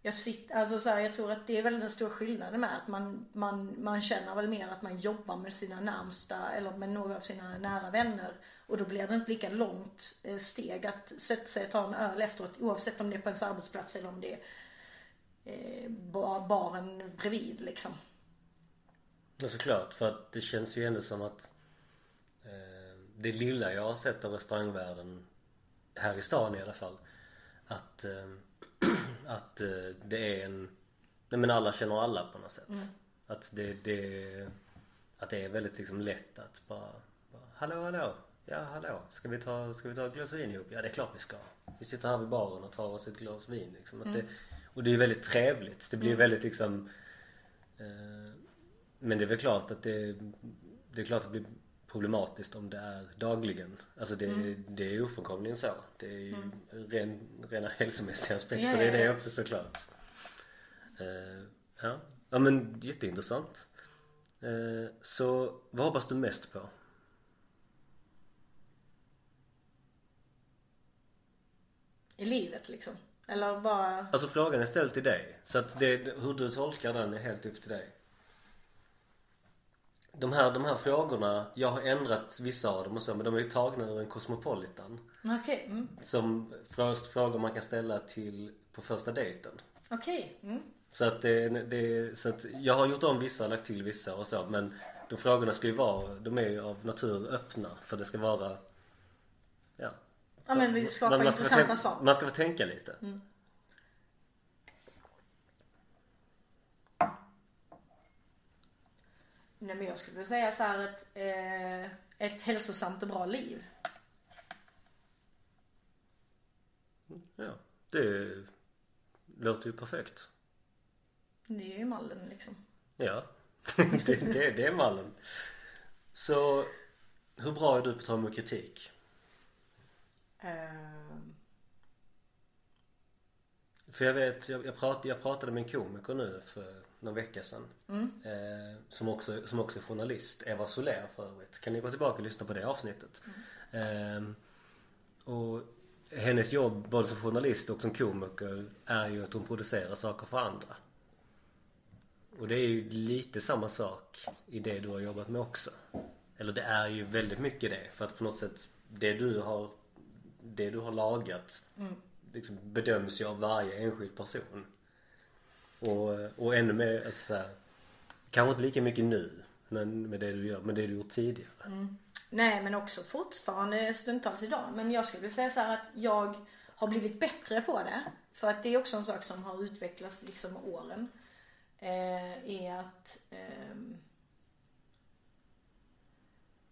jag 0.06 0.14
sitter, 0.14 0.56
alltså 0.56 0.80
så 0.80 0.90
här, 0.90 1.00
jag 1.00 1.14
tror 1.14 1.32
att 1.32 1.48
det 1.48 1.58
är 1.58 1.64
väl 1.64 1.80
den 1.80 1.90
stora 1.90 2.10
skillnaden 2.10 2.62
med 2.62 2.78
att 2.78 2.88
man, 2.88 3.26
man, 3.34 3.84
man 3.84 4.02
känner 4.02 4.36
väl 4.36 4.48
mer 4.48 4.68
att 4.68 4.82
man 4.82 4.98
jobbar 4.98 5.36
med 5.36 5.54
sina 5.54 5.80
närmsta 5.80 6.52
eller 6.52 6.72
med 6.72 6.90
några 6.90 7.16
av 7.16 7.20
sina 7.20 7.58
nära 7.58 7.90
vänner. 7.90 8.34
Och 8.68 8.78
då 8.78 8.86
blir 8.86 9.08
det 9.08 9.16
inte 9.16 9.32
lika 9.32 9.50
långt 9.50 10.16
eh, 10.24 10.38
steg 10.38 10.86
att 10.86 11.14
sätta 11.18 11.46
sig 11.46 11.66
och 11.66 11.72
ta 11.72 11.88
en 11.88 11.94
öl 11.94 12.22
efteråt 12.22 12.52
oavsett 12.60 13.02
om 13.02 13.10
det 13.10 13.16
är 13.16 13.22
på 13.22 13.30
ens 13.30 13.44
arbetsplats 13.44 13.96
eller 13.96 14.10
om 14.10 14.22
det 14.22 14.34
är 14.34 14.40
eh, 15.46 15.90
baren 16.48 17.16
bredvid 17.18 17.62
liksom. 17.62 17.94
Ja 19.38 19.50
såklart 19.50 19.94
för 19.94 20.08
att 20.08 20.32
det 20.32 20.42
känns 20.42 20.78
ju 20.78 20.86
ändå 20.86 21.02
som 21.02 21.22
att 21.22 21.50
eh, 22.44 23.00
det 23.16 23.32
lilla 23.32 23.74
jag 23.74 23.84
har 23.84 23.96
sett 23.96 24.26
av 24.26 24.32
restaurangvärlden 24.32 25.26
här 25.96 26.18
i 26.18 26.22
stan 26.22 26.56
i 26.56 26.62
alla 26.62 26.74
fall 26.74 26.98
att 27.68 28.06
eh, 28.06 28.30
att 29.28 29.62
eh, 29.62 29.68
det 30.06 30.42
är 30.42 30.46
en 30.46 30.70
nej 31.30 31.40
men 31.40 31.52
alla 31.52 31.74
känner 31.74 32.04
alla 32.04 32.26
på 32.34 32.40
något 32.40 32.52
sätt. 32.52 32.70
Att 33.28 33.50
det, 33.52 33.74
det 33.74 34.48
att 35.18 35.30
det 35.30 35.46
är 35.46 35.50
väldigt 35.50 35.78
liksom 35.78 36.02
lätt 36.02 36.40
att 36.40 36.62
bara, 36.68 36.92
bara 37.32 37.42
hallå 37.56 37.84
hallå 37.84 38.14
ja 38.46 38.64
hallå 38.64 39.02
ska 39.12 39.30
vi 39.30 39.40
ta 39.40 39.74
ska 39.74 39.90
vi 39.90 39.96
ta 39.96 40.08
ett 40.08 40.14
glas 40.14 40.34
vin 40.34 40.52
ihop? 40.52 40.68
Ja 40.70 40.82
det 40.82 40.88
är 40.88 40.94
klart 40.94 41.10
vi 41.16 41.20
ska. 41.20 41.38
Vi 41.80 41.86
sitter 41.86 42.08
här 42.08 42.18
vid 42.18 42.28
baren 42.28 42.64
och 42.64 42.72
tar 42.72 42.88
oss 42.88 43.08
ett 43.08 43.18
glas 43.18 43.50
vin 43.50 43.74
liksom. 43.78 44.02
Att 44.02 44.14
det, 44.14 44.26
och 44.74 44.84
det 44.84 44.94
är 44.94 44.98
väldigt 44.98 45.24
trevligt. 45.24 45.92
Det 45.92 45.98
blir 45.98 46.16
väldigt 46.16 46.44
liksom 46.44 46.90
eh, 47.78 48.34
men 49.00 49.18
det 49.18 49.24
är 49.24 49.28
väl 49.28 49.38
klart 49.38 49.72
att 49.72 49.84
det, 49.84 50.16
det 50.92 51.02
är 51.02 51.06
klart 51.06 51.26
att 51.26 51.34
det 51.34 51.40
blir 51.40 51.50
problematiskt 51.88 52.56
om 52.56 52.70
det 52.70 52.78
är 52.78 53.08
dagligen. 53.16 53.78
Alltså 53.98 54.16
det, 54.16 54.56
det 54.68 54.96
är 54.96 55.02
ofrånkomligen 55.04 55.58
så. 55.58 55.74
Det 55.98 56.06
är 56.06 56.20
ju 56.20 56.36
ren, 56.70 57.20
rena 57.50 57.68
hälsomässiga 57.68 58.38
aspekter 58.38 58.68
Ja, 58.68 58.84
ja, 58.84 58.88
i 58.88 58.92
det 58.92 59.04
ja. 59.04 59.14
också 59.14 59.30
såklart. 59.30 59.78
Eh, 61.00 61.44
ja. 61.82 62.00
ja 62.30 62.40
men 62.40 62.80
jätteintressant. 62.84 63.68
Eh, 64.42 64.92
så 65.02 65.60
vad 65.72 65.86
hoppas 65.86 66.08
du 66.08 66.16
mest 66.16 66.54
på? 66.54 66.70
I 72.18 72.26
livet 72.26 72.70
liksom. 72.70 72.94
Eller 73.28 73.60
bara, 73.60 74.08
Alltså 74.12 74.28
frågan 74.28 74.62
är 74.62 74.66
ställd 74.66 74.94
till 74.94 75.04
dig. 75.04 75.40
Så 75.46 75.58
att 75.58 75.80
det, 75.80 75.98
hur 75.98 76.34
du 76.34 76.50
tolkar 76.50 76.94
den 76.94 77.14
är 77.14 77.18
helt 77.20 77.46
upp 77.46 77.62
till 77.62 77.70
dig. 77.70 77.90
De 80.20 80.34
här, 80.34 80.52
de 80.52 80.66
här 80.66 80.76
frågorna, 80.76 81.46
jag 81.54 81.72
har 81.72 81.82
ändrat 81.82 82.40
vissa 82.40 82.70
av 82.70 82.84
dem 82.84 82.98
och 82.98 83.04
så 83.04 83.16
men 83.16 83.26
de 83.26 83.36
är 83.36 83.40
ju 83.40 83.50
tagna 83.50 83.84
ur 83.90 84.00
en 84.00 84.08
Cosmopolitan. 84.08 85.00
okej, 85.42 85.66
mm. 85.70 85.88
Som 86.02 86.54
först 86.70 87.08
frågor 87.08 87.40
man 87.40 87.52
kan 87.52 87.64
ställa 87.64 88.00
till 88.00 88.52
på 88.72 88.82
första 88.82 89.12
dejten. 89.12 89.52
okej, 89.90 90.40
mm. 90.44 90.62
Så 90.92 91.06
att 91.06 91.22
det, 91.22 91.50
det 91.50 92.20
så 92.20 92.30
att 92.30 92.46
jag 92.54 92.74
har 92.74 92.88
gjort 92.88 93.04
om 93.04 93.20
vissa 93.20 93.44
och 93.44 93.50
lagt 93.50 93.66
till 93.66 93.84
vissa 93.84 94.16
och 94.16 94.28
så 94.28 94.46
men 94.50 94.74
de 95.10 95.18
frågorna 95.18 95.54
ska 95.54 95.68
ju 95.68 95.76
vara, 95.76 96.16
de 96.16 96.38
är 96.38 96.50
ju 96.50 96.62
av 96.62 96.86
natur 96.86 97.34
öppna 97.34 97.70
för 97.86 97.98
det 97.98 98.06
ska 98.06 98.18
vara 98.18 98.58
Ja 99.78 99.90
Ja 100.46 100.56
men 100.56 100.74
vi 100.74 100.90
skapar 100.90 101.26
intressanta 101.26 101.76
svar. 101.76 101.98
Man 102.02 102.16
ska 102.16 102.26
få 102.26 102.36
tänka 102.36 102.66
lite 102.66 102.96
Nej 109.60 109.76
men 109.76 109.86
jag 109.86 110.00
skulle 110.00 110.18
vilja 110.18 110.28
säga 110.28 110.56
så 110.56 110.64
här 110.64 110.88
att 110.88 111.06
eh, 111.14 111.92
ett 112.18 112.42
hälsosamt 112.42 113.02
och 113.04 113.10
bra 113.10 113.26
liv. 113.26 113.64
Ja 117.36 117.54
Det 117.90 118.32
låter 119.40 119.66
ju 119.68 119.74
perfekt 119.74 120.30
Det 121.48 121.74
är 121.74 121.78
ju 121.78 121.86
mallen 121.86 122.30
liksom. 122.30 122.56
Ja 122.98 123.24
det, 123.76 124.16
det, 124.16 124.52
det 124.52 124.66
är 124.66 124.76
mallen 124.76 125.14
Så 126.14 126.66
hur 127.36 127.52
bra 127.52 127.78
är 127.78 127.82
du 127.82 127.94
på 127.94 128.00
att 128.00 128.06
ta 128.06 128.14
emot 128.14 128.36
kritik? 128.36 128.92
Eh, 130.40 131.18
För 133.92 134.06
jag 134.06 134.14
vet, 134.14 134.50
jag, 134.50 134.66
jag, 134.66 134.78
prat, 134.78 135.06
jag 135.06 135.22
pratade 135.22 135.52
med 135.52 135.64
en 135.64 135.70
komiker 135.70 136.14
nu 136.14 136.42
för 136.46 136.85
någon 137.06 137.14
vecka 137.16 137.44
sedan. 137.44 137.68
Eh, 138.24 138.78
som, 138.90 139.10
också, 139.10 139.48
som 139.48 139.60
också 139.60 139.80
är 139.80 139.84
journalist. 139.84 140.44
Eva 140.46 140.68
Soler 140.68 141.08
för 141.16 141.24
övrigt. 141.28 141.60
Kan 141.60 141.74
ni 141.74 141.80
gå 141.80 141.90
tillbaka 141.90 142.18
och 142.18 142.24
lyssna 142.24 142.46
på 142.46 142.54
det 142.54 142.68
avsnittet. 142.68 143.22
Eh, 143.72 144.24
och 145.34 145.62
hennes 146.10 146.54
jobb 146.54 146.90
både 146.90 147.08
som 147.08 147.18
journalist 147.18 147.70
och 147.70 147.82
som 147.82 147.94
komiker 147.94 148.66
är 148.86 149.08
ju 149.10 149.24
att 149.24 149.34
hon 149.34 149.48
producerar 149.48 149.96
saker 149.96 150.26
för 150.26 150.38
andra. 150.38 150.76
Och 152.40 152.48
det 152.48 152.56
är 152.56 152.68
ju 152.68 152.90
lite 152.90 153.42
samma 153.42 153.70
sak 153.70 154.26
i 154.48 154.60
det 154.60 154.80
du 154.80 154.90
har 154.90 155.00
jobbat 155.00 155.28
med 155.30 155.42
också. 155.42 155.70
Eller 156.38 156.54
det 156.54 156.62
är 156.62 156.88
ju 156.88 157.04
väldigt 157.06 157.40
mycket 157.40 157.70
det. 157.72 157.88
För 157.94 158.06
att 158.06 158.18
på 158.18 158.24
något 158.24 158.38
sätt 158.38 158.70
det 158.90 159.14
du 159.14 159.40
har 159.40 159.70
det 160.44 160.70
du 160.70 160.80
har 160.80 160.92
lagat 160.92 161.62
Mm. 161.78 161.96
liksom 162.34 162.58
bedöms 162.64 163.22
ju 163.22 163.26
av 163.26 163.40
varje 163.40 163.76
enskild 163.78 164.16
person. 164.18 164.66
Och, 165.80 166.20
och 166.46 166.56
ännu 166.56 166.74
mer 166.74 167.06
alltså, 167.06 167.26
så 167.26 167.34
här, 167.34 167.50
kanske 168.32 168.52
inte 168.52 168.62
lika 168.62 168.82
mycket 168.82 169.06
nu 169.06 169.32
men 169.68 170.10
med 170.10 170.20
det 170.20 170.32
du 170.32 170.48
gör, 170.48 170.62
men 170.62 170.76
det 170.76 170.88
du 170.88 170.94
gjort 170.94 171.10
tidigare. 171.10 171.50
Mm. 171.66 171.98
Nej 172.30 172.64
men 172.64 172.76
också 172.76 173.04
fortfarande 173.04 173.94
stundtals 173.94 174.44
idag. 174.44 174.70
Men 174.76 174.92
jag 174.92 175.06
skulle 175.06 175.22
vilja 175.22 175.36
säga 175.36 175.50
så 175.50 175.60
här 175.60 175.74
att 175.74 175.86
jag 175.94 176.36
har 176.76 176.88
blivit 176.88 177.20
bättre 177.20 177.62
på 177.62 177.80
det. 177.84 178.04
För 178.32 178.50
att 178.50 178.64
det 178.64 178.74
är 178.74 178.78
också 178.78 178.98
en 178.98 179.04
sak 179.04 179.24
som 179.24 179.44
har 179.44 179.64
utvecklats 179.64 180.24
liksom 180.24 180.54
med 180.54 180.64
åren. 180.64 181.12
Eh, 181.80 182.50
är 182.50 182.80
att 182.80 183.18
ehm, 183.30 183.92
eh, 183.92 183.98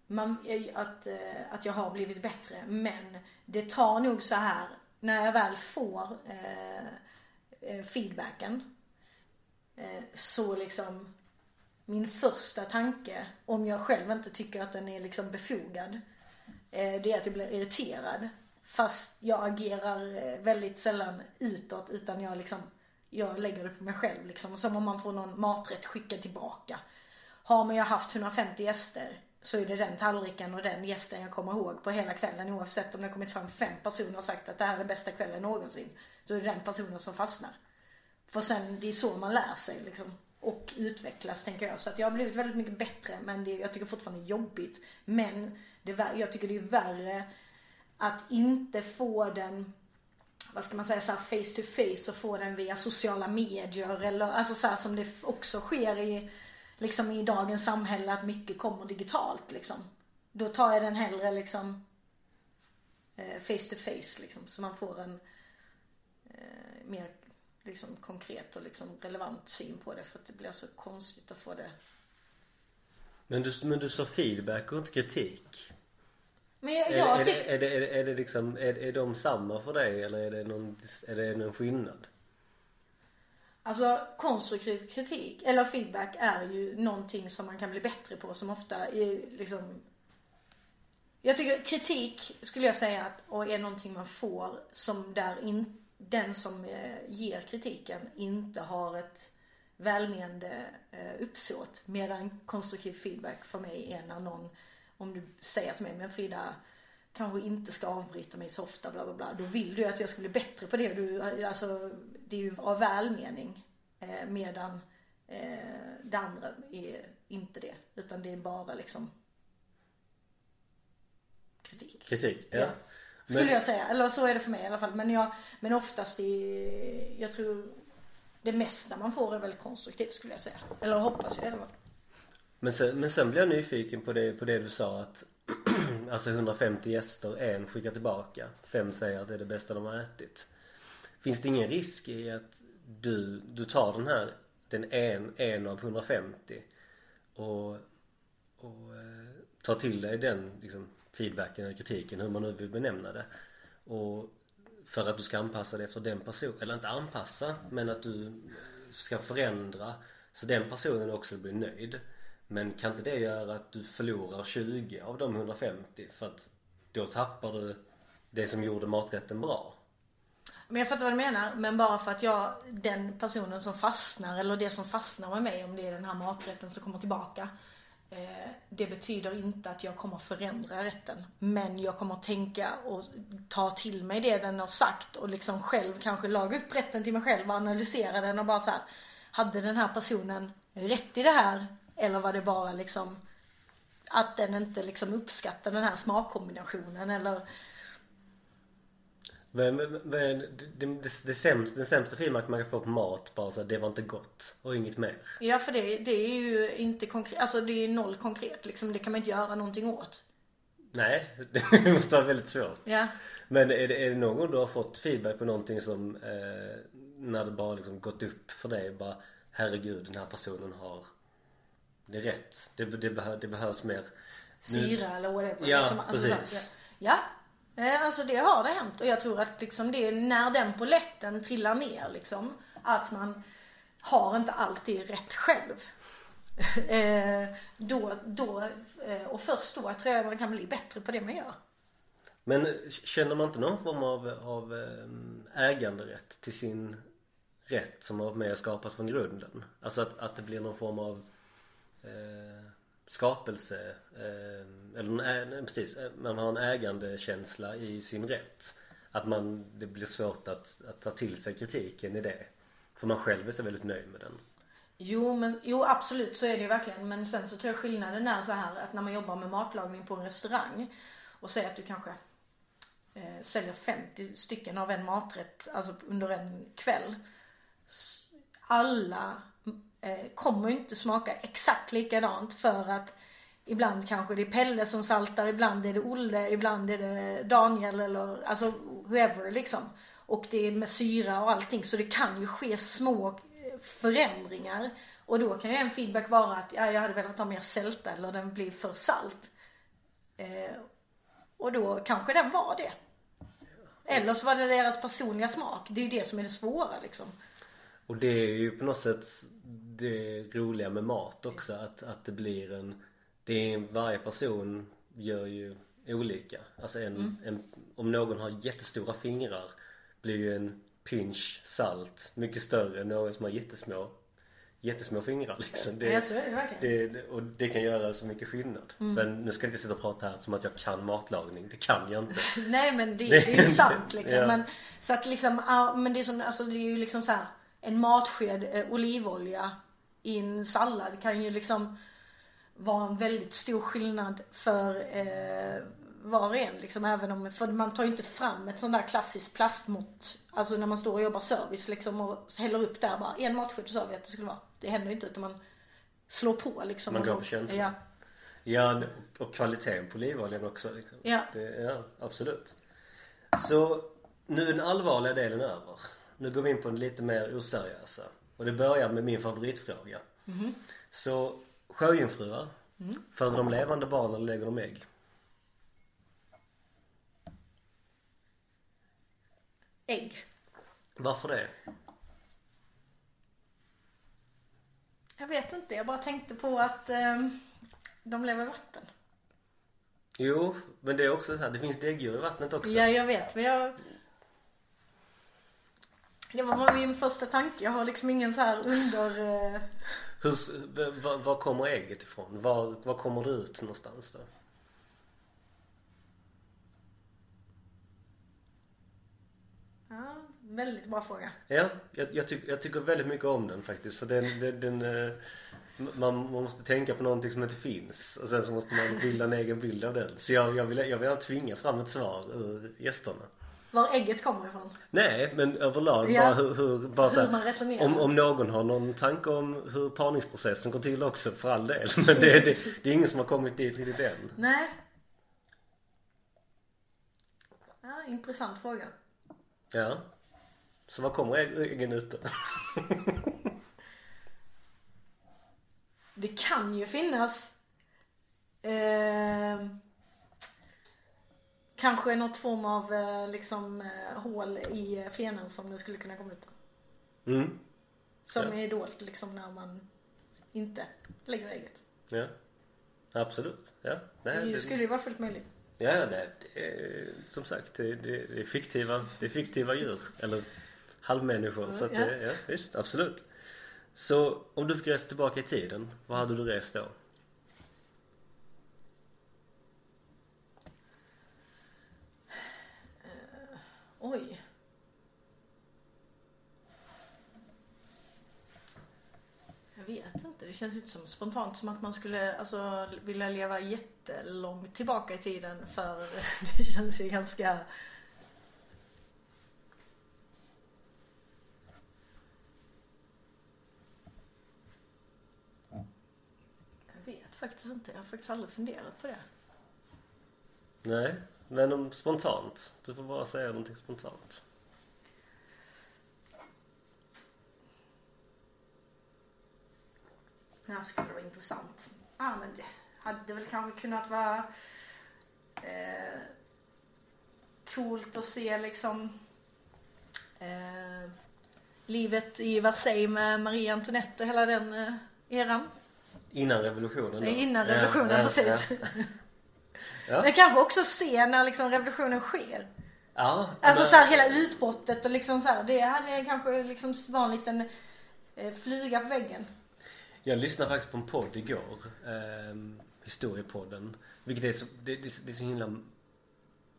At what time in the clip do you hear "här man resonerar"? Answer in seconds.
427.46-428.06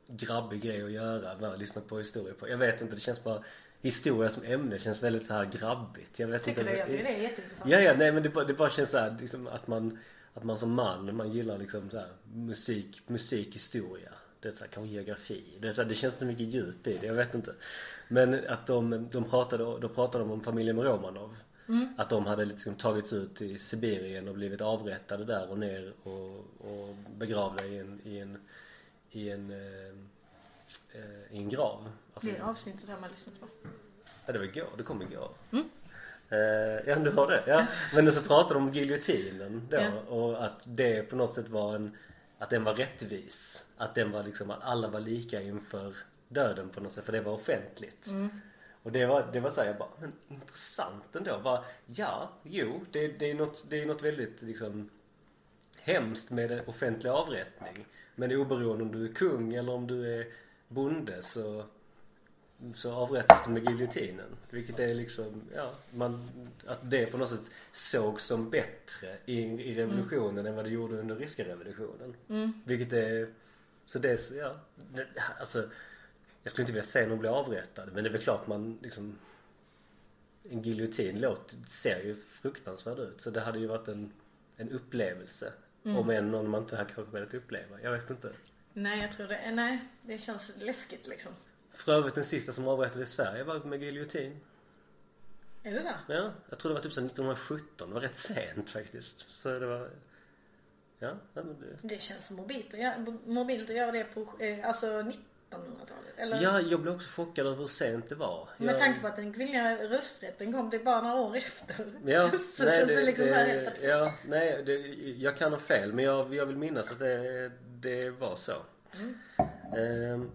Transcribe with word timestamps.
grabbig 0.06 0.62
grej 0.62 0.82
att 0.84 0.90
göra 0.92 1.34
med 1.36 1.50
att 1.50 1.58
lyssna 1.58 1.82
på 1.88 1.98
historia 1.98 2.34
på. 2.34 2.48
Jag 2.48 2.56
vet 2.56 2.80
inte, 2.80 2.94
det 2.94 3.00
känns 3.00 3.24
bara 3.24 3.42
Historia 3.82 4.30
som 4.30 4.42
ämne 4.44 4.78
känns 4.78 5.02
väldigt 5.02 5.26
så 5.26 5.34
här 5.34 5.44
grabbigt. 5.44 6.18
Jag 6.18 6.26
vet 6.28 6.44
Tycker 6.44 6.60
inte. 6.60 6.72
du? 6.72 6.78
Jag 6.78 6.88
tycker 6.88 7.04
det 7.04 7.10
är 7.10 7.22
jätteintressant. 7.22 7.70
Ja, 7.70 7.80
ja, 7.80 7.94
nej 7.98 8.12
men 8.12 8.22
det, 8.22 8.28
bara- 8.28 8.44
det 8.44 8.54
bara 8.54 8.70
känns 8.70 8.90
så 8.90 8.98
här, 8.98 9.16
liksom, 9.20 9.46
att 9.48 9.66
man 9.66 9.98
att 10.34 10.44
man 10.44 10.58
som 10.58 10.74
man, 10.74 11.16
man 11.16 11.32
gillar 11.32 11.58
liksom 11.58 11.90
så 11.90 11.98
här, 11.98 12.08
musik, 12.34 13.02
musikhistoria. 13.06 14.12
Det 14.40 14.48
är 14.48 14.52
så 14.52 14.60
här, 14.60 14.66
kanske 14.70 14.94
geografi. 14.94 15.44
Det, 15.60 15.68
är 15.68 15.72
så 15.72 15.82
här, 15.82 15.88
det 15.88 15.94
känns 15.94 16.18
så 16.18 16.24
mycket 16.24 16.46
djup 16.46 16.86
i 16.86 16.98
det, 16.98 17.06
jag 17.06 17.14
vet 17.14 17.34
inte. 17.34 17.54
Men 18.08 18.48
att 18.48 18.66
de, 18.66 19.08
de 19.12 19.24
pratade, 19.24 19.64
då 19.64 19.88
pratade 19.88 20.24
de 20.24 20.30
om 20.30 20.40
familjen 20.40 20.82
Romanov. 20.82 21.36
Att 21.96 22.10
de 22.10 22.26
hade 22.26 22.44
liksom 22.44 22.74
tagits 22.74 23.12
ut 23.12 23.42
i 23.42 23.58
Sibirien 23.58 24.28
och 24.28 24.34
blivit 24.34 24.60
avrättade 24.60 25.24
där 25.24 25.50
och 25.50 25.58
ner 25.58 25.92
och, 26.02 26.38
och 26.58 26.96
begravda 27.16 27.64
i 27.64 27.78
en, 27.78 28.00
i 28.04 28.18
en, 28.18 28.38
i 29.10 29.30
en, 29.30 29.50
eh, 29.50 29.88
eh, 30.92 31.32
i 31.32 31.36
en 31.38 31.48
grav. 31.48 31.90
Alltså, 32.14 32.30
Det 32.30 32.40
avsnittet 32.40 32.88
har 32.88 33.00
man 33.00 33.10
lyssnat 33.10 33.40
på. 33.40 33.46
Ja 34.26 34.32
det 34.32 34.38
var 34.38 34.44
igår, 34.44 34.68
det 34.76 34.82
kom 34.82 35.02
igår. 35.02 35.30
Eh, 35.50 35.60
ja 36.86 36.94
du 36.96 37.10
har 37.10 37.26
det, 37.30 37.42
ja. 37.46 37.66
Men 37.94 38.12
så 38.12 38.22
pratade 38.22 38.54
de 38.54 38.62
om 38.68 38.72
giljotinen 38.72 39.66
då 39.70 39.76
Ja. 39.76 39.90
och 40.08 40.44
att 40.44 40.62
det 40.64 41.02
på 41.02 41.16
något 41.16 41.32
sätt 41.32 41.48
var 41.48 41.74
en, 41.74 41.96
att 42.38 42.50
den 42.50 42.64
var 42.64 42.74
rättvis. 42.74 43.64
Att 43.76 43.94
den 43.94 44.10
var 44.10 44.22
liksom, 44.22 44.50
att 44.50 44.62
alla 44.62 44.88
var 44.88 45.00
lika 45.00 45.40
inför 45.42 45.96
döden 46.28 46.68
på 46.68 46.80
något 46.80 46.92
sätt 46.92 47.04
för 47.04 47.12
det 47.12 47.20
var 47.20 47.32
offentligt. 47.32 48.08
Och 48.82 48.92
det 48.92 49.06
var, 49.06 49.28
det 49.32 49.40
var 49.40 49.50
såhär, 49.50 49.68
jag 49.68 49.76
bara, 49.78 49.88
men 50.00 50.12
intressant 50.28 51.16
ändå. 51.16 51.40
Bara, 51.44 51.64
ja, 51.86 52.30
jo, 52.42 52.80
det, 52.90 53.08
det 53.08 53.30
är 53.30 53.34
något, 53.34 53.64
det 53.70 53.82
är 53.82 53.86
något 53.86 54.02
väldigt 54.02 54.42
liksom 54.42 54.90
hemskt 55.80 56.30
med 56.30 56.52
en 56.52 56.66
offentlig 56.66 57.10
avrättning. 57.10 57.86
Men 58.14 58.32
oberoende 58.32 58.84
om 58.84 58.92
du 58.92 59.04
är 59.08 59.14
kung 59.14 59.54
eller 59.54 59.72
om 59.72 59.86
du 59.86 60.20
är 60.20 60.26
bonde 60.68 61.22
så 61.22 61.64
så 62.74 62.92
avrättas 62.92 63.44
du 63.44 63.50
med 63.50 63.68
giljotinen. 63.68 64.36
Vilket 64.50 64.78
är 64.78 64.94
liksom, 64.94 65.42
ja, 65.54 65.74
man, 65.90 66.30
att 66.66 66.90
det 66.90 67.06
på 67.06 67.18
något 67.18 67.30
sätt 67.30 67.50
såg 67.72 68.20
som 68.20 68.50
bättre 68.50 69.16
i, 69.24 69.40
i 69.40 69.74
revolutionen 69.74 70.46
än 70.46 70.56
vad 70.56 70.64
det 70.64 70.70
gjorde 70.70 71.00
under 71.00 71.16
ryska 71.16 71.44
revolutionen. 71.44 72.16
Vilket 72.64 72.92
är, 72.92 73.28
så 73.86 73.98
det 73.98 74.10
är, 74.10 74.36
ja, 74.36 74.56
det, 74.94 75.06
alltså 75.40 75.68
jag 76.42 76.50
skulle 76.50 76.62
inte 76.62 76.72
vilja 76.72 76.88
se 76.88 77.06
någon 77.06 77.18
bli 77.18 77.28
avrättad 77.28 77.90
men 77.92 78.04
det 78.04 78.10
är 78.10 78.12
väl 78.12 78.22
klart 78.22 78.46
man 78.46 78.78
liksom 78.82 79.18
en 80.50 80.62
giljotin 80.62 81.20
låt, 81.20 81.56
ser 81.68 82.04
ju 82.04 82.16
fruktansvärd 82.16 82.98
ut 82.98 83.20
så 83.20 83.30
det 83.30 83.40
hade 83.40 83.58
ju 83.58 83.66
varit 83.66 83.88
en, 83.88 84.12
en 84.56 84.70
upplevelse. 84.70 85.52
Om 85.84 86.10
än 86.10 86.30
någon 86.30 86.50
man 86.50 86.62
inte 86.62 86.76
hade 86.76 86.92
kanske 86.92 87.12
velat 87.12 87.34
uppleva. 87.34 87.80
Jag 87.82 87.92
vet 87.92 88.10
inte. 88.10 88.32
Nej, 88.72 89.02
jag 89.02 89.12
tror 89.12 89.26
det. 89.26 89.50
Nej, 89.50 89.78
det 90.02 90.18
känns 90.18 90.52
läskigt 90.58 91.06
liksom. 91.06 91.32
För 91.74 91.92
övrigt 91.92 92.14
den 92.14 92.24
sista 92.24 92.52
som 92.52 92.68
avrättades 92.68 93.08
i 93.08 93.12
Sverige 93.12 93.44
var 93.44 93.58
med 93.58 93.82
giljotin. 93.82 94.40
Är 95.62 95.72
det 95.72 95.82
så? 95.82 95.88
Ja, 96.08 96.32
jag 96.48 96.58
tror 96.58 96.70
det 96.70 96.74
var 96.74 96.82
typ 96.82 96.92
så 96.92 97.00
1917. 97.00 97.88
Det 97.88 97.94
var 97.94 98.00
rätt 98.00 98.16
sent 98.16 98.70
faktiskt. 98.70 99.30
Så 99.30 99.58
det 99.58 99.66
var... 99.66 99.90
Ja, 100.98 101.12
nej, 101.32 101.44
men 101.44 101.56
det... 101.60 101.88
Det 101.94 102.02
känns 102.02 102.30
mobilt 102.30 102.74
att 102.74 102.80
göra, 102.80 103.18
mobilt 103.26 103.70
att 103.70 103.76
göra 103.76 103.92
det 103.92 104.04
på 104.04 104.20
eh, 104.40 104.68
alltså 104.68 104.86
1900-talet. 104.86 106.14
Eller? 106.16 106.42
Ja, 106.42 106.60
jag 106.60 106.80
blev 106.80 106.94
också 106.94 107.10
chockad 107.10 107.46
över 107.46 107.56
hur 107.56 107.66
sent 107.66 108.08
det 108.08 108.14
var. 108.14 108.48
Med 108.56 108.74
jag... 108.74 108.78
tanke 108.78 109.00
på 109.00 109.06
att 109.06 109.16
den 109.16 109.32
kvinnliga 109.32 109.76
rösträtten 109.76 110.52
kom 110.52 110.70
till 110.70 110.84
bara 110.84 111.00
några 111.00 111.16
år 111.16 111.36
efter. 111.36 111.86
Ja, 112.06 112.30
så 112.56 112.62
känns 112.62 112.88
det, 112.88 113.02
liksom 113.02 113.26
så 113.26 113.34
här 113.34 113.46
helt 113.46 113.68
absurt. 113.68 113.88
Ja, 113.88 114.14
nej, 114.28 114.62
det, 114.66 114.78
jag 115.18 115.36
kan 115.36 115.52
ha 115.52 115.58
fel 115.58 115.92
men 115.92 116.04
jag, 116.04 116.34
jag 116.34 116.46
vill 116.46 116.56
minnas 116.56 116.90
att 116.90 116.98
det, 116.98 117.50
det 117.80 118.10
var 118.10 118.36
så. 118.36 118.54
Mm. 118.94 119.18
Ehm, 119.76 120.30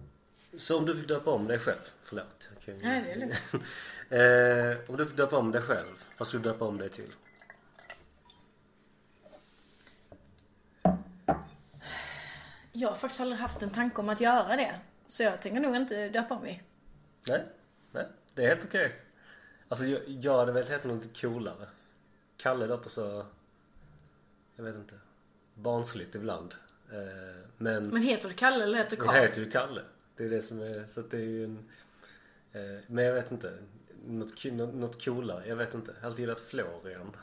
så 0.57 0.77
om 0.77 0.85
du 0.85 0.95
fick 0.95 1.07
döpa 1.07 1.31
om 1.31 1.47
dig 1.47 1.59
själv, 1.59 1.79
förlåt. 2.03 2.47
jag 2.65 2.75
ju- 2.75 2.81
Nej, 2.83 3.01
det 3.03 3.11
är 3.11 3.15
lugnt. 3.19 3.35
Ehm, 4.11 4.77
om 4.87 4.97
du 4.97 5.05
fick 5.05 5.17
döpa 5.17 5.37
om 5.37 5.51
dig 5.51 5.61
själv, 5.61 6.03
vad 6.17 6.27
skulle 6.27 6.43
du 6.43 6.49
döpa 6.49 6.65
om 6.65 6.77
dig 6.77 6.89
till? 6.89 7.13
Jag 12.71 12.89
har 12.89 12.95
faktiskt 12.95 13.21
aldrig 13.21 13.39
haft 13.39 13.61
en 13.61 13.69
tanke 13.69 14.01
om 14.01 14.09
att 14.09 14.21
göra 14.21 14.55
det. 14.55 14.79
Så 15.07 15.23
jag 15.23 15.41
tänker 15.41 15.59
nog 15.59 15.75
inte 15.75 16.09
döpa 16.09 16.33
om 16.35 16.41
mig. 16.41 16.63
Nej, 17.27 17.45
nej, 17.91 18.07
det 18.33 18.43
är 18.45 18.47
helt 18.47 18.65
okej. 18.65 18.95
Alltså 19.67 19.85
jag, 19.85 20.01
jag 20.07 20.37
hade 20.37 20.51
velat 20.51 20.69
heta 20.69 20.87
något 20.87 21.03
lite 21.03 21.21
coolare. 21.21 21.67
Kalle 22.37 22.67
låter 22.67 22.89
så, 22.89 23.25
jag 24.55 24.63
vet 24.63 24.75
inte, 24.75 24.93
barnsligt 25.53 26.15
ibland. 26.15 26.55
Eh, 26.91 27.45
men 27.57 27.87
Men 27.87 28.01
heter 28.01 28.29
du 28.29 28.35
Kalle 28.35 28.63
eller 28.63 28.77
heter 28.77 28.97
jag 28.97 29.05
Karl? 29.05 29.15
heter 29.15 29.41
ju 29.41 29.51
Kalle. 29.51 29.81
Det 30.19 30.25
är 30.25 30.29
det 30.29 30.43
som 30.43 30.61
är, 30.61 30.85
så 30.93 30.99
att 30.99 31.11
det 31.11 31.17
är 31.17 31.21
ju 31.21 31.43
en, 31.43 31.69
eh, 32.53 32.79
men 32.87 33.05
jag 33.05 33.13
vet 33.13 33.31
inte, 33.31 33.57
något, 34.07 34.45
något, 34.45 34.73
något 34.73 35.05
coolare, 35.05 35.47
jag 35.47 35.55
vet 35.55 35.73
inte. 35.73 35.91
Jag 35.91 36.01
har 36.01 36.07
alltid 36.07 36.19
gillat 36.19 36.39
Florian. 36.39 37.15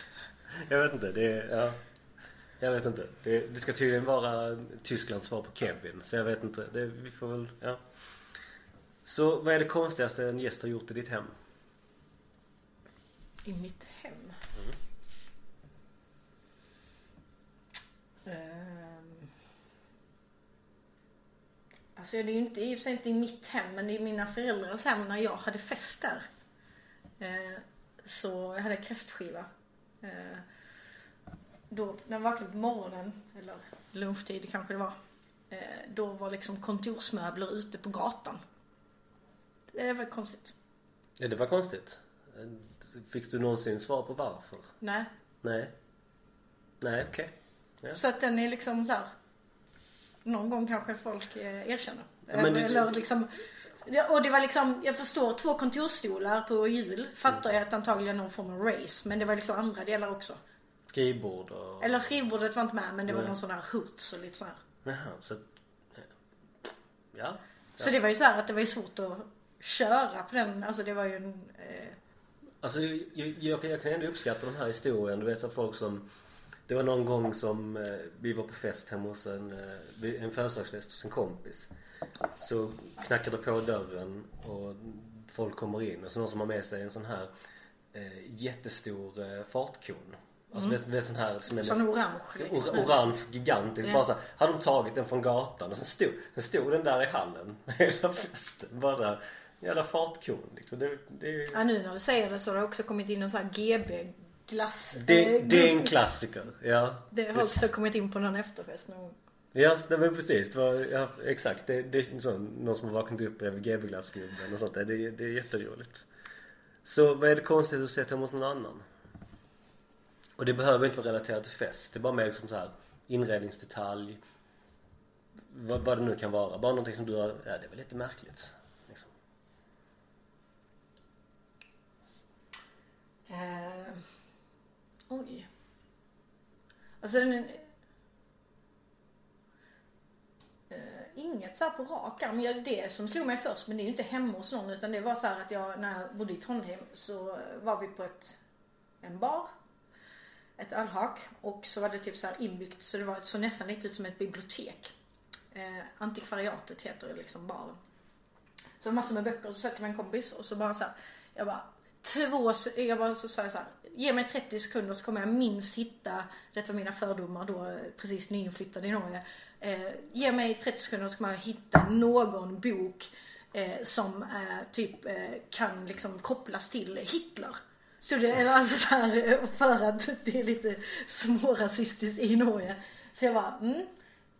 jag 0.68 0.82
vet 0.82 0.92
inte, 0.92 1.12
det 1.12 1.32
är, 1.32 1.56
ja. 1.56 1.72
Jag 2.60 2.72
vet 2.72 2.86
inte. 2.86 3.06
Det, 3.22 3.46
det 3.46 3.60
ska 3.60 3.72
tydligen 3.72 4.04
vara 4.04 4.58
Tysklands 4.82 5.26
svar 5.26 5.42
på 5.42 5.50
Kevin. 5.54 6.00
Så 6.04 6.16
jag 6.16 6.24
vet 6.24 6.44
inte. 6.44 6.66
Det, 6.72 6.86
vi 6.86 7.10
får 7.10 7.28
väl, 7.28 7.48
ja. 7.60 7.78
Så 9.04 9.40
vad 9.40 9.54
är 9.54 9.58
det 9.58 9.64
konstigaste 9.64 10.24
en 10.24 10.38
gäst 10.38 10.62
har 10.62 10.68
gjort 10.68 10.90
i 10.90 10.94
ditt 10.94 11.08
hem? 11.08 11.24
I 13.44 13.52
mitt 13.52 13.84
hem? 13.84 14.32
Ehm. 18.24 18.74
Alltså 22.04 22.16
det 22.16 22.22
är 22.22 22.34
ju 22.34 22.38
inte, 22.38 22.60
i 22.60 22.74
och 22.74 22.78
för 22.78 22.82
sig 22.82 22.92
inte 22.92 23.08
i 23.08 23.12
mitt 23.12 23.46
hem 23.46 23.74
men 23.74 23.90
i 23.90 23.98
mina 23.98 24.26
föräldrars 24.26 24.84
hem 24.84 25.08
när 25.08 25.16
jag 25.16 25.36
hade 25.36 25.58
fest 25.58 26.02
där. 26.02 26.22
Eh, 27.18 27.58
så 28.04 28.28
jag 28.28 28.62
hade 28.62 28.76
kräftskiva. 28.76 29.44
Eh, 30.00 30.38
då, 31.68 31.96
när 32.06 32.16
jag 32.16 32.20
vaknade 32.20 32.52
på 32.52 32.58
morgonen, 32.58 33.12
eller 33.38 33.56
lunchtid 33.90 34.50
kanske 34.50 34.74
det 34.74 34.78
var. 34.78 34.92
Eh, 35.50 35.58
då 35.94 36.06
var 36.06 36.30
liksom 36.30 36.62
kontorsmöbler 36.62 37.54
ute 37.54 37.78
på 37.78 37.88
gatan. 37.88 38.38
Det 39.72 39.92
var 39.92 40.04
konstigt. 40.04 40.54
Ja, 41.16 41.28
det 41.28 41.36
var 41.36 41.46
konstigt. 41.46 42.00
Fick 43.10 43.30
du 43.30 43.38
någonsin 43.38 43.80
svar 43.80 44.02
på 44.02 44.12
varför? 44.12 44.58
Nej. 44.78 45.04
Nej. 45.40 45.70
Nej, 46.80 47.06
okej. 47.08 47.32
Ja. 47.80 47.94
Så 47.94 48.08
att 48.08 48.20
den 48.20 48.38
är 48.38 48.48
liksom 48.48 48.84
så 48.84 48.92
här. 48.92 49.08
Någon 50.26 50.50
gång 50.50 50.66
kanske 50.66 50.94
folk 50.94 51.36
eh, 51.36 51.70
erkänner. 51.70 52.02
Ja, 52.26 52.36
men 52.42 52.54
det- 52.54 52.60
Eller 52.60 52.90
liksom 52.92 53.26
Ja, 53.86 54.08
och 54.08 54.22
det 54.22 54.30
var 54.30 54.40
liksom, 54.40 54.80
jag 54.84 54.96
förstår 54.96 55.32
två 55.34 55.58
kontorsstolar 55.58 56.40
på 56.40 56.68
hjul 56.68 57.06
fattar 57.14 57.52
jag 57.52 57.62
att 57.62 57.72
antagligen 57.72 58.16
någon 58.16 58.30
form 58.30 58.50
av 58.52 58.60
race. 58.66 59.08
Men 59.08 59.18
det 59.18 59.24
var 59.24 59.36
liksom 59.36 59.56
andra 59.58 59.84
delar 59.84 60.10
också. 60.10 60.32
Skrivbord 60.86 61.50
och... 61.50 61.84
Eller 61.84 61.98
skrivbordet 62.00 62.56
var 62.56 62.62
inte 62.62 62.74
med 62.74 62.94
men 62.94 63.06
det 63.06 63.12
var 63.12 63.20
Nej. 63.20 63.28
någon 63.28 63.36
sån 63.36 63.50
här 63.50 63.62
hoots 63.72 64.12
och 64.12 64.18
lite 64.20 64.38
så 64.38 64.44
här. 64.44 64.54
Jaha, 64.84 64.96
så... 65.22 65.34
Ja. 67.16 67.36
Så 67.76 67.90
det 67.90 68.00
var 68.00 68.08
ju 68.08 68.14
så 68.14 68.24
här 68.24 68.38
att 68.38 68.46
det 68.46 68.52
var 68.52 68.60
ju 68.60 68.66
svårt 68.66 68.98
att 68.98 69.18
köra 69.60 70.22
på 70.22 70.34
den, 70.34 70.64
alltså 70.64 70.82
det 70.82 70.92
var 70.92 71.04
ju 71.04 71.16
en 71.16 71.40
eh, 71.58 71.88
Alltså 72.60 72.80
jag, 72.80 73.04
jag, 73.14 73.64
jag, 73.64 73.82
kan- 73.82 73.92
ändå 73.92 74.06
uppskatta 74.06 74.46
den 74.46 74.56
här 74.56 74.66
historien. 74.66 75.20
Du 75.20 75.26
vet 75.26 75.40
så 75.40 75.46
att 75.46 75.54
folk 75.54 75.76
som 75.76 76.10
Det 76.66 76.74
var 76.74 76.82
någon 76.82 77.04
gång 77.04 77.34
som 77.34 77.76
eh, 77.76 77.82
vi 78.20 78.32
var 78.32 78.44
på 78.44 78.54
fest 78.54 78.88
hemma 78.88 79.08
hos 79.08 79.26
en, 79.26 79.52
eh, 79.52 80.22
en 80.22 80.30
födelsedagsfest 80.30 80.90
hos 80.90 81.04
en 81.04 81.10
kompis. 81.10 81.68
Så 82.36 82.70
knackade 83.06 83.36
det 83.36 83.42
på 83.42 83.60
dörren 83.60 84.24
och 84.44 84.74
folk 85.32 85.56
kommer 85.56 85.82
in 85.82 86.04
och 86.04 86.10
så 86.10 86.20
någon 86.20 86.28
som 86.28 86.40
har 86.40 86.46
med 86.46 86.64
sig 86.64 86.82
en 86.82 86.90
sån 86.90 87.04
här 87.04 87.28
eh, 87.92 88.42
jättestor 88.42 89.20
eh, 89.20 89.44
fartkon. 89.44 90.16
Alltså 90.52 90.68
mm. 90.68 90.90
vet, 90.90 91.04
sån 91.04 91.16
här 91.16 91.40
som 91.40 91.58
är 91.58 91.62
sån 91.62 91.88
orange 91.88 92.20
liksom. 92.38 92.58
Or- 92.58 92.84
orange 92.84 93.18
gigantisk. 93.30 93.88
Ja. 93.88 93.92
Bara 93.92 94.04
så 94.04 94.12
här, 94.12 94.20
hade 94.36 94.52
de 94.52 94.60
tagit 94.60 94.94
den 94.94 95.04
från 95.04 95.22
gatan 95.22 95.70
och 95.70 95.76
sen 95.76 95.86
stod, 95.86 96.12
sen 96.34 96.42
stod 96.42 96.72
den 96.72 96.84
där 96.84 97.02
i 97.02 97.06
hallen 97.06 97.56
hela 97.66 98.12
festen. 98.12 98.68
Bara 98.72 98.96
där, 98.96 99.24
jävla 99.60 99.84
fartkon 99.84 100.50
liksom. 100.56 100.78
Det, 100.78 100.98
det, 101.08 101.48
Ja 101.52 101.64
nu 101.64 101.82
när 101.82 101.92
du 101.92 102.00
säger 102.00 102.30
det 102.30 102.38
så 102.38 102.50
har 102.50 102.58
det 102.58 102.64
också 102.64 102.82
kommit 102.82 103.08
in 103.08 103.22
en 103.22 103.30
sån 103.30 103.40
här 103.40 103.50
GB 103.50 104.12
glass. 104.46 104.98
det, 105.06 105.36
eh, 105.36 105.46
det 105.46 105.60
är 105.60 105.66
en 105.66 105.86
klassiker. 105.86 106.44
Ja. 106.62 106.94
Det 107.10 107.30
har 107.30 107.42
också 107.42 107.68
kommit 107.68 107.94
in 107.94 108.10
på 108.10 108.18
någon 108.18 108.36
efterfest 108.36 108.88
någon 108.88 108.98
gång. 108.98 109.14
Ja, 109.52 109.78
det 109.88 109.96
var 109.96 110.08
precis. 110.08 110.52
Det 110.52 110.58
var, 110.58 110.74
ja, 110.74 111.08
exakt. 111.24 111.66
Det, 111.66 111.82
det 111.82 111.98
är 111.98 112.20
sån, 112.20 112.44
någon 112.44 112.76
som 112.76 112.88
har 112.88 112.94
vaknat 112.94 113.20
upp 113.20 113.38
bredvid 113.38 113.62
GB-glassgubben 113.62 114.52
och 114.52 114.58
sånt 114.58 114.74
där. 114.74 114.84
Det, 114.84 115.10
det 115.10 115.24
är 115.24 115.28
jätteroligt. 115.28 116.04
Så 116.84 117.14
vad 117.14 117.30
är 117.30 117.34
det 117.34 117.42
konstigt 117.42 117.80
att 117.80 117.90
sett 117.90 118.10
hemma 118.10 118.22
hos 118.22 118.32
någon 118.32 118.42
annan? 118.42 118.82
Och 120.36 120.44
det 120.44 120.54
behöver 120.54 120.86
inte 120.86 121.00
vara 121.00 121.08
relaterat 121.08 121.44
till 121.44 121.52
fest. 121.52 121.92
Det 121.92 121.98
är 121.98 122.00
bara 122.00 122.12
mer 122.12 122.26
liksom 122.26 122.48
så 122.48 122.54
här 122.54 122.70
inredningsdetalj. 123.06 124.18
Vad, 125.56 125.80
vad 125.80 125.98
det 125.98 126.04
nu 126.04 126.16
kan 126.16 126.30
vara. 126.30 126.58
Bara 126.58 126.72
någonting 126.72 126.96
som 126.96 127.06
du 127.06 127.14
har, 127.14 127.28
ja 127.28 127.58
det 127.58 127.64
är 127.64 127.68
väl 127.68 127.78
lite 127.78 127.94
märkligt. 127.94 128.50
Liksom. 128.88 129.08
Eh, 133.28 133.94
oj. 135.08 135.48
Alltså 137.00 137.18
den... 137.18 137.44
Uh, 140.72 141.04
inget 141.14 141.56
såhär 141.56 141.70
så 141.70 141.76
här 141.76 141.84
på 141.86 141.94
rak 141.94 142.22
arm. 142.22 142.40
Ja, 142.40 142.52
Det 142.52 142.92
som 142.92 143.08
slog 143.08 143.26
mig 143.26 143.36
först, 143.36 143.68
men 143.68 143.76
det 143.76 143.82
är 143.82 143.84
ju 143.84 143.90
inte 143.90 144.02
hemma 144.02 144.38
hos 144.38 144.52
någon 144.52 144.70
utan 144.70 144.92
det 144.92 145.00
var 145.00 145.14
så 145.14 145.26
här 145.26 145.40
att 145.40 145.50
jag, 145.50 145.80
när 145.80 146.00
jag 146.00 146.16
bodde 146.16 146.32
i 146.32 146.36
Trondheim 146.36 146.80
så 146.92 147.30
eh, 147.30 147.56
var 147.62 147.80
vi 147.80 147.86
på 147.86 148.04
ett, 148.04 148.38
en 149.00 149.18
bar. 149.18 149.48
Ett 150.56 150.72
ölhak 150.72 151.18
och 151.40 151.66
så 151.66 151.80
var 151.80 151.88
det 151.88 151.98
typ 151.98 152.16
så 152.16 152.26
här 152.26 152.36
inbyggt 152.40 152.82
så 152.82 152.98
det 152.98 153.04
var, 153.04 153.20
så 153.20 153.38
nästan 153.38 153.68
lite 153.68 153.86
ut 153.86 153.96
som 153.96 154.06
ett 154.06 154.18
bibliotek. 154.18 154.92
Uh, 155.56 155.82
antikvariatet 155.98 156.82
heter 156.82 157.08
det 157.08 157.14
liksom 157.14 157.46
baren. 157.46 157.76
Så 158.78 158.92
massor 158.92 159.14
med 159.14 159.24
böcker 159.24 159.48
och 159.48 159.54
så 159.54 159.60
satt 159.60 159.72
jag 159.72 159.80
med 159.80 159.90
en 159.90 159.96
kompis 159.96 160.32
och 160.32 160.44
så 160.44 160.56
bara 160.56 160.74
så 160.74 160.84
här, 160.84 160.92
jag 161.34 161.46
bara 161.46 161.62
två, 162.02 162.52
jag 162.76 162.98
bara 162.98 163.14
så 163.14 163.28
sa 163.28 163.42
jag 163.42 163.52
så 163.52 163.58
här, 163.58 163.66
ge 163.94 164.12
mig 164.12 164.28
30 164.28 164.60
sekunder 164.60 164.94
så 164.94 165.04
kommer 165.04 165.20
jag 165.20 165.28
minst 165.28 165.78
hitta, 165.78 166.24
detta 166.52 166.72
var 166.72 166.78
mina 166.78 166.92
fördomar 166.92 167.44
då, 167.44 167.66
eh, 167.66 167.76
precis 167.96 168.30
nyinflyttad 168.30 168.84
i 168.84 168.90
Norge. 168.90 169.22
Eh, 169.60 169.88
ge 170.12 170.32
mig 170.32 170.54
30 170.54 170.78
sekunder 170.78 171.08
så 171.08 171.16
kommer 171.16 171.30
jag 171.30 171.40
hitta 171.40 171.88
någon 171.88 172.60
bok 172.60 173.10
eh, 173.52 173.84
som 173.84 174.22
eh, 174.22 174.72
typ 174.72 175.06
eh, 175.06 175.14
kan 175.50 175.86
liksom 175.86 176.18
kopplas 176.18 176.70
till 176.70 176.96
Hitler. 176.96 177.56
Så 178.00 178.16
det, 178.16 178.32
eller 178.32 178.50
alltså 178.50 178.78
så 178.78 178.94
här, 178.94 179.32
eh, 179.32 179.48
för 179.56 179.84
att 179.88 180.08
det 180.24 180.40
är 180.40 180.44
lite 180.44 180.76
smårasistiskt 181.06 182.18
i 182.18 182.36
Norge. 182.36 182.76
Så 183.14 183.24
jag 183.24 183.34
bara, 183.34 183.58
mm. 183.60 183.86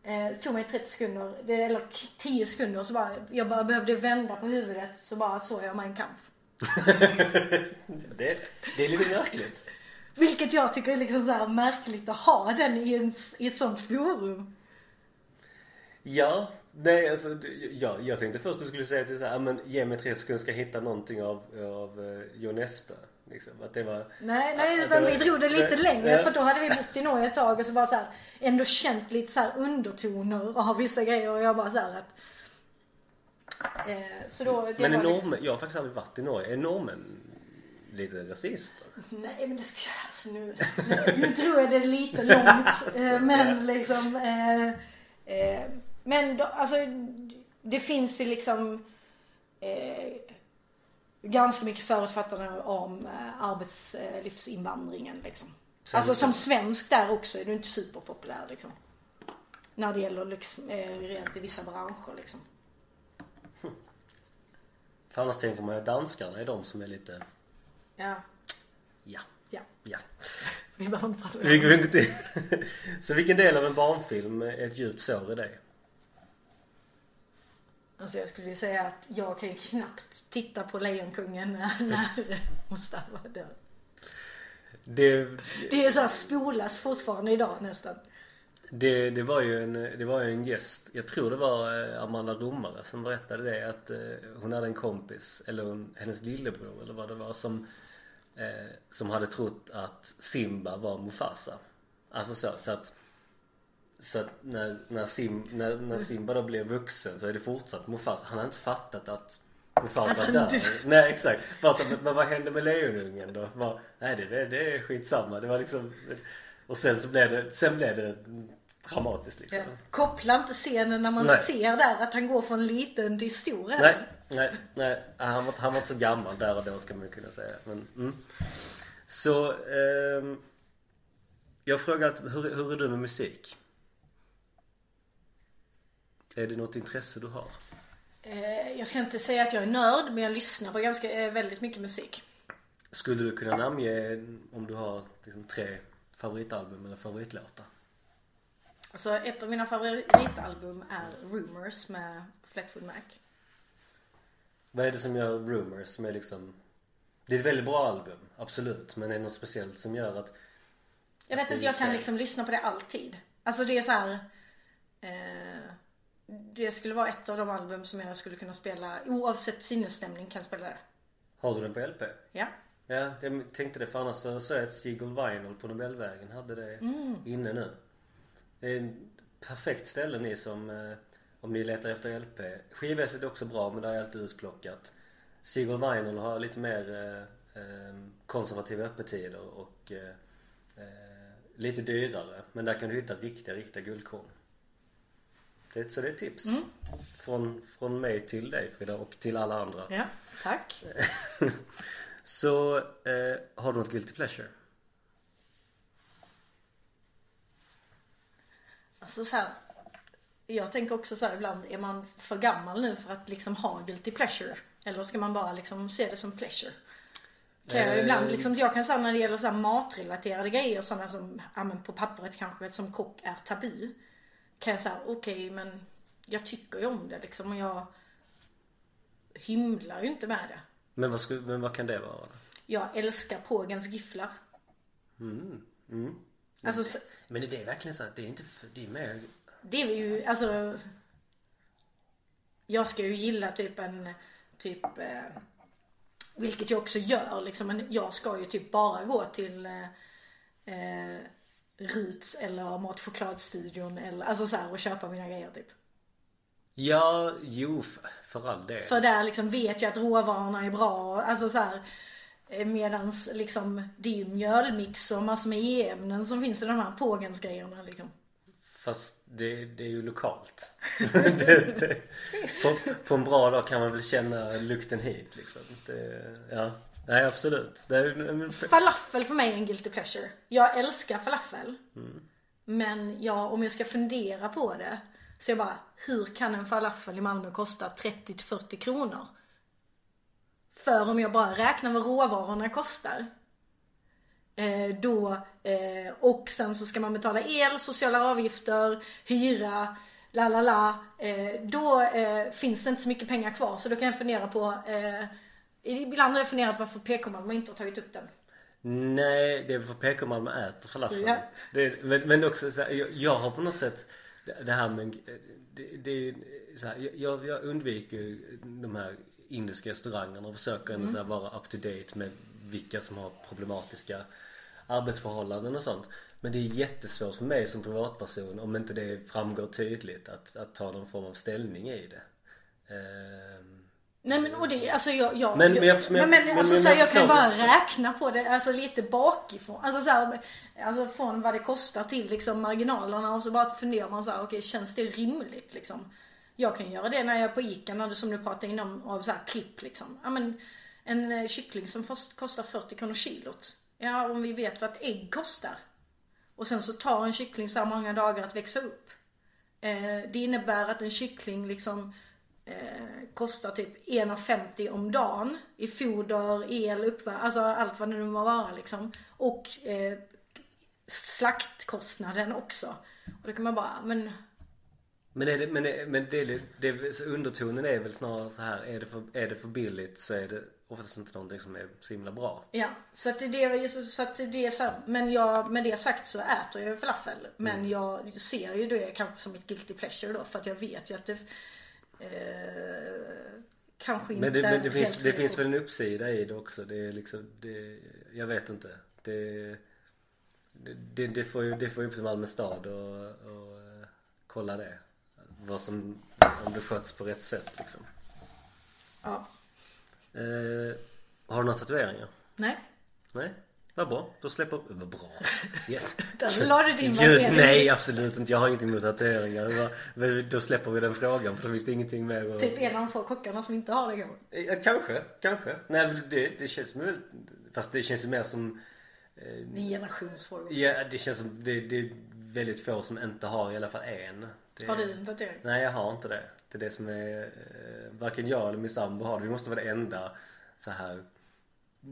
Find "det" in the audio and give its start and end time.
0.29-0.35, 8.17-8.39, 8.77-8.85, 23.75-23.83, 25.03-25.11, 25.41-25.49, 34.67-34.79, 39.57-39.63, 41.71-41.77, 47.63-47.81, 59.93-60.01, 84.85-85.25, 85.71-85.87, 88.71-89.11, 89.11-89.23, 89.73-90.05, 91.31-91.37, 93.43-93.69, 97.09-97.15, 107.33-107.41, 114.17-114.25, 114.25-114.47, 114.47-114.75, 115.41-115.47, 117.31-117.51, 117.97-118.17, 136.47-136.57, 154.93-154.99, 157.27-157.35, 159.19-159.25, 162.51-162.59, 163.65-163.79, 166.27-166.73, 170.67-170.79, 173.79-173.87, 176.55-176.79, 178.61-178.69, 183.83-183.89, 195.73-195.93, 196.01-196.09, 216.11-216.17, 219.13-219.19, 227.09-227.19, 230.49-230.61, 231.87-231.99, 237.47-237.65, 238.17-238.23, 238.75-238.85, 239.63-239.83, 263.97-264.09, 269.25-269.65, 269.65-269.85, 271.13-271.81, 271.81-272.01, 284.75-284.99, 302.85-302.91, 309.69-309.75, 311.73-312.05, 314.45-314.63, 314.65-314.73, 315.75-315.97, 315.97-316.29, 326.53-326.59, 328.93-329.31, 332.07-332.23, 334.69-334.91, 338.31-338.47, 341.55-341.59, 344.95-345.03, 347.09-347.23, 360.33-360.39, 368.11-368.17, 375.59-375.67, 375.83-376.07, 376.31-376.45, 376.45-376.63, 376.81-377.17, 379.01-379.07, 379.49-379.57, 380.49-380.63, 383.39-383.65, 384.37-384.67, 385.85-385.97, 388.87-389.11, 391.27-391.39, 394.53-394.63, 394.83-394.91, 395.17-395.33, 396.45-396.55, 396.85-396.97, 397.61-397.99, 399.23-399.77, 400.73-400.95, 401.15-401.27, 401.27-401.45, 401.75-401.91, 404.77-404.99, 406.73-406.81, 421.85-421.93, 424.17-424.23, 426.31-426.49, 426.59-426.69, 427.93-428.03, 431.11-431.19, 431.65-431.81, 431.81-431.99, 434.79-434.87, 436.29-436.43, 436.69-436.79, 436.81-436.91, 439.39-439.45, 439.81-439.91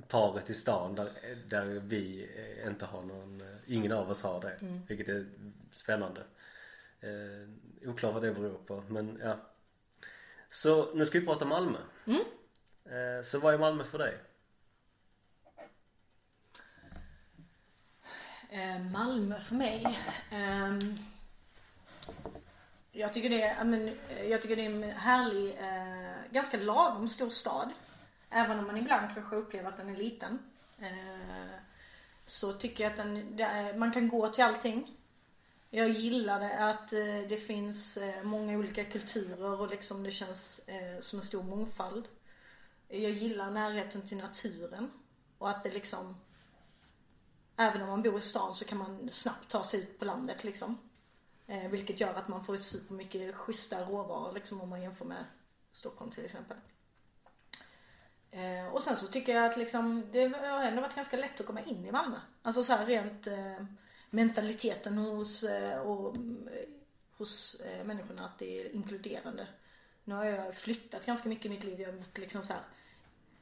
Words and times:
paret 0.09 0.51
i 0.51 0.55
stan 0.55 0.95
där, 0.95 1.37
där 1.49 1.65
vi 1.65 2.31
eh, 2.37 2.67
inte 2.69 2.85
har 2.87 3.03
någon, 3.03 3.41
eh, 3.41 3.47
ingen 3.67 3.93
av 3.93 4.11
oss 4.11 4.23
har 4.23 4.41
det. 4.41 4.57
Vilket 4.89 5.09
är 5.09 5.27
spännande. 5.73 6.21
Eh, 7.01 7.89
oklart 7.89 8.15
vad 8.15 8.23
det 8.23 8.33
beror 8.33 8.59
på 8.59 8.85
men 8.89 9.21
ja. 9.23 9.37
Så 10.51 10.95
nu 10.95 11.07
ska 11.07 11.21
vi 11.21 11.27
prata 11.27 11.45
Malmö. 11.45 11.79
Eh, 12.85 13.25
så 13.25 13.39
vad 13.39 13.55
är 13.55 13.59
Malmö 13.59 13.85
för 13.85 13.99
dig? 13.99 14.19
Eh, 18.51 18.81
Malmö 18.81 19.41
för 19.41 19.55
mig. 19.55 19.99
ehm, 20.31 20.97
jag 22.93 23.13
tycker 23.13 23.31
det 23.31 23.43
är, 23.43 23.65
men, 23.65 23.99
jag 24.29 24.43
tycker 24.43 24.57
det 24.57 24.65
är 24.65 24.71
en 24.71 24.83
härlig, 24.83 25.59
ganska 26.31 26.57
lagom 26.57 27.09
stor 27.09 27.31
stad. 27.31 27.71
Även 28.33 28.59
om 28.59 28.67
man 28.67 28.77
ibland 28.77 29.15
kanske 29.15 29.37
upplever 29.37 29.69
att 29.69 29.77
den 29.77 29.89
är 29.89 29.97
liten. 29.97 30.39
Eh, 30.79 31.57
så 32.27 32.53
tycker 32.53 32.85
jag 32.85 32.91
att 32.91 32.97
den, 33.37 33.79
man 33.79 33.93
kan 33.93 34.09
gå 34.09 34.29
till 34.29 34.45
allting. 34.45 34.97
Jag 35.71 35.89
gillar 35.89 36.51
att 36.51 36.93
eh, 36.93 37.21
det 37.29 37.47
finns 37.47 37.97
eh, 37.97 38.23
många 38.23 38.59
olika 38.59 38.85
kulturer 38.85 39.61
och 39.61 39.69
liksom 39.69 40.03
det 40.03 40.13
känns 40.13 40.61
som 41.01 41.19
en 41.19 41.25
stor 41.25 41.43
mångfald. 41.43 42.09
Jag 42.89 43.11
gillar 43.11 43.51
närheten 43.51 44.09
till 44.09 44.17
naturen. 44.17 44.91
Och 45.39 45.51
att 45.51 45.63
det 45.63 45.71
liksom 45.71 46.15
Även 47.57 47.83
om 47.83 47.89
man 47.89 48.03
bor 48.03 48.19
i 48.19 48.21
stan 48.21 48.55
så 48.55 48.65
kan 48.65 48.79
man 48.79 49.11
snabbt 49.11 49.51
ta 49.51 49.65
sig 49.65 49.81
ut 49.81 49.99
på 49.99 50.05
landet 50.05 50.45
liksom. 50.45 50.79
Eh, 51.47 51.71
vilket 51.71 52.01
gör 52.01 52.15
att 52.15 52.29
man 52.29 52.45
får 52.45 52.57
supermycket 52.57 53.35
schyssta 53.35 53.85
råvaror 53.85 54.33
liksom 54.33 54.61
om 54.61 54.69
man 54.69 54.83
jämför 54.83 55.05
med 55.05 55.25
Stockholm 55.73 56.13
till 56.13 56.25
exempel. 56.25 56.57
Eh, 58.33 58.67
och 58.67 58.83
sen 58.83 58.97
så 58.97 59.07
tycker 59.07 59.35
jag 59.35 59.51
att 59.51 59.57
liksom 59.57 60.05
det 60.13 60.29
har 60.29 60.65
ändå 60.65 60.83
varit 60.83 60.95
ganska 60.95 61.17
lätt 61.17 61.41
att 61.41 61.47
komma 61.47 61.61
in 61.61 61.87
i 61.87 61.93
Malmö. 61.93 62.17
Alltså 62.43 62.65
så 62.65 62.73
här 62.73 62.87
rent 62.87 63.27
eh, 63.27 63.65
mentaliteten 64.11 64.99
hos, 64.99 65.43
eh, 65.43 65.81
och, 65.81 66.17
eh, 66.17 66.69
hos 67.17 67.55
eh, 67.55 67.85
människorna 67.85 68.25
att 68.25 68.39
det 68.39 68.61
är 68.61 68.75
inkluderande. 68.75 69.47
Nu 70.05 70.15
har 70.15 70.25
jag 70.25 70.55
flyttat 70.55 71.07
ganska 71.07 71.29
mycket 71.29 71.47
i 71.47 71.49
mitt 71.49 71.65
liv. 71.65 71.81
Jag 71.81 71.93
har 71.93 71.99
bott 71.99 72.19
liksom 72.19 72.43
så 72.43 72.53
här 72.53 72.63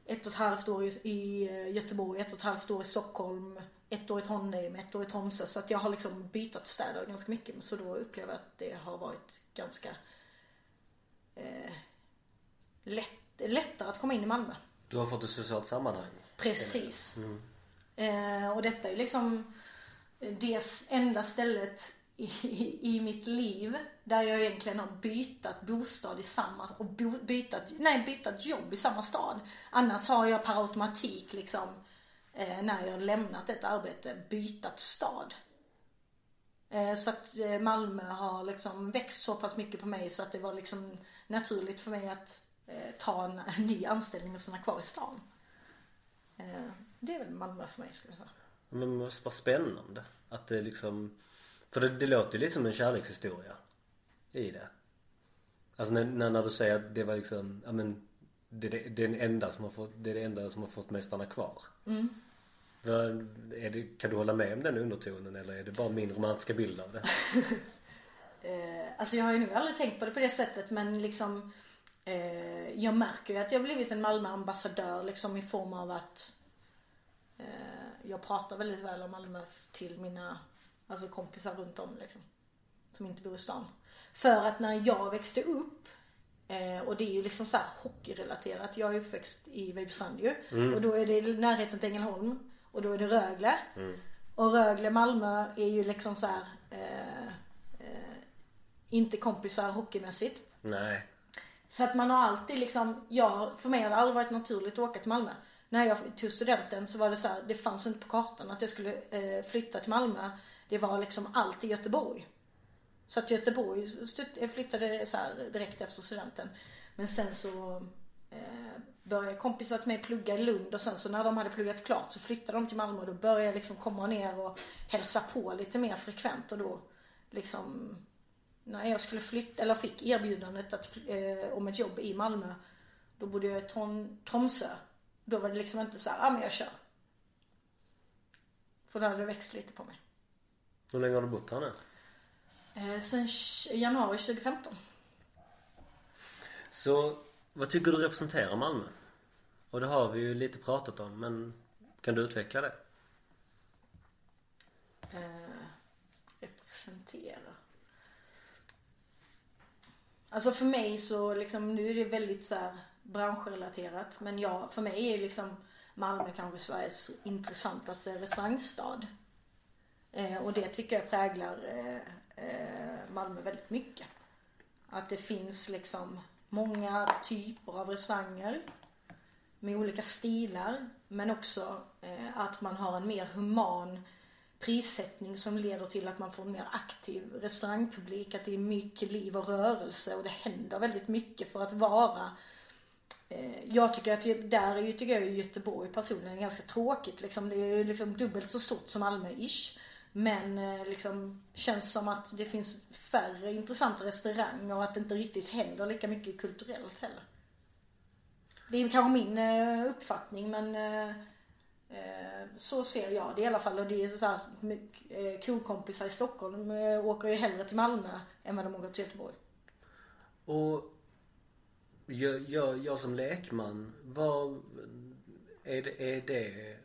ett 0.05 0.25
och 0.25 0.31
ett 0.31 0.37
halvt 0.37 0.69
år 0.69 0.83
i, 0.83 1.49
eh, 1.49 1.71
Göteborg, 1.71 2.21
ett 2.21 2.33
och 2.33 2.37
ett 2.37 2.43
halvt 2.43 2.71
år 2.71 2.81
i 2.81 2.85
Stockholm, 2.85 3.59
ett 3.89 4.11
år 4.11 4.19
i 4.19 4.23
Trondheim, 4.23 4.75
ett 4.75 4.95
år 4.95 5.03
i 5.03 5.05
Tromsö. 5.05 5.45
Så 5.45 5.59
att 5.59 5.69
jag 5.69 5.79
har 5.79 5.89
liksom 5.89 6.27
bytt 6.27 6.67
städer 6.67 7.05
ganska 7.05 7.31
mycket. 7.31 7.63
Så 7.63 7.75
då 7.75 7.95
upplever 7.95 8.33
jag 8.33 8.39
att 8.39 8.57
det 8.57 8.77
har 8.83 8.97
varit 8.97 9.39
ganska 9.53 9.89
eh, 11.35 11.71
lätt, 12.83 13.09
lättare 13.37 13.89
att 13.89 13.99
komma 13.99 14.13
in 14.13 14.23
i 14.23 14.25
Malmö. 14.25 14.53
Du 14.91 14.97
har 14.97 15.05
fått 15.05 15.23
ett 15.23 15.29
socialt 15.29 15.67
sammanhang. 15.67 16.11
Precis. 16.37 17.15
Eh, 17.95 18.49
och 18.49 18.61
detta 18.61 18.89
är 18.89 18.95
liksom 18.95 19.53
det 20.19 20.63
enda 20.89 21.23
stället 21.23 21.93
i, 22.17 22.79
i, 22.81 23.01
mitt 23.01 23.27
liv 23.27 23.77
där 24.03 24.21
jag 24.21 24.41
egentligen 24.41 24.79
har 24.79 24.87
bytat 24.87 25.61
bostad 25.61 26.19
i 26.19 26.23
samma, 26.23 26.69
och 26.77 26.85
bo, 26.85 27.11
bytat, 27.11 27.63
nej 27.79 28.03
bytat 28.05 28.45
jobb 28.45 28.73
i 28.73 28.77
samma 28.77 29.03
stad. 29.03 29.39
Annars 29.69 30.07
har 30.07 30.27
jag 30.27 30.43
per 30.43 30.61
automatik 30.61 31.33
liksom, 31.33 31.69
eh, 32.33 32.61
när 32.61 32.85
jag 32.85 32.93
har 32.93 32.99
lämnat 32.99 33.49
ett 33.49 33.63
arbete, 33.63 34.23
bytat 34.29 34.79
stad. 34.79 35.33
Eh, 36.69 36.95
så 36.95 37.09
att 37.09 37.37
eh, 37.37 37.59
Malmö 37.59 38.03
har 38.03 38.43
liksom 38.43 38.91
växt 38.91 39.23
så 39.23 39.35
pass 39.35 39.57
mycket 39.57 39.81
på 39.81 39.87
mig 39.87 40.09
så 40.09 40.23
att 40.23 40.31
det 40.31 40.39
var 40.39 40.53
liksom 40.53 40.97
naturligt 41.27 41.79
för 41.79 41.91
mig 41.91 42.09
att 42.09 42.40
ta 42.99 43.25
en, 43.25 43.39
en 43.39 43.67
ny 43.67 43.85
anställning 43.85 44.35
och 44.35 44.41
stanna 44.41 44.57
kvar 44.57 44.79
i 44.79 44.83
stan. 44.83 45.21
Eh, 46.37 46.71
det 46.99 47.15
är 47.15 47.19
väl 47.19 47.29
Malmö 47.29 47.67
för 47.67 47.81
mig 47.81 47.89
skulle 47.93 48.11
jag 48.11 48.17
säga. 48.17 48.29
Men 48.69 48.99
vad 48.99 49.33
spännande. 49.33 50.03
Att 50.29 50.47
det 50.47 50.61
liksom 50.61 51.17
För 51.71 51.81
det, 51.81 51.89
det 51.89 52.07
låter 52.07 52.33
ju 52.33 52.39
lite 52.39 52.53
som 52.53 52.65
en 52.65 52.73
kärlekshistoria 52.73 53.53
I 54.31 54.51
det 54.51 54.67
Alltså 55.75 55.93
när, 55.93 56.05
när, 56.05 56.29
när 56.29 56.43
du 56.43 56.49
säger 56.49 56.75
att 56.75 56.95
det 56.95 57.03
var 57.03 57.15
liksom, 57.15 57.61
ja 57.65 57.71
men 57.71 58.07
det, 58.49 58.69
det, 58.69 58.89
det 58.89 59.03
är 59.03 59.07
den 59.07 59.21
enda 59.21 59.51
som 59.51 59.63
har 59.63 59.71
fått, 59.71 59.91
det 59.95 60.09
är 60.09 60.13
det 60.13 60.21
enda 60.21 60.49
som 60.49 60.61
har 60.61 60.69
fått 60.69 60.89
mig 60.89 61.01
stanna 61.01 61.25
kvar. 61.25 61.61
Mm. 61.85 62.09
Vad, 62.81 63.05
är 63.53 63.69
det, 63.69 63.97
kan 63.97 64.09
du 64.09 64.15
hålla 64.15 64.33
med 64.33 64.53
om 64.53 64.63
den 64.63 64.77
undertonen 64.77 65.35
eller 65.35 65.53
är 65.53 65.63
det 65.63 65.71
bara 65.71 65.89
min 65.89 66.13
romantiska 66.13 66.53
bild 66.53 66.79
av 66.79 66.91
det? 66.93 67.03
Eh, 68.43 68.87
alltså 68.97 69.15
jag 69.15 69.25
har 69.25 69.33
ju 69.33 69.39
nog 69.39 69.53
aldrig 69.53 69.77
tänkt 69.77 69.99
på 69.99 70.05
det 70.05 70.11
på 70.11 70.19
det 70.19 70.29
sättet 70.29 70.71
men 70.71 71.01
liksom 71.01 71.53
eh, 72.05 72.69
Jag 72.83 72.95
märker 72.95 73.33
ju 73.33 73.39
att 73.39 73.51
jag 73.51 73.63
blivit 73.63 73.91
en 73.91 74.01
Malmö 74.01 74.29
ambassadör 74.29 75.03
liksom 75.03 75.37
i 75.37 75.41
form 75.41 75.73
av 75.73 75.91
att 75.91 76.33
eh, 77.37 77.45
Jag 78.03 78.21
pratar 78.21 78.57
väldigt 78.57 78.79
väl 78.79 79.01
om 79.01 79.11
Malmö 79.11 79.41
till 79.71 79.99
mina 79.99 80.39
Alltså 80.87 81.07
kompisar 81.07 81.55
runt 81.55 81.79
om 81.79 81.97
liksom. 81.99 82.21
Som 82.93 83.05
inte 83.05 83.21
bor 83.21 83.35
i 83.35 83.37
stan. 83.37 83.65
För 84.13 84.45
att 84.45 84.59
när 84.59 84.87
jag 84.87 85.11
växte 85.11 85.43
upp 85.43 85.87
eh, 86.47 86.79
och 86.79 86.97
det 86.97 87.03
är 87.03 87.13
ju 87.13 87.21
liksom 87.23 87.45
så 87.45 87.57
här 87.57 87.65
hockeyrelaterat. 87.77 88.77
Jag 88.77 88.95
är 88.95 88.99
uppväxt 88.99 89.47
i 89.47 89.71
Vejbystrand 89.71 90.19
ju. 90.19 90.35
Och 90.75 90.81
då 90.81 90.93
är 90.93 91.05
det 91.05 91.17
i 91.17 91.37
närheten 91.37 91.79
till 91.79 91.89
Ängelholm. 91.89 92.51
Och 92.71 92.81
då 92.81 92.93
är 92.93 92.97
det 92.97 93.07
Rögle. 93.07 93.59
Och 94.35 94.51
Rögle, 94.51 94.89
Malmö 94.89 95.45
är 95.55 95.67
ju 95.67 95.83
liksom 95.83 96.15
så 96.15 96.27
här, 96.27 96.43
eh, 96.69 97.27
eh, 97.79 98.17
inte 98.89 99.17
kompisar 99.17 99.71
hockeymässigt. 99.71 100.39
Nej. 100.61 101.07
Så 101.71 101.83
att 101.83 101.95
man 101.95 102.09
har 102.09 102.17
alltid 102.17 102.59
liksom, 102.59 103.05
jag, 103.09 103.51
för 103.59 103.69
mig 103.69 103.81
har 103.81 103.89
det 103.89 103.95
aldrig 103.95 104.15
varit 104.15 104.31
naturligt 104.31 104.73
att 104.73 104.79
åka 104.79 104.99
till 104.99 105.09
Malmö. 105.09 105.31
När 105.69 105.85
jag 105.85 105.97
tog 106.17 106.31
studenten 106.31 106.87
så 106.87 106.97
var 106.97 107.09
det 107.09 107.17
så 107.17 107.27
här, 107.27 107.43
det 107.47 107.55
fanns 107.55 107.87
inte 107.87 107.99
på 107.99 108.07
kartan 108.07 108.51
att 108.51 108.61
jag 108.61 108.69
skulle 108.69 108.93
eh, 108.93 109.45
flytta 109.45 109.79
till 109.79 109.89
Malmö. 109.89 110.29
Det 110.69 110.77
var 110.77 110.97
liksom 110.97 111.27
alltid 111.33 111.69
Göteborg. 111.69 112.27
Så 113.07 113.19
att 113.19 113.31
Göteborg 113.31 113.91
jag 114.39 114.51
flyttade 114.51 115.05
så 115.05 115.17
här 115.17 115.49
direkt 115.53 115.81
efter 115.81 116.01
studenten. 116.01 116.49
Men 116.95 117.07
sen 117.07 117.35
så 117.35 117.75
eh, 118.29 118.81
började 119.03 119.37
kompisar 119.37 119.77
till 119.77 119.87
mig 119.87 120.03
plugga 120.03 120.35
i 120.35 120.43
Lund 120.43 120.73
och 120.73 120.81
sen 120.81 120.97
så 120.97 121.11
när 121.11 121.23
de 121.23 121.37
hade 121.37 121.49
pluggat 121.49 121.83
klart 121.83 122.11
så 122.11 122.19
flyttade 122.19 122.57
de 122.57 122.67
till 122.67 122.77
Malmö 122.77 122.99
och 122.99 123.07
då 123.07 123.13
började 123.13 123.43
jag 123.43 123.55
liksom 123.55 123.75
komma 123.75 124.07
ner 124.07 124.39
och 124.39 124.59
hälsa 124.87 125.23
på 125.33 125.53
lite 125.53 125.79
mer 125.79 125.95
frekvent 125.95 126.51
och 126.51 126.57
då 126.57 126.79
liksom 127.29 127.95
när 128.63 128.85
jag 128.85 129.01
skulle 129.01 129.21
flytta, 129.21 129.63
eller 129.63 129.75
fick 129.75 130.01
erbjudandet 130.01 130.73
att, 130.73 130.97
eh, 131.07 131.53
om 131.53 131.67
ett 131.67 131.79
jobb 131.79 131.99
i 131.99 132.13
Malmö. 132.13 132.55
Då 133.17 133.25
bodde 133.25 133.47
jag 133.47 133.63
i 133.63 133.67
Trom, 133.67 134.19
Tromsö. 134.29 134.69
Då 135.25 135.37
var 135.37 135.49
det 135.49 135.55
liksom 135.55 135.79
inte 135.79 135.99
så 135.99 136.09
här, 136.09 136.27
ah, 136.27 136.29
men 136.29 136.41
jag 136.41 136.51
kör. 136.51 136.69
För 138.87 138.99
då 138.99 139.05
hade 139.05 139.17
det 139.17 139.25
växt 139.25 139.53
lite 139.53 139.73
på 139.73 139.83
mig. 139.83 139.99
Hur 140.91 140.99
länge 140.99 141.15
har 141.15 141.21
du 141.21 141.27
bott 141.27 141.51
här 141.51 141.59
nu? 141.59 141.71
Eh, 142.73 143.01
sen 143.01 143.27
januari 143.79 144.17
2015. 144.17 144.75
Så 146.71 147.17
vad 147.53 147.69
tycker 147.69 147.91
du 147.91 147.97
representerar 147.97 148.55
Malmö? 148.55 148.83
Och 149.69 149.79
det 149.79 149.87
har 149.87 150.11
vi 150.11 150.19
ju 150.19 150.33
lite 150.33 150.57
pratat 150.57 150.99
om 150.99 151.19
men 151.19 151.53
kan 152.01 152.15
du 152.15 152.21
utveckla 152.21 152.61
det? 152.61 152.73
Eh, 155.11 155.65
representera. 156.39 157.40
Alltså 160.33 160.51
för 160.51 160.65
mig 160.65 160.97
så 160.97 161.33
liksom, 161.33 161.75
nu 161.75 161.89
är 161.89 161.95
det 161.95 162.05
väldigt 162.05 162.45
så 162.45 162.55
här 162.55 162.73
branschrelaterat. 163.03 164.19
Men 164.19 164.39
jag, 164.39 164.73
för 164.73 164.81
mig 164.81 165.13
är 165.13 165.17
liksom 165.17 165.57
Malmö 165.93 166.31
kanske 166.35 166.59
Sveriges 166.59 167.11
intressantaste 167.23 168.21
restaurangstad. 168.21 169.07
Eh, 170.11 170.37
och 170.37 170.53
det 170.53 170.67
tycker 170.67 170.95
jag 170.99 171.09
präglar 171.09 171.57
eh, 171.67 171.95
eh, 172.45 172.99
Malmö 173.13 173.41
väldigt 173.41 173.69
mycket. 173.69 174.07
Att 174.89 175.09
det 175.09 175.17
finns 175.17 175.69
liksom 175.69 176.19
många 176.49 177.15
typer 177.23 177.71
av 177.71 177.89
restauranger 177.89 178.61
med 179.59 179.75
olika 179.75 180.01
stilar. 180.01 180.89
Men 181.07 181.31
också 181.31 181.81
eh, 182.01 182.37
att 182.37 182.61
man 182.61 182.75
har 182.75 182.97
en 182.97 183.07
mer 183.07 183.25
human 183.25 184.03
prissättning 184.61 185.37
som 185.37 185.57
leder 185.57 185.85
till 185.85 186.07
att 186.07 186.19
man 186.19 186.31
får 186.31 186.43
en 186.43 186.51
mer 186.51 186.67
aktiv 186.71 187.33
restaurangpublik. 187.41 188.35
Att 188.35 188.45
det 188.45 188.53
är 188.53 188.57
mycket 188.57 189.11
liv 189.11 189.37
och 189.37 189.47
rörelse 189.47 190.15
och 190.15 190.23
det 190.23 190.29
händer 190.29 190.79
väldigt 190.79 191.07
mycket 191.07 191.51
för 191.51 191.61
att 191.61 191.73
vara 191.73 192.31
eh, 193.29 193.63
jag 193.65 193.93
tycker 193.93 194.13
att 194.13 194.51
där 194.51 194.75
är 194.75 194.81
ju, 194.81 194.93
tycker 194.93 195.13
jag 195.13 195.29
Göteborg 195.29 195.89
personligen 195.93 196.37
är 196.37 196.41
ganska 196.41 196.63
tråkigt 196.63 197.21
liksom. 197.21 197.49
Det 197.49 197.55
är 197.55 197.77
ju 197.77 197.83
liksom 197.83 198.17
dubbelt 198.17 198.51
så 198.51 198.59
stort 198.59 198.87
som 198.87 199.03
Malmö-ish. 199.03 199.77
Men 200.11 200.57
eh, 200.57 200.85
liksom 200.85 201.43
känns 201.53 201.91
som 201.91 202.07
att 202.07 202.37
det 202.37 202.45
finns 202.45 202.83
färre 202.91 203.53
intressanta 203.53 204.05
restauranger 204.05 204.75
och 204.75 204.83
att 204.83 204.93
det 204.93 204.99
inte 204.99 205.15
riktigt 205.15 205.47
händer 205.47 205.85
lika 205.85 206.07
mycket 206.07 206.37
kulturellt 206.37 206.99
heller. 206.99 207.23
Det 208.71 208.77
är 208.77 208.89
kanske 208.89 209.23
min 209.23 209.37
eh, 209.37 209.85
uppfattning 209.85 210.51
men 210.51 210.75
Eh, 211.91 212.47
så 212.57 212.83
ser 212.83 213.11
jag 213.11 213.35
det 213.35 213.41
i 213.41 213.45
alla 213.45 213.59
fall. 213.59 213.79
Och 213.79 213.87
det 213.87 214.03
är 214.03 214.17
så 214.17 214.25
här, 214.25 214.41
eh, 215.09 215.39
krogkompisar 215.39 216.05
i 216.05 216.09
Stockholm 216.09 216.71
eh, 216.71 217.05
åker 217.05 217.27
ju 217.27 217.35
hellre 217.35 217.65
till 217.65 217.75
Malmö 217.75 218.19
än 218.43 218.55
vad 218.55 218.65
de 218.65 218.75
åker 218.75 218.89
till 218.89 219.03
Göteborg. 219.03 219.35
Och 220.45 220.83
jag, 222.05 222.49
jag, 222.49 222.77
jag 222.77 222.99
som 222.99 223.15
lekman, 223.15 223.93
vad 224.03 224.61
är 225.63 225.81
det, 225.81 226.17
är 226.17 226.21
det 226.21 226.77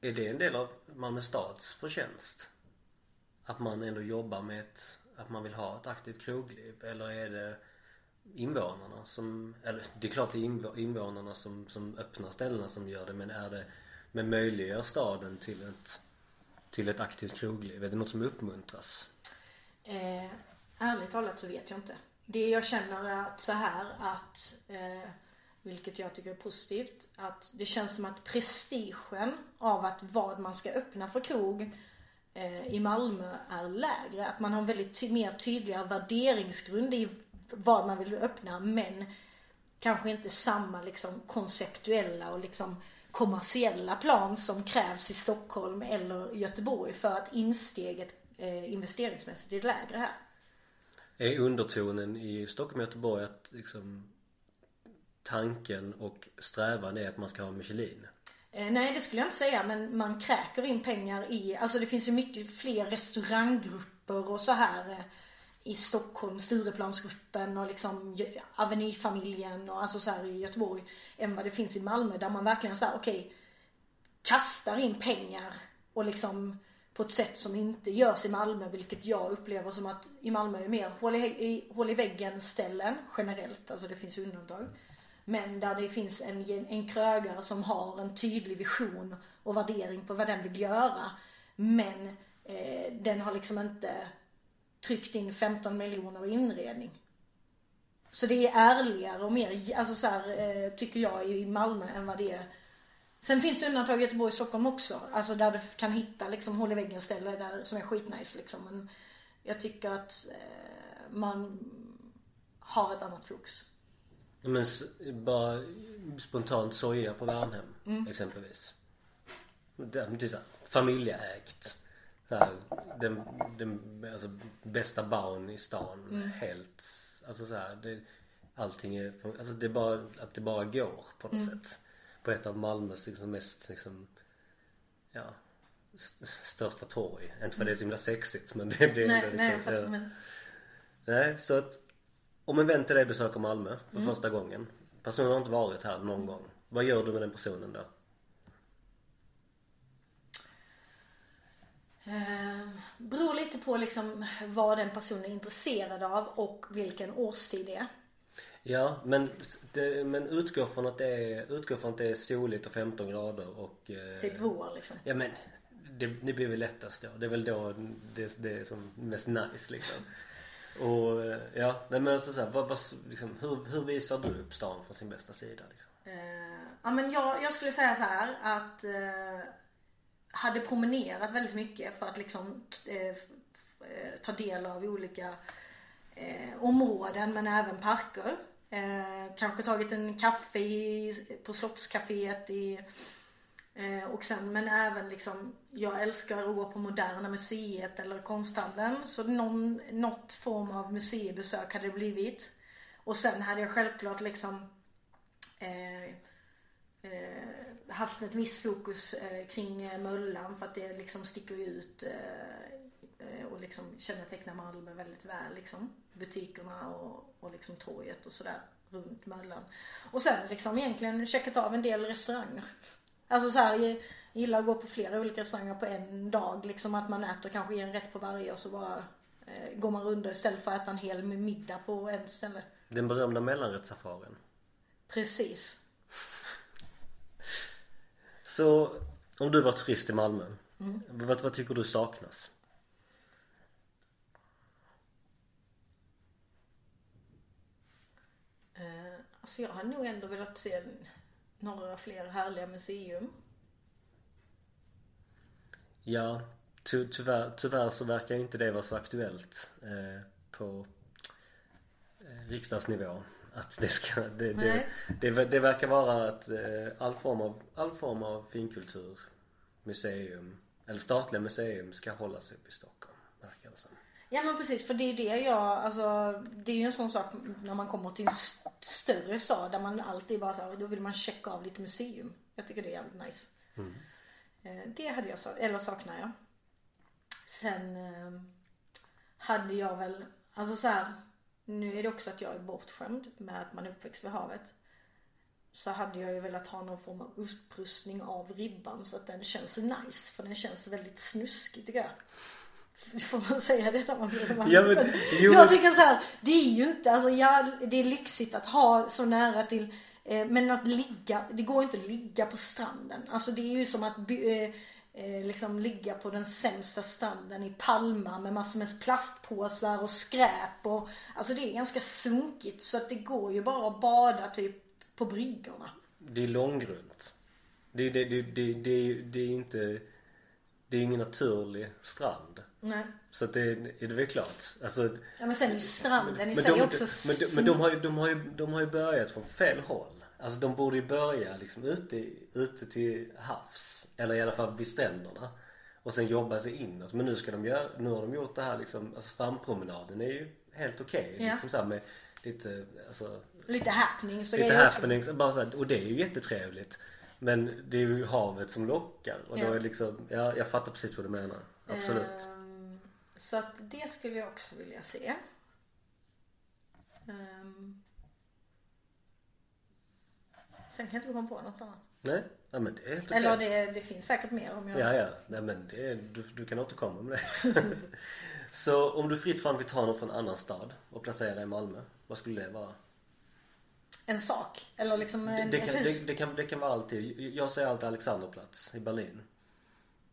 är 0.00 0.12
det 0.12 0.28
en 0.28 0.38
del 0.38 0.56
av 0.56 0.68
Malmö 0.94 1.20
stads 1.20 1.74
förtjänst? 1.74 2.48
Att 3.44 3.58
man 3.58 3.82
ändå 3.82 4.00
jobbar 4.00 4.42
med 4.42 4.60
ett, 4.60 4.98
att 5.16 5.30
man 5.30 5.42
vill 5.42 5.54
ha 5.54 5.76
ett 5.80 5.86
aktivt 5.86 6.20
krogliv 6.20 6.84
eller 6.84 7.10
är 7.10 7.30
det 7.30 7.56
invånarna 8.34 9.04
som, 9.04 9.54
eller 9.62 9.82
det 10.00 10.08
är 10.08 10.12
klart 10.12 10.32
det 10.32 10.38
är 10.38 10.78
invånarna 10.78 11.34
som, 11.34 11.68
som 11.68 11.98
öppnar 11.98 12.30
ställena 12.30 12.68
som 12.68 12.88
gör 12.88 13.06
det 13.06 13.12
men 13.12 13.30
är 13.30 13.50
det, 13.50 13.64
men 14.16 14.30
möjliggör 14.30 14.82
staden 14.82 15.36
till 15.36 15.62
ett, 15.62 16.00
till 16.70 16.88
ett 16.88 17.00
aktivt 17.00 17.34
krogliv? 17.34 17.84
Är 17.84 17.88
det 17.88 17.96
något 17.96 18.08
som 18.08 18.22
uppmuntras? 18.22 19.08
Eh, 19.84 20.30
ärligt 20.78 21.10
talat 21.10 21.40
så 21.40 21.46
vet 21.46 21.70
jag 21.70 21.78
inte. 21.78 21.96
Det 22.26 22.48
jag 22.48 22.64
känner 22.64 23.04
är 23.04 23.22
att 23.22 23.40
så 23.40 23.52
här 23.52 23.86
att, 24.00 24.56
eh, 24.68 25.10
vilket 25.62 25.98
jag 25.98 26.14
tycker 26.14 26.30
är 26.30 26.34
positivt, 26.34 27.06
att 27.16 27.50
det 27.52 27.66
känns 27.66 27.96
som 27.96 28.04
att 28.04 28.24
prestigen 28.24 29.32
av 29.58 29.84
att 29.84 30.02
vad 30.02 30.38
man 30.38 30.54
ska 30.54 30.70
öppna 30.70 31.08
för 31.08 31.20
krog 31.20 31.70
eh, 32.34 32.66
i 32.66 32.80
Malmö 32.80 33.36
är 33.50 33.68
lägre. 33.68 34.26
Att 34.26 34.40
man 34.40 34.52
har 34.52 34.60
en 34.60 34.66
väldigt 34.66 35.00
ty- 35.00 35.12
mer 35.12 35.32
tydligare 35.32 35.88
värderingsgrund 35.88 36.94
i 36.94 37.08
vad 37.50 37.86
man 37.86 37.98
vill 37.98 38.14
öppna 38.14 38.60
men 38.60 39.04
kanske 39.80 40.10
inte 40.10 40.30
samma 40.30 40.82
liksom 40.82 41.20
konceptuella 41.26 42.32
och 42.32 42.38
liksom 42.38 42.76
kommersiella 43.10 43.96
plan 43.96 44.36
som 44.36 44.62
krävs 44.62 45.10
i 45.10 45.14
Stockholm 45.14 45.82
eller 45.82 46.34
Göteborg 46.34 46.92
för 46.92 47.08
att 47.08 47.32
insteget 47.32 48.14
eh, 48.38 48.72
investeringsmässigt 48.72 49.52
är 49.52 49.62
lägre 49.62 49.96
här. 49.96 50.16
Är 51.18 51.38
undertonen 51.38 52.16
i 52.16 52.46
Stockholm 52.46 52.80
och 52.80 52.86
Göteborg 52.86 53.24
att 53.24 53.48
liksom 53.50 54.04
tanken 55.22 55.94
och 55.94 56.28
strävan 56.38 56.96
är 56.96 57.08
att 57.08 57.16
man 57.16 57.28
ska 57.28 57.42
ha 57.42 57.52
Michelin? 57.52 58.06
Eh, 58.52 58.70
nej 58.70 58.94
det 58.94 59.00
skulle 59.00 59.20
jag 59.20 59.26
inte 59.26 59.36
säga 59.36 59.62
men 59.62 59.96
man 59.96 60.20
kräker 60.20 60.62
in 60.62 60.80
pengar 60.80 61.32
i, 61.32 61.56
alltså 61.56 61.78
det 61.78 61.86
finns 61.86 62.08
ju 62.08 62.12
mycket 62.12 62.58
fler 62.58 62.84
restauranggrupper 62.84 64.30
och 64.30 64.40
så 64.40 64.52
här 64.52 64.90
eh, 64.90 65.04
i 65.66 65.74
Stockholm, 65.74 66.40
Stureplansgruppen 66.40 67.58
och 67.58 67.66
liksom 67.66 68.16
Avenyfamiljen 68.54 69.70
och 69.70 69.82
alltså 69.82 70.00
så 70.00 70.10
här 70.10 70.24
i 70.24 70.38
Göteborg 70.38 70.84
än 71.16 71.36
vad 71.36 71.44
det 71.44 71.50
finns 71.50 71.76
i 71.76 71.80
Malmö 71.80 72.18
där 72.18 72.28
man 72.28 72.44
verkligen 72.44 72.76
säger 72.76 72.94
okej 72.96 73.32
kastar 74.22 74.76
in 74.76 74.94
pengar 74.94 75.54
och 75.92 76.04
liksom 76.04 76.58
på 76.94 77.02
ett 77.02 77.10
sätt 77.10 77.36
som 77.36 77.54
inte 77.54 77.90
görs 77.90 78.24
i 78.24 78.28
Malmö 78.28 78.68
vilket 78.68 79.04
jag 79.04 79.30
upplever 79.30 79.70
som 79.70 79.86
att 79.86 80.08
i 80.20 80.30
Malmö 80.30 80.64
är 80.64 80.68
mer 80.68 80.92
hål 81.00 81.14
i, 81.14 81.18
i, 81.18 81.72
hål 81.74 81.90
i 81.90 81.94
väggen 81.94 82.40
ställen 82.40 82.94
generellt, 83.16 83.70
alltså 83.70 83.88
det 83.88 83.96
finns 83.96 84.18
ju 84.18 84.24
undantag. 84.24 84.66
Men 85.24 85.60
där 85.60 85.74
det 85.74 85.88
finns 85.88 86.20
en, 86.20 86.66
en 86.68 86.88
krögare 86.88 87.42
som 87.42 87.62
har 87.62 88.00
en 88.00 88.14
tydlig 88.14 88.56
vision 88.56 89.16
och 89.42 89.56
värdering 89.56 90.06
på 90.06 90.14
vad 90.14 90.26
den 90.26 90.42
vill 90.42 90.60
göra. 90.60 91.10
Men 91.56 92.16
eh, 92.44 92.92
den 92.92 93.20
har 93.20 93.32
liksom 93.32 93.58
inte 93.58 94.08
tryckt 94.86 95.14
in 95.14 95.34
15 95.34 95.76
miljoner 95.76 96.26
i 96.26 96.30
inredning. 96.30 96.90
Så 98.10 98.26
det 98.26 98.48
är 98.48 98.52
ärligare 98.54 99.24
och 99.24 99.32
mer, 99.32 99.76
alltså 99.76 99.94
så 99.94 100.06
här, 100.06 100.38
eh, 100.38 100.70
tycker 100.70 101.00
jag 101.00 101.30
i 101.30 101.46
Malmö 101.46 101.86
än 101.86 102.06
vad 102.06 102.18
det 102.18 102.32
är 102.32 102.46
Sen 103.20 103.40
finns 103.40 103.60
det 103.60 103.66
undantag 103.66 104.00
i 104.00 104.02
Göteborg 104.02 104.28
och 104.28 104.34
Stockholm 104.34 104.66
också. 104.66 105.00
Alltså 105.12 105.34
där 105.34 105.50
du 105.50 105.58
kan 105.76 105.92
hitta 105.92 106.28
liksom 106.28 106.56
hål 106.56 106.72
i 106.72 106.74
väggen 106.74 107.00
ställe 107.00 107.30
där, 107.30 107.64
som 107.64 107.78
är 107.78 107.82
skitnice 107.82 108.38
liksom. 108.38 108.64
Men 108.64 108.90
jag 109.42 109.60
tycker 109.60 109.90
att 109.90 110.26
eh, 110.30 111.10
man 111.10 111.58
har 112.58 112.94
ett 112.94 113.02
annat 113.02 113.26
fokus. 113.26 113.64
Men 114.40 114.64
bara 115.24 115.60
spontant 116.18 116.74
soja 116.74 117.14
på 117.14 117.24
Värnhem 117.24 118.06
exempelvis. 118.10 118.74
Det, 119.76 120.00
är 120.00 120.40
familjeägt. 120.68 121.78
Här, 122.28 122.50
den, 123.00 123.22
den 123.58 124.04
alltså, 124.12 124.30
bästa 124.62 125.02
barn 125.02 125.50
i 125.50 125.58
stan. 125.58 126.22
Helt, 126.34 126.82
alltså 127.26 127.46
så 127.46 127.54
här, 127.54 127.76
det, 127.82 128.00
allting 128.54 128.96
är, 128.96 129.12
alltså 129.24 129.52
det 129.54 129.66
är 129.66 129.70
bara, 129.70 129.94
att 130.20 130.34
det 130.34 130.40
bara 130.40 130.64
går 130.64 131.04
på 131.18 131.28
något 131.28 131.46
sätt. 131.50 131.78
På 132.22 132.30
ett 132.30 132.46
av 132.46 132.58
Malmös 132.58 133.06
liksom 133.06 133.30
mest 133.30 133.68
liksom, 133.68 134.06
ja, 135.12 135.24
st- 135.94 136.26
största 136.42 136.86
torg. 136.86 137.34
Inte 137.44 137.56
för 137.56 137.64
det 137.64 137.70
är 137.70 137.74
så 137.74 137.80
himla 137.80 137.98
sexigt 137.98 138.54
men 138.54 138.68
det, 138.68 138.76
det 138.76 139.02
är 139.04 139.08
nej, 139.08 139.24
ändå 139.24 139.36
nej, 139.36 139.46
jag 139.50 139.56
liksom, 139.56 139.64
fattar. 139.64 139.82
ja. 139.82 139.88
Men, 139.88 140.10
Nej, 141.04 141.38
så 141.38 141.58
att 141.58 141.78
om 142.44 142.58
en 142.58 142.66
vän 142.66 142.84
till 142.84 142.96
dig 142.96 143.04
besöker 143.04 143.40
Malmö 143.40 143.76
för 143.90 144.00
första 144.00 144.30
gången. 144.30 144.66
Personen 145.02 145.30
har 145.30 145.38
inte 145.38 145.50
varit 145.50 145.82
här 145.82 145.98
någon 145.98 146.26
gång. 146.26 146.44
Vad 146.68 146.84
gör 146.84 147.04
du 147.04 147.12
med 147.12 147.22
den 147.22 147.30
personen 147.30 147.72
då? 147.72 147.80
Eh, 152.06 152.68
beror 152.98 153.34
lite 153.34 153.58
på 153.58 153.76
liksom 153.76 154.26
vad 154.46 154.78
den 154.78 154.90
personen 154.90 155.24
är 155.24 155.30
intresserad 155.30 156.02
av 156.02 156.28
och 156.28 156.66
vilken 156.70 157.14
årstid 157.14 157.66
det 157.66 157.76
är. 157.76 157.86
Ja, 158.62 159.00
men, 159.04 159.30
det, 159.72 160.04
men 160.04 160.26
utgå 160.26 160.66
från 160.66 160.86
att 160.86 160.98
det 160.98 161.06
är, 161.06 161.52
utgå 161.52 161.76
från 161.76 161.90
att 161.90 161.98
det 161.98 162.10
är 162.10 162.14
soligt 162.14 162.66
och 162.66 162.72
15 162.72 163.10
grader 163.10 163.58
och... 163.58 163.90
Eh, 163.90 164.20
Typ 164.20 164.40
vår 164.40 164.72
liksom. 164.74 164.96
Ja 165.04 165.14
men, 165.14 165.30
det, 165.90 166.06
det 166.06 166.32
blir 166.32 166.48
väl 166.48 166.58
lättast 166.58 167.02
då. 167.02 167.08
Det 167.16 167.26
är 167.26 167.30
väl 167.30 167.44
då 167.44 167.74
det, 168.14 168.32
det 168.36 168.50
är 168.50 168.64
som 168.64 168.90
mest 168.94 169.26
nice 169.26 169.72
liksom. 169.72 169.96
Och 170.80 171.24
eh, 171.24 171.38
ja, 171.54 171.80
nej 171.88 172.00
men 172.00 172.14
alltså 172.14 172.32
så 172.32 172.40
här, 172.40 172.50
vad, 172.50 172.68
vad, 172.68 172.78
liksom, 173.08 173.36
hur, 173.40 173.64
hur 173.64 173.84
visar 173.84 174.18
du 174.18 174.28
upp 174.40 174.54
stan 174.54 174.84
från 174.84 174.96
sin 174.96 175.08
bästa 175.08 175.32
sida 175.32 175.64
liksom? 175.70 175.90
Eh, 176.04 176.58
ja 176.82 176.90
men 176.90 177.10
jag, 177.10 177.42
jag 177.42 177.52
skulle 177.52 177.72
säga 177.72 177.94
så 177.94 178.02
här 178.02 178.38
att 178.42 178.84
eh, 178.84 179.48
hade 180.36 180.60
promenerat 180.60 181.30
väldigt 181.30 181.54
mycket 181.54 181.98
för 181.98 182.06
att 182.06 182.16
liksom 182.18 182.62
eh, 182.86 183.06
eh, 183.06 184.16
ta 184.22 184.32
del 184.32 184.66
av 184.66 184.84
olika 184.84 185.34
eh, 186.14 186.62
områden 186.62 187.32
men 187.32 187.46
även 187.46 187.80
parker. 187.80 188.36
Eh, 188.70 189.34
kanske 189.36 189.62
tagit 189.62 189.92
en 189.92 190.18
kaffe 190.18 190.58
i, 190.58 191.40
på 191.44 191.52
Slottscaféet 191.52 192.50
i 192.50 192.80
eh, 193.74 194.04
och 194.04 194.24
sen 194.24 194.52
men 194.52 194.68
även 194.68 195.08
liksom 195.08 195.54
jag 195.70 196.02
älskar 196.02 196.48
att 196.48 196.56
gå 196.56 196.72
på 196.72 196.78
Moderna 196.78 197.28
Museet 197.28 198.00
eller 198.00 198.22
konsthandeln 198.22 198.96
så 199.04 199.24
någon, 199.24 199.80
något 199.90 200.32
form 200.32 200.70
av 200.70 200.92
museibesök 200.92 201.72
hade 201.72 201.86
det 201.86 201.92
blivit. 201.92 202.50
Och 202.96 203.16
sen 203.16 203.42
hade 203.42 203.60
jag 203.60 203.70
självklart 203.70 204.20
liksom 204.20 204.68
eh, 205.58 206.04
eh, 207.02 207.65
haft 207.88 208.22
ett 208.22 208.34
visst 208.34 208.62
fokus 208.62 209.14
eh, 209.14 209.46
kring 209.46 209.82
eh, 209.82 209.98
Möllan 209.98 210.56
för 210.56 210.66
att 210.66 210.74
det 210.74 210.98
liksom 210.98 211.24
sticker 211.24 211.54
ut 211.54 212.02
eh, 212.02 213.46
och 213.50 213.60
liksom 213.60 213.84
kännetecknar 213.98 214.54
Malmö 214.54 214.94
väldigt 214.94 215.24
väl 215.24 215.54
liksom. 215.54 215.92
Butikerna 216.12 216.88
och, 216.88 217.34
och 217.40 217.50
liksom 217.50 217.76
torget 217.76 218.26
och 218.26 218.32
sådär 218.32 218.60
runt 218.90 219.26
Möllan. 219.26 219.64
Och 220.10 220.22
sen 220.22 220.48
liksom 220.50 220.78
egentligen 220.78 221.26
checkat 221.26 221.56
av 221.56 221.74
en 221.74 221.82
del 221.82 222.04
restauranger. 222.04 222.64
Alltså 223.28 223.50
så 223.50 223.58
här, 223.58 223.78
jag 223.78 224.02
gillar 224.32 224.58
att 224.58 224.66
gå 224.66 224.74
på 224.74 224.86
flera 224.86 225.20
olika 225.20 225.40
restauranger 225.40 225.74
på 225.74 225.86
en 225.86 226.30
dag 226.30 226.66
liksom 226.66 226.94
att 226.94 227.08
man 227.08 227.24
äter 227.24 227.48
kanske 227.48 227.80
en 227.80 227.92
rätt 227.92 228.12
på 228.12 228.18
varje 228.18 228.52
och 228.52 228.58
så 228.58 228.68
bara 228.68 229.04
eh, 229.46 229.78
går 229.78 229.90
man 229.90 230.02
runt 230.02 230.26
istället 230.26 230.64
för 230.64 230.70
att 230.70 230.82
äta 230.82 230.90
en 230.90 230.98
hel 230.98 231.22
middag 231.22 231.78
på 231.86 232.10
en 232.10 232.28
ställe. 232.28 232.62
Den 232.88 233.08
berömda 233.08 233.40
mellanrättssafarin. 233.40 234.36
Precis. 235.08 235.76
Så 238.46 238.96
om 239.38 239.52
du 239.52 239.62
var 239.62 239.72
turist 239.72 240.10
i 240.10 240.12
Malmö. 240.12 240.46
Vad, 241.08 241.40
vad 241.40 241.54
tycker 241.54 241.74
du 241.74 241.84
saknas? 241.84 242.50
Eh, 248.74 249.14
alltså 249.40 249.62
jag 249.62 249.68
hade 249.68 249.88
nog 249.88 250.06
ändå 250.06 250.26
velat 250.26 250.58
se 250.58 250.82
några 251.58 251.96
fler 251.96 252.26
härliga 252.26 252.66
museum. 252.66 253.32
Ja, 256.02 256.40
ty, 256.82 257.08
tyvärr, 257.08 257.52
tyvärr 257.56 257.90
så 257.90 258.04
verkar 258.04 258.34
inte 258.34 258.58
det 258.58 258.70
vara 258.70 258.82
så 258.82 258.96
aktuellt 258.96 259.70
eh, 259.82 260.22
på 260.50 260.86
eh, 262.20 262.48
riksdagsnivå. 262.48 263.22
Att 263.56 263.78
det 263.80 263.88
ska, 263.88 264.20
det, 264.20 264.52
det, 264.52 264.86
det, 265.20 265.30
det 265.44 265.58
verkar 265.60 265.86
vara 265.86 266.28
att 266.28 266.48
eh, 266.48 266.88
all 266.98 267.14
form 267.14 267.40
av, 267.40 267.62
all 267.74 267.94
form 267.94 268.22
av 268.22 268.42
finkultur, 268.52 269.18
museum, 269.82 270.56
eller 270.86 270.98
statliga 270.98 271.40
museum 271.42 271.92
ska 271.92 272.12
hållas 272.12 272.52
upp 272.52 272.68
i 272.68 272.72
Stockholm. 272.72 273.16
Verkar 273.40 273.70
det 273.70 273.76
som. 273.76 273.90
Ja 274.28 274.42
men 274.42 274.56
precis 274.56 274.86
för 274.86 274.94
det 274.94 275.04
är 275.04 275.14
det 275.16 275.40
jag, 275.40 275.56
alltså 275.62 276.32
det 276.52 276.72
är 276.72 276.76
ju 276.76 276.82
en 276.82 276.92
sån 276.92 277.10
sak 277.10 277.26
när 277.62 277.74
man 277.74 277.88
kommer 277.88 278.10
till 278.10 278.24
en 278.26 278.32
st- 278.32 278.70
större 278.80 279.38
stad 279.38 279.72
där 279.72 279.80
man 279.80 280.00
alltid 280.00 280.40
bara 280.40 280.54
så 280.54 280.62
här, 280.62 280.76
då 280.76 280.86
vill 280.86 281.00
man 281.00 281.12
checka 281.12 281.50
av 281.50 281.64
lite 281.64 281.80
museum. 281.80 282.32
Jag 282.54 282.68
tycker 282.68 282.82
det 282.82 282.88
är 282.88 282.92
jävligt 282.92 283.22
nice. 283.22 283.46
Eh, 284.62 284.90
Det 284.96 285.08
hade 285.08 285.28
jag, 285.28 285.38
eller 285.58 285.78
saknar 285.78 286.18
jag. 286.20 286.30
Sen 287.46 287.96
eh, 287.96 288.40
hade 289.38 289.74
jag 289.74 289.96
väl, 289.96 290.24
alltså 290.54 290.76
så 290.76 290.88
här, 290.88 291.12
nu 291.66 291.98
är 291.98 292.02
det 292.02 292.08
också 292.08 292.30
att 292.30 292.40
jag 292.40 292.54
är 292.54 292.58
bortskämd 292.58 293.26
med 293.38 293.62
att 293.62 293.72
man 293.72 293.86
är 293.86 293.90
uppväxt 293.90 294.24
vid 294.24 294.30
havet. 294.30 294.60
Så 295.72 295.90
hade 295.90 296.20
jag 296.20 296.34
ju 296.34 296.40
velat 296.40 296.66
ha 296.66 296.82
någon 296.82 296.98
form 296.98 297.20
av 297.20 297.32
upprustning 297.36 298.22
av 298.22 298.52
ribban 298.52 299.04
så 299.04 299.16
att 299.16 299.26
den 299.26 299.44
känns 299.44 299.76
nice. 299.76 300.32
För 300.32 300.42
den 300.42 300.54
känns 300.54 300.88
väldigt 300.88 301.18
snuskig 301.18 301.86
tycker 301.86 301.98
jag. 301.98 303.20
Får 303.22 303.50
man 303.50 303.60
säga 303.60 303.90
det 303.90 304.08
när 304.08 304.18
man 304.18 304.28
blir 304.28 304.54
man 304.56 304.70
Ja, 304.70 304.82
men- 304.82 305.12
jo, 305.40 305.52
Jag 305.52 305.68
tycker 305.68 305.90
så 305.90 306.00
här, 306.00 306.24
det 306.40 306.52
är 306.52 306.70
ju 306.70 306.84
inte, 306.84 307.12
alltså 307.12 307.30
ja, 307.30 307.70
det 307.86 307.96
är 307.96 308.04
lyxigt 308.04 308.54
att 308.54 308.66
ha 308.66 309.10
så 309.10 309.24
nära 309.24 309.66
till 309.66 309.94
eh, 310.24 310.46
men 310.46 310.70
att 310.70 310.86
ligga, 310.86 311.44
det 311.52 311.62
går 311.62 311.82
inte 311.82 311.98
att 311.98 312.06
ligga 312.08 312.46
på 312.46 312.56
stranden. 312.56 313.22
Alltså 313.30 313.50
det 313.50 313.60
är 313.60 313.78
ju 313.78 313.86
som 313.86 314.02
att 314.02 314.16
by, 314.16 314.62
eh, 314.62 314.70
eh, 315.16 315.44
liksom 315.44 315.78
ligga 315.78 316.14
på 316.14 316.30
den 316.30 316.44
sämsta 316.44 317.02
stranden 317.02 317.62
i 317.62 317.74
Palma 317.78 318.38
med 318.38 318.52
massor 318.52 318.78
med 318.78 319.00
plastpåsar 319.00 320.02
och 320.02 320.10
skräp 320.10 320.86
och 320.86 321.08
alltså 321.34 321.54
det 321.54 321.60
är 321.60 321.72
ganska 321.72 322.00
sunkigt 322.00 322.82
så 322.82 322.96
att 322.96 323.08
det 323.08 323.14
går 323.14 323.52
ju 323.52 323.62
bara 323.62 323.88
att 323.88 324.00
bada 324.00 324.50
typ 324.50 324.76
på 325.16 325.24
bryggorna. 325.24 325.90
Det 326.18 326.44
är 326.44 326.48
långgrunt. 326.48 327.32
Det, 327.92 328.10
det, 328.10 328.24
det, 328.24 328.42
det, 328.42 328.72
det, 328.72 329.14
det 329.14 329.40
är 329.40 329.48
inte, 329.48 330.00
det 330.88 330.96
är 330.96 331.00
ingen 331.00 331.18
naturlig 331.18 331.90
strand. 332.02 332.62
Nej. 332.80 333.04
Så 333.30 333.44
att 333.44 333.52
det 333.52 333.60
är 333.60 334.08
det 334.08 334.14
väl 334.14 334.26
klart. 334.26 334.64
Alltså, 334.84 335.16
Ja 335.38 335.46
men 335.46 335.54
sen 335.54 335.70
är 335.70 335.74
ju 335.74 335.80
stranden 335.80 336.50
i 336.50 336.56
sig 336.56 336.82
också 336.82 337.28
men, 337.28 337.36
de, 337.38 337.54
men 337.54 337.64
de, 337.64 337.80
har 337.80 337.90
ju, 337.90 338.00
de, 338.00 338.18
har 338.18 338.28
ju, 338.28 338.50
de 338.56 338.72
har 338.72 338.80
ju 338.80 338.86
börjat 338.86 339.30
från 339.30 339.44
fel 339.44 339.80
håll. 339.80 340.15
Alltså 340.38 340.60
de 340.60 340.76
borde 340.76 340.96
ju 340.96 341.06
börja 341.06 341.56
liksom 341.56 341.84
ute, 341.84 342.24
ute 342.52 342.86
till 342.86 343.32
havs. 343.38 344.06
Eller 344.16 344.34
i 344.34 344.42
alla 344.42 344.52
fall 344.52 344.76
vid 344.76 344.88
stränderna. 344.88 345.48
Och 346.02 346.14
sen 346.14 346.26
jobba 346.26 346.60
sig 346.60 346.76
inåt. 346.76 347.12
Men 347.12 347.26
nu 347.26 347.36
ska 347.36 347.52
de 347.52 347.64
göra, 347.64 347.88
nu 347.98 348.10
har 348.10 348.22
de 348.22 348.34
gjort 348.34 348.54
det 348.54 348.62
här 348.62 348.78
liksom, 348.78 349.12
alltså 349.16 349.30
strandpromenaden 349.30 350.20
är 350.20 350.26
ju 350.32 350.48
helt 350.72 351.00
okej. 351.00 351.36
Ja. 351.38 351.50
Liksom 351.52 351.68
så 351.68 351.84
med 351.84 352.00
lite, 352.42 352.86
alltså 353.08 353.40
lite 353.66 353.90
happenings 353.90 354.52
och 354.52 354.58
Lite 354.58 354.74
också. 354.74 354.84
happenings, 354.84 355.30
bara 355.30 355.52
så 355.52 355.58
här, 355.58 355.74
och 355.76 355.86
det 355.86 355.94
är 356.02 356.04
ju 356.06 356.18
jättetrevligt. 356.18 356.98
Men 357.38 357.82
det 357.88 357.96
är 357.96 358.00
ju 358.00 358.24
havet 358.24 358.70
som 358.70 358.86
lockar 358.86 359.38
och 359.48 359.58
då 359.58 359.64
Ja. 359.64 359.74
är 359.74 359.80
liksom, 359.80 360.20
ja 360.28 360.56
jag 360.56 360.68
fattar 360.68 360.92
precis 360.92 361.16
vad 361.16 361.26
du 361.26 361.30
menar. 361.30 361.58
Absolut. 361.86 362.46
Ehm, 362.46 363.00
så 363.36 363.56
att 363.56 363.72
det 363.78 364.10
skulle 364.12 364.34
jag 364.38 364.48
också 364.48 364.76
vilja 364.76 365.02
se. 365.02 365.34
Ehm, 367.28 368.02
sen 370.96 371.06
kan 371.06 371.14
jag 371.14 371.18
inte 371.22 371.32
komma 371.32 371.48
på 371.48 371.60
något 371.62 371.80
annat. 371.80 371.98
Nej, 372.20 372.42
ja, 372.70 372.78
men 372.78 372.94
det 372.94 373.02
är 373.10 373.14
helt 373.14 373.24
okej. 373.24 373.36
Eller 373.36 373.56
det, 373.56 373.92
det 373.92 374.00
finns 374.00 374.26
säkert 374.26 374.50
mer 374.50 374.74
om 374.74 374.88
jag... 374.88 375.00
Ja, 375.00 375.14
ja. 375.14 375.28
Nej 375.46 375.62
men 375.62 375.88
det 375.90 376.14
du, 376.14 376.42
du 376.42 376.64
kan 376.64 376.78
återkomma 376.78 377.22
med 377.22 377.40
det. 377.62 377.96
så 378.72 379.10
om 379.12 379.28
du 379.28 379.38
fritt 379.38 379.62
fan 379.62 379.78
vill 379.78 379.86
ta 379.86 380.06
någon 380.06 380.18
från 380.18 380.30
en 380.30 380.36
annan 380.36 380.56
stad 380.56 380.94
och 381.10 381.22
placera 381.22 381.62
i 381.62 381.66
Malmö, 381.66 382.02
vad 382.26 382.38
skulle 382.38 382.62
det 382.62 382.70
vara? 382.70 382.92
En 384.26 384.40
sak. 384.40 384.86
Eller 384.96 385.16
liksom 385.16 385.46
Det, 385.46 385.52
en, 385.52 385.70
det, 385.70 385.76
ett 385.78 385.86
kan, 385.86 385.94
hus. 385.96 386.18
det, 386.18 386.26
det, 386.26 386.34
kan, 386.34 386.54
det 386.54 386.64
kan 386.66 386.80
vara 386.80 386.92
alltid, 386.92 387.40
jag 387.40 387.70
säger 387.70 387.88
alltid 387.88 388.04
Alexanderplatz 388.08 388.94
i 388.94 389.00
Berlin. 389.00 389.42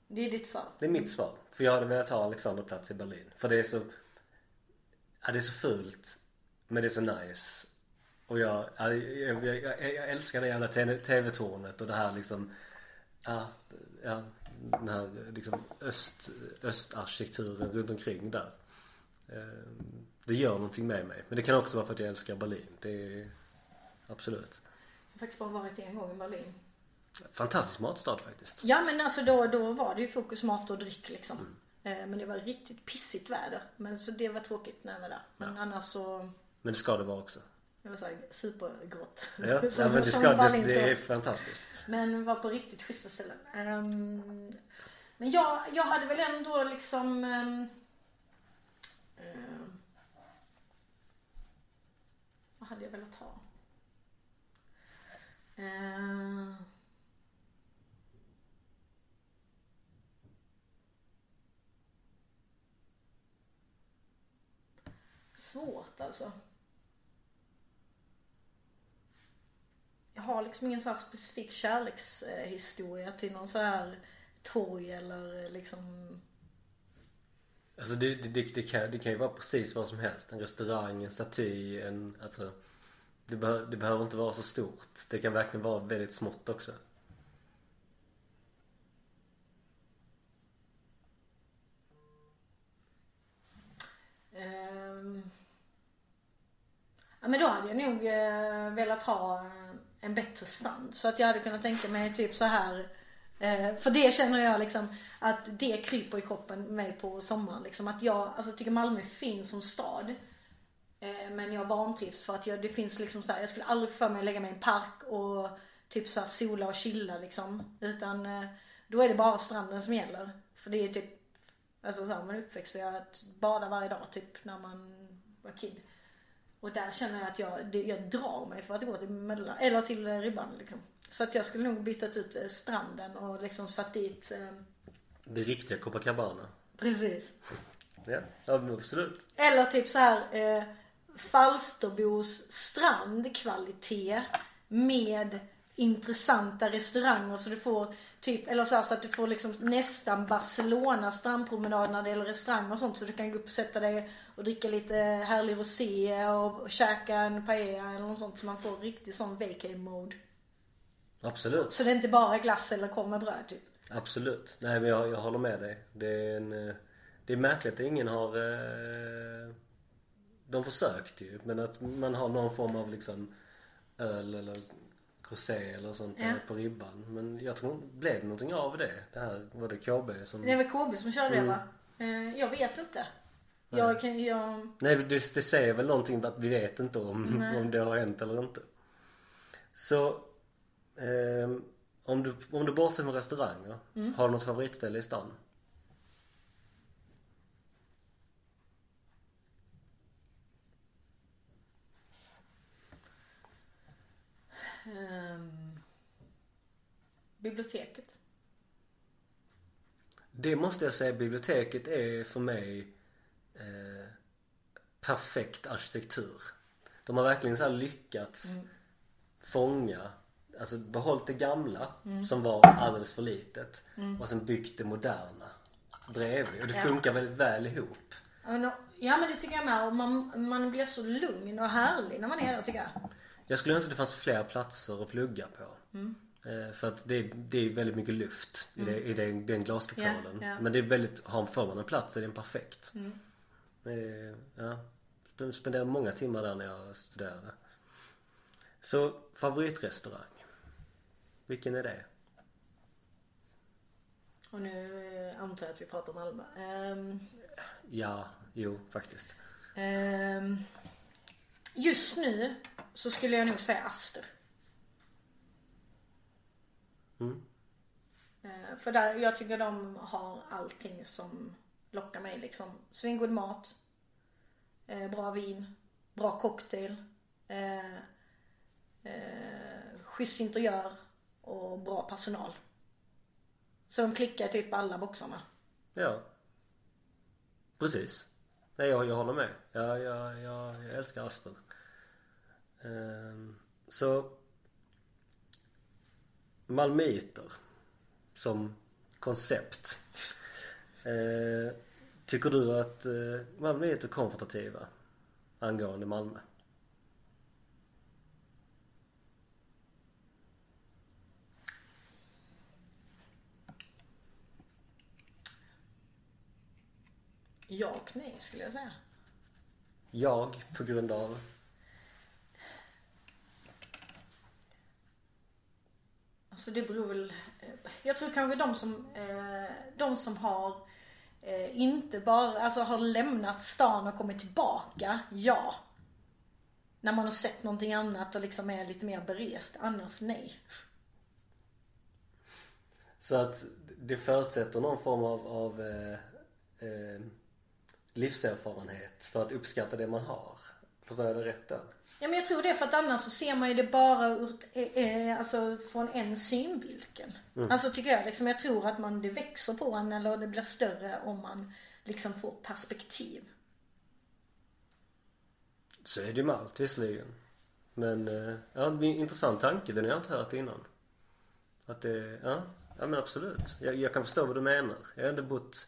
Det 0.07 0.25
är 0.25 0.31
ditt 0.31 0.47
svar. 0.47 0.65
Det 0.79 0.85
är 0.85 0.89
mitt 0.89 1.11
svar. 1.11 1.31
För 1.51 1.63
jag 1.63 1.71
hade 1.71 1.85
velat 1.85 2.09
ha 2.09 2.23
Alexanderplatz 2.23 2.91
i 2.91 2.93
Berlin. 2.93 3.31
För 3.37 3.49
det 3.49 3.59
är 3.59 3.63
så, 3.63 3.81
ja 5.25 5.31
det 5.31 5.39
är 5.39 5.41
så 5.41 5.53
fult. 5.53 6.17
Men 6.67 6.83
det 6.83 6.87
är 6.87 6.89
så 6.89 7.01
nice. 7.01 7.67
Och 8.27 8.39
jag, 8.39 8.69
ja, 8.77 8.93
jag, 8.93 9.45
jag, 9.45 9.61
jag, 9.63 9.93
jag 9.93 10.09
älskar 10.09 10.41
det 10.41 10.47
jävla 10.47 10.67
TV- 10.67 10.97
TV-tornet 10.99 11.81
och 11.81 11.87
det 11.87 11.93
här 11.95 12.11
liksom 12.11 12.51
ja, 13.23 13.47
ja 14.03 14.23
den 14.71 14.89
här 14.89 15.31
liksom 15.31 15.63
öst, 15.81 16.29
östarkitekturen 16.63 17.71
runt 17.71 17.89
omkring 17.89 18.31
där. 18.31 18.51
Eh, 19.27 19.43
det 20.25 20.33
gör 20.33 20.53
någonting 20.53 20.87
med 20.87 21.05
mig. 21.07 21.23
Men 21.29 21.35
det 21.35 21.41
kan 21.41 21.55
också 21.55 21.77
vara 21.77 21.85
för 21.85 21.93
att 21.93 21.99
jag 21.99 22.09
älskar 22.09 22.35
Berlin. 22.35 22.67
Det 22.79 22.89
är 23.21 23.31
absolut. 24.07 24.61
Jag 25.13 25.13
har 25.13 25.19
faktiskt 25.19 25.39
bara 25.39 25.49
varit 25.49 25.79
en 25.79 25.95
gång 25.95 26.11
i 26.11 26.15
Berlin. 26.15 26.53
Fantastisk 27.31 27.79
matstad 27.79 28.17
faktiskt. 28.17 28.59
Ja 28.63 28.81
men 28.81 29.01
alltså 29.01 29.21
då, 29.23 29.47
då 29.47 29.73
var 29.73 29.95
det 29.95 30.01
ju 30.01 30.07
fokus 30.07 30.43
mat 30.43 30.69
och 30.69 30.77
dryck 30.77 31.09
liksom. 31.09 31.37
Eh, 31.83 31.91
Men 32.07 32.17
det 32.17 32.25
var 32.25 32.37
riktigt 32.39 32.85
pissigt 32.85 33.29
väder. 33.29 33.63
Men 33.77 33.99
så 33.99 34.11
det 34.11 34.29
var 34.29 34.39
tråkigt 34.41 34.83
när 34.83 34.93
jag 34.93 34.99
var 35.01 35.09
där. 35.09 35.21
Men 35.37 35.57
annars 35.57 35.85
så, 35.85 36.29
Men 36.61 36.73
det 36.73 36.79
ska 36.79 36.97
det 36.97 37.03
vara 37.03 37.17
också. 37.17 37.39
Det 37.83 37.89
var 37.89 37.95
såhär 37.95 38.17
supergrått. 38.31 39.29
Ja, 39.37 39.45
ja 39.45 39.61
men 39.77 39.93
det 39.93 40.11
ska, 40.11 40.33
det, 40.33 40.63
det 40.63 40.91
är 40.91 40.95
fantastiskt. 40.95 41.61
Men 41.87 42.23
var 42.23 42.35
på 42.35 42.49
riktigt 42.49 42.83
schyssta 42.83 43.09
ställen. 43.09 43.37
Ehm, 43.53 44.53
men 45.17 45.31
jag, 45.31 45.63
jag 45.73 45.83
hade 45.83 46.05
väl 46.05 46.19
ändå 46.19 46.63
liksom 46.63 47.23
um, 47.23 47.69
Vad 52.57 52.69
hade 52.69 52.83
jag 52.83 52.91
velat 52.91 53.15
ha? 53.15 53.39
Ehm, 55.55 56.55
svårt 65.37 66.01
alltså. 66.01 66.31
Jag 70.13 70.23
har 70.23 70.43
liksom 70.43 70.67
ingen 70.67 70.81
så 70.81 70.89
här 70.89 70.97
specifik 70.97 71.51
kärlekshistoria 71.51 73.11
till 73.11 73.31
någon 73.31 73.47
så 73.47 73.59
här 73.59 73.99
torg 74.43 74.91
eller 74.91 75.49
liksom 75.49 76.21
Alltså 77.77 77.95
det, 77.95 78.15
det, 78.15 78.29
det, 78.29 78.55
det, 78.55 78.63
kan, 78.63 78.91
det 78.91 78.99
kan 78.99 79.11
ju 79.11 79.17
vara 79.17 79.29
precis 79.29 79.75
vad 79.75 79.87
som 79.87 79.99
helst. 79.99 80.31
En 80.31 80.39
restaurang, 80.39 81.03
en 81.03 81.11
staty, 81.11 81.81
en, 81.81 82.17
alltså 82.23 82.51
det, 83.27 83.35
behö, 83.35 83.65
det 83.65 83.77
behöver 83.77 84.03
inte 84.03 84.17
vara 84.17 84.33
så 84.33 84.43
stort. 84.43 84.87
Det 85.09 85.19
kan 85.19 85.33
verkligen 85.33 85.63
vara 85.63 85.79
väldigt 85.79 86.13
smått 86.13 86.49
också. 86.49 86.71
Ehm. 94.33 95.29
Ja 97.21 97.27
men 97.27 97.39
då 97.39 97.47
hade 97.47 97.67
jag 97.67 97.77
nog 97.77 98.05
eh, 98.05 98.73
velat 98.73 99.03
ha 99.03 99.45
eh, 99.45 99.72
en 100.03 100.15
bättre 100.15 100.45
stand. 100.45 100.95
Så 100.95 101.07
att 101.07 101.19
jag 101.19 101.27
hade 101.27 101.39
kunnat 101.39 101.61
tänka 101.61 101.87
mig 101.87 102.13
typ 102.13 102.35
så 102.35 102.45
här. 102.45 102.87
Eh, 103.39 103.75
för 103.75 103.91
det 103.91 104.13
känner 104.13 104.43
jag 104.43 104.59
liksom 104.59 104.95
att 105.19 105.39
det 105.45 105.77
kryper 105.77 106.17
i 106.17 106.21
kroppen 106.21 106.75
mig 106.75 106.97
på 107.01 107.21
sommaren. 107.21 107.63
Liksom 107.63 107.87
att 107.87 108.03
jag 108.03 108.33
alltså, 108.37 108.51
tycker 108.51 108.71
Malmö 108.71 108.99
är 108.99 109.05
fin 109.05 109.45
som 109.45 109.61
stad. 109.61 110.15
Eh, 110.99 111.29
men 111.31 111.53
jag 111.53 111.65
vantrivs 111.65 112.23
för 112.23 112.35
att 112.35 112.47
jag, 112.47 112.61
det 112.61 112.69
finns 112.69 112.99
liksom 112.99 113.23
så 113.23 113.31
här, 113.31 113.39
jag 113.39 113.49
skulle 113.49 113.65
aldrig 113.65 113.91
för 113.91 114.09
mig 114.09 114.19
att 114.19 114.25
lägga 114.25 114.39
mig 114.39 114.51
i 114.51 114.53
en 114.53 114.59
park 114.59 115.03
och 115.07 115.49
typ 115.87 116.07
så 116.09 116.19
här 116.19 116.27
sola 116.27 116.67
och 116.67 116.75
chilla 116.75 117.17
liksom. 117.17 117.77
Utan 117.79 118.25
eh, 118.25 118.45
då 118.87 119.01
är 119.01 119.09
det 119.09 119.15
bara 119.15 119.37
stranden 119.37 119.81
som 119.81 119.93
gäller. 119.93 120.29
För 120.55 120.69
det 120.69 120.77
är 120.77 120.93
typ, 120.93 121.21
alltså 121.81 122.05
så 122.05 122.13
här, 122.13 122.23
man 122.23 122.35
är 122.35 122.39
uppväxt 122.39 122.75
vid 122.75 122.83
att 122.83 123.23
bada 123.39 123.69
varje 123.69 123.89
dag 123.89 124.11
typ 124.11 124.45
när 124.45 124.59
man 124.59 125.07
var 125.41 125.51
kid. 125.51 125.81
Och 126.63 126.71
där 126.71 126.91
känner 126.91 127.19
jag 127.19 127.27
att 127.29 127.39
jag, 127.39 127.65
det, 127.65 127.83
jag 127.83 128.01
drar 128.01 128.45
mig 128.45 128.61
för 128.61 128.75
att 128.75 128.85
gå 128.85 128.97
till 128.97 129.09
Möllan, 129.09 129.57
eller 129.57 129.81
till 129.81 130.21
Ribban 130.21 130.49
liksom. 130.59 130.77
Så 131.09 131.23
att 131.23 131.35
jag 131.35 131.45
skulle 131.45 131.63
nog 131.69 131.83
bytt 131.83 132.03
ut 132.03 132.35
eh, 132.35 132.47
stranden 132.47 133.17
och 133.17 133.41
liksom 133.43 133.67
satt 133.67 133.93
dit, 133.93 134.31
eh, 134.31 134.47
Det 135.23 135.41
riktiga 135.43 135.77
Copacabana. 135.77 136.47
precis. 136.77 137.23
Ja, 138.05 138.19
absolut. 138.45 139.19
Eller 139.35 139.65
typ 139.65 139.87
så 139.89 139.97
här 139.99 140.35
eh, 140.57 140.63
Falsterbos 141.15 142.51
strandkvalitet 142.51 144.23
med 144.67 145.39
intressanta 145.75 146.69
restauranger 146.69 147.37
så 147.37 147.49
du 147.49 147.55
får 147.55 147.95
typ, 148.19 148.47
eller 148.47 148.65
så, 148.65 148.75
här, 148.75 148.83
så 148.83 148.93
att 148.93 149.01
du 149.01 149.07
får 149.07 149.27
liksom 149.27 149.51
nästan 149.59 150.27
Barcelona 150.27 151.11
strandpromenad 151.11 151.91
när 151.91 152.03
det 152.03 152.09
gäller 152.09 152.25
restauranger 152.25 152.73
och 152.73 152.79
sånt 152.79 152.97
så 152.97 153.05
du 153.05 153.11
kan 153.11 153.31
gå 153.31 153.37
upp 153.37 153.45
och 153.45 153.51
sätta 153.51 153.79
dig 153.79 154.09
och 154.35 154.43
dricka 154.43 154.67
lite 154.67 154.95
härlig 154.95 155.57
rosé 155.57 156.25
och, 156.25 156.61
och 156.61 156.69
käka 156.69 157.15
en 157.15 157.45
paella 157.45 157.89
eller 157.89 158.07
något 158.07 158.19
sånt 158.19 158.37
så 158.37 158.45
man 158.45 158.61
får 158.61 158.77
riktigt 158.77 159.15
sån 159.15 159.37
vacay 159.37 159.75
mode. 159.75 160.15
Absolut. 161.21 161.71
Så 161.71 161.83
det 161.83 161.91
är 161.91 161.95
inte 161.95 162.07
bara 162.07 162.37
glass 162.37 162.71
eller 162.71 162.87
korv 162.87 163.09
med 163.09 163.19
bröd 163.19 163.47
typ. 163.47 163.63
Absolut. 163.89 164.57
Nej 164.59 164.79
men 164.79 164.89
jag, 164.89 165.09
jag 165.09 165.21
håller 165.21 165.39
med 165.39 165.59
dig. 165.59 165.77
Det 165.93 166.07
är 166.07 166.37
en, 166.37 166.67
eh, 166.67 166.75
Det 167.25 167.33
är 167.33 167.37
märkligt 167.37 167.73
att 167.73 167.79
ingen 167.79 168.07
har 168.07 168.27
eh, 168.37 169.53
De 170.47 170.63
försökte 170.63 171.23
ju 171.23 171.39
men 171.43 171.59
att 171.59 171.81
man 171.81 172.15
har 172.15 172.29
någon 172.29 172.55
form 172.55 172.75
av 172.75 172.89
liksom 172.89 173.35
öl 173.97 174.35
eller 174.35 174.57
rosé 175.29 175.71
eller 175.73 175.93
sånt 175.93 176.17
Ja. 176.19 176.33
på 176.47 176.53
ribban. 176.53 177.05
Men 177.07 177.39
jag 177.39 177.55
tror 177.55 177.79
blev 177.93 178.13
det 178.15 178.23
någonting 178.23 178.53
av 178.53 178.77
det? 178.77 178.91
Det 179.13 179.19
här, 179.19 179.47
var 179.51 179.67
det 179.67 179.77
KB 179.77 180.25
som 180.27 180.41
Det 180.41 180.55
var 180.55 180.63
KB 180.63 180.97
som 180.97 181.11
körde 181.11 181.35
Mm. 181.35 181.45
det 181.47 181.51
va? 181.51 181.59
Eh, 181.97 182.39
jag 182.39 182.49
vet 182.49 182.77
inte. 182.77 183.07
Jag 183.69 184.01
kan, 184.01 184.23
jag, 184.23 184.67
Nej 184.79 184.95
det, 184.95 185.33
det 185.33 185.41
säger 185.43 185.73
väl 185.73 185.87
någonting 185.87 186.25
att 186.25 186.39
vi 186.39 186.47
vet 186.49 186.79
inte 186.79 186.99
om, 186.99 187.35
Nej. 187.39 187.57
om 187.61 187.71
det 187.71 187.79
har 187.79 187.97
hänt 187.97 188.21
eller 188.21 188.39
inte. 188.43 188.61
Så 189.75 190.19
ehm, 190.97 191.63
om, 192.05 192.23
du, 192.23 192.35
om 192.51 192.65
du 192.65 192.73
bortser 192.73 193.03
från 193.03 193.13
restauranger, 193.13 193.77
Mm. 193.95 194.13
har 194.13 194.27
du 194.27 194.31
något 194.33 194.43
favoritställe 194.43 194.99
i 194.99 195.01
stan? 195.01 195.31
Ehm, 204.85 205.79
biblioteket. 207.37 208.05
Det 210.31 210.55
måste 210.55 210.85
jag 210.85 210.93
säga, 210.93 211.13
biblioteket 211.13 211.87
är 211.87 212.23
för 212.23 212.39
mig 212.39 212.87
eh, 213.53 214.07
perfekt 215.01 215.67
arkitektur. 215.67 216.41
De 217.05 217.17
har 217.17 217.23
verkligen 217.23 217.57
så 217.57 217.69
lyckats 217.69 218.45
fånga, 219.39 220.01
alltså 220.59 220.77
behållit 220.77 221.27
det 221.27 221.33
gamla 221.33 221.93
som 222.29 222.43
var 222.43 222.65
alldeles 222.65 223.13
för 223.13 223.21
litet 223.21 223.83
och 224.19 224.29
sen 224.29 224.45
byggt 224.45 224.77
det 224.77 224.83
moderna 224.83 225.49
bredvid 226.13 226.61
och 226.61 226.67
det 226.67 226.75
Ja. 226.75 226.81
funkar 226.83 227.13
väldigt 227.13 227.37
väl 227.37 227.67
ihop. 227.67 228.13
Ja 228.99 229.17
men, 229.17 229.29
det 229.29 229.35
tycker 229.35 229.55
jag 229.55 229.65
med. 229.65 229.93
Man, 229.93 230.31
man 230.49 230.71
blir 230.71 230.85
så 230.85 231.03
lugn 231.03 231.59
och 231.59 231.69
härlig 231.69 232.19
när 232.21 232.27
man 232.27 232.39
är 232.39 232.55
där 232.55 232.61
tycker 232.61 232.79
jag. 232.79 233.09
Jag 233.53 233.59
skulle 233.59 233.75
önska 233.75 233.85
att 233.87 233.89
det 233.91 233.95
fanns 233.95 234.13
fler 234.13 234.43
platser 234.43 235.03
att 235.03 235.09
plugga 235.09 235.47
på. 235.47 235.63
Eh, 236.49 236.73
för 236.73 236.87
att 236.87 237.03
det, 237.07 237.15
är- 237.15 237.31
det 237.35 237.57
är 237.57 237.73
väldigt 237.73 237.95
mycket 237.95 238.13
luft 238.13 238.67
i, 238.73 238.81
det, 238.85 238.99
i 239.03 239.13
den, 239.13 239.45
den 239.45 239.63
glaskupolen. 239.63 240.37
Ja, 240.41 240.47
ja. 240.47 240.59
Men 240.61 240.73
det 240.73 240.79
är 240.79 240.83
väldigt, 240.83 241.25
har 241.27 241.45
får 241.45 241.67
man 241.67 241.77
en 241.77 241.83
plats 241.85 242.17
är 242.17 242.21
den 242.21 242.31
perfekt. 242.31 242.93
Eh, 243.85 243.93
ja. 244.55 244.77
Sp- 245.37 245.51
Spenderade 245.51 245.91
många 245.91 246.11
timmar 246.11 246.41
där 246.41 246.55
när 246.55 246.65
jag 246.65 246.95
studerade. 246.95 247.53
Så 248.81 249.21
favoritrestaurang. 249.33 250.43
Vilken 251.45 251.75
är 251.75 251.83
det? 251.83 252.05
Och 254.49 254.61
nu 254.61 255.07
eh, 255.35 255.41
antar 255.43 255.65
jag 255.65 255.73
att 255.73 255.81
vi 255.81 255.85
pratar 255.85 256.13
Malmö. 256.13 256.43
Ehm, 256.57 257.19
Ja, 257.89 258.29
jo 258.53 258.79
faktiskt. 258.89 259.35
ehm, 259.75 260.57
just 261.73 262.17
nu 262.17 262.55
så 262.93 263.11
skulle 263.11 263.37
jag 263.37 263.47
nog 263.47 263.59
säga 263.59 263.83
Aster. 263.83 264.25
Mm. 267.19 267.41
Eh, 268.41 268.77
för 268.77 268.91
där, 268.91 269.15
jag 269.15 269.37
tycker 269.37 269.57
de 269.57 269.95
har 269.95 270.43
allting 270.49 271.05
som 271.05 271.55
lockar 271.91 272.21
mig 272.21 272.39
liksom. 272.39 272.71
Svingod 272.91 273.31
mat. 273.31 273.75
Eh, 274.87 275.11
bra 275.11 275.31
vin. 275.31 275.75
Bra 276.13 276.39
cocktail. 276.39 277.03
Eh, 277.47 277.95
eh, 279.03 279.99
schysst 280.03 280.39
interiör. 280.39 280.93
Och 281.41 281.79
bra 281.79 282.03
personal. 282.09 282.53
Så 283.89 284.01
de 284.01 284.15
klickar 284.15 284.47
typ 284.47 284.73
alla 284.73 284.97
boxarna. 284.97 285.41
Ja. 285.93 286.21
Precis. 287.77 288.25
Nej 288.83 288.89
jag, 288.89 289.05
jag 289.05 289.15
håller 289.15 289.33
med. 289.33 289.49
Jag, 289.71 289.99
jag, 289.99 290.39
jag, 290.39 290.83
jag 290.83 290.93
älskar 290.93 291.25
Aster. 291.25 291.51
Ehm, 292.81 293.55
så 293.87 294.29
Malmöiter 296.67 297.51
som 298.35 298.75
koncept. 299.19 299.97
Eh, 301.03 301.75
tycker 302.25 302.49
du 302.49 302.79
att 302.79 303.05
eh, 303.05 303.47
Malmöiter 303.57 304.07
är 304.07 304.11
konfrontativa 304.11 304.87
angående 305.59 306.05
Malmö? 306.05 306.39
Ja 317.67 317.87
och 317.87 318.15
nej 318.15 318.35
skulle 318.39 318.63
jag 318.63 318.73
säga. 318.73 318.91
Jag 320.11 320.65
på 320.77 320.83
grund 320.83 321.11
av? 321.11 321.39
Alltså 326.49 326.71
det 326.71 326.81
beror 326.81 327.07
väl, 327.07 327.33
eh, 327.59 327.91
jag 328.03 328.17
tror 328.17 328.33
kanske 328.33 328.55
de 328.55 328.75
som, 328.75 329.07
eh, 329.15 329.71
de 329.97 330.17
som 330.17 330.37
har 330.37 330.75
eh, 331.41 331.77
inte 331.77 332.19
bara, 332.19 332.59
alltså 332.59 332.81
har 332.81 332.97
lämnat 332.97 333.63
stan 333.63 334.07
och 334.07 334.17
kommit 334.17 334.39
tillbaka, 334.39 335.19
ja. 335.31 335.75
När 337.01 337.11
man 337.11 337.25
har 337.25 337.31
sett 337.31 337.63
någonting 337.63 337.93
annat 337.93 338.35
och 338.35 338.41
liksom 338.41 338.69
är 338.69 338.85
lite 338.85 339.05
mer 339.05 339.21
berest, 339.21 339.77
annars 339.79 340.21
nej. 340.21 340.59
Så 343.19 343.35
att 343.35 343.63
det 343.97 344.17
förutsätter 344.17 344.81
någon 344.81 345.03
form 345.03 345.23
av, 345.23 345.47
av 345.47 345.81
eh, 345.81 346.13
eh, 346.79 347.21
livserfarenhet 348.13 349.25
för 349.25 349.41
att 349.41 349.51
uppskatta 349.51 349.95
det 349.97 350.07
man 350.07 350.21
har. 350.21 350.57
Förstår 351.05 351.25
jag 351.25 351.35
det 351.35 351.45
rätt 351.45 351.69
då? 351.69 351.79
Ja 352.19 352.27
men 352.27 352.39
jag 352.39 352.45
tror 352.45 352.61
det 352.61 352.75
för 352.75 352.85
att 352.85 352.93
annars 352.93 353.21
så 353.21 353.29
ser 353.29 353.55
man 353.55 353.69
ju 353.69 353.75
det 353.75 353.91
bara 353.91 354.27
ur, 354.27 354.55
eh, 354.73 354.83
eh, 354.83 355.37
alltså 355.37 355.77
från 355.91 356.09
en 356.09 356.37
synvinkel. 356.37 357.31
Mm. 357.55 357.71
Alltså 357.71 357.89
tycker 357.89 358.09
jag 358.09 358.25
liksom, 358.25 358.47
jag 358.47 358.59
tror 358.59 358.87
att 358.87 358.99
man, 358.99 359.21
det 359.21 359.29
växer 359.29 359.73
på 359.73 359.93
en 359.93 360.11
eller 360.11 360.37
det 360.37 360.47
blir 360.47 360.61
större 360.61 361.19
om 361.25 361.41
man 361.41 361.73
liksom 362.03 362.33
får 362.33 362.51
perspektiv. 362.51 363.43
Så 366.03 366.21
är 366.21 366.25
det 366.25 366.31
ju 366.31 366.43
med 366.43 366.55
allt 366.55 366.79
visserligen. 366.79 367.35
Men, 367.93 368.27
eh, 368.27 368.55
ja 368.73 368.89
det 368.89 369.05
är 369.05 369.09
en 369.09 369.19
intressant 369.19 369.61
tanke. 369.61 369.93
Den 369.93 370.03
har 370.03 370.11
jag 370.11 370.19
inte 370.19 370.33
hört 370.33 370.53
innan. 370.53 370.85
Att 371.85 372.01
det, 372.01 372.39
ja, 372.43 372.63
ja 372.99 373.07
men 373.07 373.19
absolut. 373.19 373.75
Jag, 373.81 373.95
jag 373.95 374.13
kan 374.13 374.23
förstå 374.23 374.45
vad 374.45 374.55
du 374.55 374.61
menar. 374.61 374.97
Jag 375.15 375.23
har 375.23 375.29
ändå 375.29 375.43
bott 375.43 375.87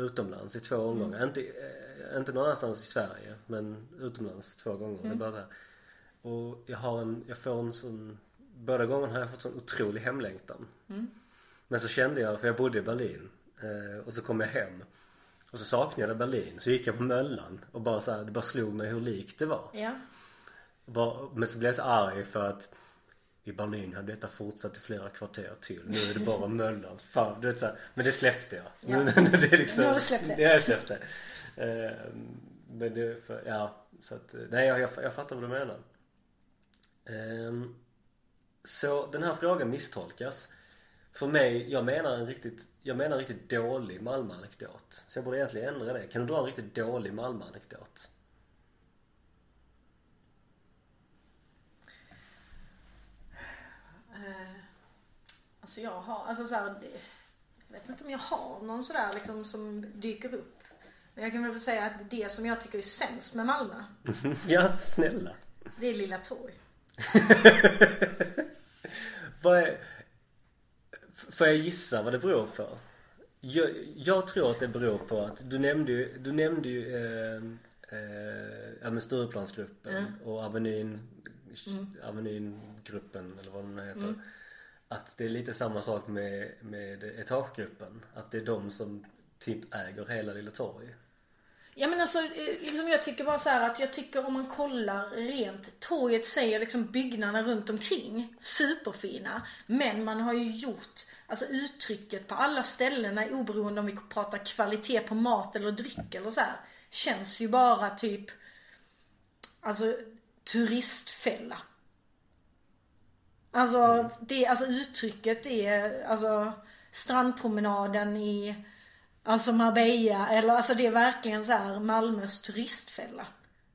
utomlands 0.00 0.56
i 0.56 0.60
två 0.60 0.76
omgångar. 0.76 1.16
Mm. 1.16 1.28
Inte, 1.28 1.40
eh, 1.40 2.16
inte 2.18 2.32
någon 2.32 2.44
annanstans 2.44 2.80
i 2.80 2.86
Sverige 2.86 3.34
men 3.46 3.88
utomlands 4.00 4.54
två 4.56 4.76
gånger. 4.76 4.98
Det 5.02 5.08
är 5.08 5.12
Mm. 5.12 5.18
bara. 5.18 5.44
Och 6.22 6.62
jag 6.66 6.78
har 6.78 7.00
en, 7.00 7.24
jag 7.26 7.38
får 7.38 7.60
en 7.60 7.72
sån, 7.72 8.18
båda 8.54 8.86
gångerna 8.86 9.12
har 9.12 9.20
jag 9.20 9.30
fått 9.30 9.40
sån 9.40 9.54
otrolig 9.56 10.00
hemlängtan. 10.00 10.66
Mm. 10.88 11.06
Men 11.68 11.80
så 11.80 11.88
kände 11.88 12.20
jag, 12.20 12.40
för 12.40 12.46
jag 12.46 12.56
bodde 12.56 12.78
i 12.78 12.82
Berlin 12.82 13.28
eh, 13.62 14.06
och 14.06 14.12
så 14.12 14.22
kom 14.22 14.40
jag 14.40 14.48
hem 14.48 14.82
och 15.50 15.58
så 15.58 15.64
saknade 15.64 16.10
jag 16.10 16.18
Berlin. 16.18 16.58
Så 16.60 16.70
gick 16.70 16.86
jag 16.86 16.96
på 16.96 17.02
Möllan 17.02 17.64
och 17.72 17.80
bara 17.80 18.00
så 18.00 18.12
här, 18.12 18.24
det 18.24 18.30
bara 18.30 18.42
slog 18.42 18.74
mig 18.74 18.88
hur 18.88 19.00
likt 19.00 19.38
det 19.38 19.46
var. 19.46 19.64
Ja. 19.72 19.94
Bara, 20.84 21.28
men 21.34 21.48
så 21.48 21.58
blev 21.58 21.68
jag 21.68 21.74
så 21.76 21.82
arg 21.82 22.24
för 22.24 22.44
att 22.44 22.68
i 23.44 23.52
Berlin 23.52 23.94
hade 23.94 24.12
detta 24.12 24.28
fortsatt 24.28 24.76
i 24.76 24.80
flera 24.80 25.08
kvarter 25.08 25.54
till. 25.60 25.82
Nu 25.86 25.98
är 25.98 26.14
det 26.14 26.24
bara 26.24 26.48
Möllan. 26.48 26.98
Fan, 26.98 27.40
du 27.40 27.48
vet 27.48 27.58
så 27.58 27.66
här, 27.66 27.78
Men 27.94 28.04
det 28.04 28.12
släppte 28.12 28.56
jag. 28.56 28.66
Ja. 28.80 28.98
Det 29.14 29.52
är 29.52 29.58
liksom, 29.58 29.80
Nu 29.80 29.86
har 29.86 29.94
du 29.94 30.00
släppt 30.00 30.28
det. 30.28 30.44
Har 30.44 30.52
jag 30.52 30.62
släppt 30.62 30.88
det. 30.88 30.98
Eh, 31.56 32.12
men 32.70 32.94
det, 32.94 33.24
för, 33.26 33.42
ja. 33.46 33.86
Så 34.02 34.14
att, 34.14 34.34
eh, 34.34 34.40
nej 34.50 34.66
jag, 34.66 34.80
jag, 34.80 34.90
jag 35.02 35.14
fattar 35.14 35.36
vad 35.36 35.44
du 35.44 35.48
menar. 35.48 35.78
Ehm, 37.04 37.74
så 38.64 39.06
den 39.06 39.22
här 39.22 39.34
frågan 39.34 39.70
misstolkas. 39.70 40.48
För 41.12 41.26
mig, 41.26 41.72
jag 41.72 41.84
menar 41.84 42.18
en 42.18 42.26
riktigt, 42.26 42.68
jag 42.82 42.96
menar 42.96 43.12
en 43.12 43.26
riktigt 43.26 43.50
dålig 43.50 44.02
Malmö-anekdot. 44.02 45.04
Så 45.06 45.18
jag 45.18 45.24
borde 45.24 45.36
egentligen 45.36 45.74
ändra 45.74 45.92
det. 45.92 46.06
Kan 46.06 46.22
du 46.22 46.28
dra 46.32 46.38
en 46.38 46.46
riktigt 46.46 46.74
dålig 46.74 47.12
Malmö-anekdot? 47.12 48.08
Eh, 54.26 54.50
alltså 55.60 55.80
jag 55.80 56.00
har, 56.00 56.24
alltså 56.26 56.46
så 56.46 56.54
här, 56.54 56.74
jag 57.68 57.78
vet 57.80 57.88
inte 57.88 58.04
om 58.04 58.10
jag 58.10 58.18
har 58.18 58.60
någon 58.62 58.84
sådär 58.84 59.10
liksom 59.14 59.44
som 59.44 59.86
dyker 60.00 60.34
upp. 60.34 60.56
Men 61.14 61.24
jag 61.24 61.32
kan 61.32 61.42
väl 61.50 61.60
säga 61.60 61.84
att 61.84 62.10
det 62.10 62.32
som 62.32 62.46
jag 62.46 62.60
tycker 62.60 62.78
är 62.78 62.82
sämst 62.82 63.34
med 63.34 63.46
Malmö, 63.46 63.84
ja, 64.46 64.72
snälla. 64.72 65.30
det 65.80 65.86
är 65.86 65.94
Lilla 65.94 66.18
Torg. 66.18 66.52
Vad 69.42 69.58
är... 69.58 69.78
Får 71.30 71.46
jag 71.46 71.56
gissa 71.56 72.02
vad 72.02 72.12
det 72.12 72.18
beror 72.18 72.46
på? 72.46 72.78
Jag, 73.40 73.70
jag 73.96 74.26
tror 74.26 74.50
att 74.50 74.60
det 74.60 74.68
beror 74.68 74.98
på 74.98 75.20
att 75.20 75.50
du 75.50 75.58
nämnde 75.58 75.92
ju, 75.92 76.18
du 76.18 76.32
nämnde 76.32 76.68
ju 76.68 76.94
eh, 76.96 77.42
eh, 77.98 78.72
ja 78.82 78.90
men 78.90 79.00
Stureplansgruppen 79.00 79.96
Mm. 79.96 80.12
och 80.24 80.42
Avenyn, 80.44 81.08
Avenyn-gruppen 82.02 83.38
eller 83.40 83.50
vad 83.50 83.64
den 83.64 83.78
heter. 83.78 84.14
Att 84.88 85.16
det 85.16 85.24
är 85.24 85.28
lite 85.28 85.54
samma 85.54 85.82
sak 85.82 86.08
med, 86.08 86.52
med 86.60 87.04
etagegruppen. 87.04 88.04
Att 88.14 88.30
det 88.30 88.38
är 88.38 88.44
de 88.44 88.70
som 88.70 89.04
typ 89.38 89.74
äger 89.74 90.06
hela 90.06 90.32
Lilla 90.32 90.50
Torg. 90.50 90.94
Ja 91.74 91.88
men 91.88 92.00
alltså, 92.00 92.18
eh, 92.18 92.60
liksom 92.60 92.88
jag 92.88 93.02
tycker 93.02 93.24
bara 93.24 93.38
så 93.38 93.48
här 93.48 93.70
att 93.70 93.78
jag 93.78 93.92
tycker 93.92 94.26
om 94.26 94.32
man 94.32 94.46
kollar 94.46 95.10
rent, 95.10 95.80
torget 95.80 96.26
säger 96.26 96.60
liksom 96.60 96.84
byggnaderna 96.84 97.42
runt 97.42 97.70
omkring, 97.70 98.34
superfina. 98.38 99.42
Men 99.66 100.04
man 100.04 100.20
har 100.20 100.32
ju 100.32 100.56
gjort, 100.56 101.06
alltså 101.26 101.46
uttrycket 101.46 102.28
på 102.28 102.34
alla 102.34 102.62
ställena 102.62 103.26
oberoende 103.26 103.80
om 103.80 103.86
vi 103.86 103.96
pratar 104.08 104.44
kvalitet 104.44 105.00
på 105.00 105.14
mat 105.14 105.56
eller 105.56 105.72
dryck 105.72 106.14
eller 106.14 106.30
så 106.30 106.40
här, 106.40 106.56
känns 106.90 107.40
ju 107.40 107.48
bara 107.48 107.90
typ, 107.90 108.30
alltså 109.60 109.96
turistfälla. 110.44 111.58
Alltså, 113.50 114.10
det, 114.20 114.46
alltså 114.46 114.66
uttrycket 114.66 115.46
är, 115.46 116.02
alltså 116.04 116.52
strandpromenaden 116.92 118.16
i 118.16 118.64
Alltså 119.22 119.52
Marbella 119.52 120.28
eller 120.28 120.54
alltså 120.54 120.74
det 120.74 120.86
är 120.86 120.90
verkligen 120.90 121.44
så 121.44 121.52
här 121.52 121.80
Malmös 121.80 122.42
turistfälla. 122.42 123.26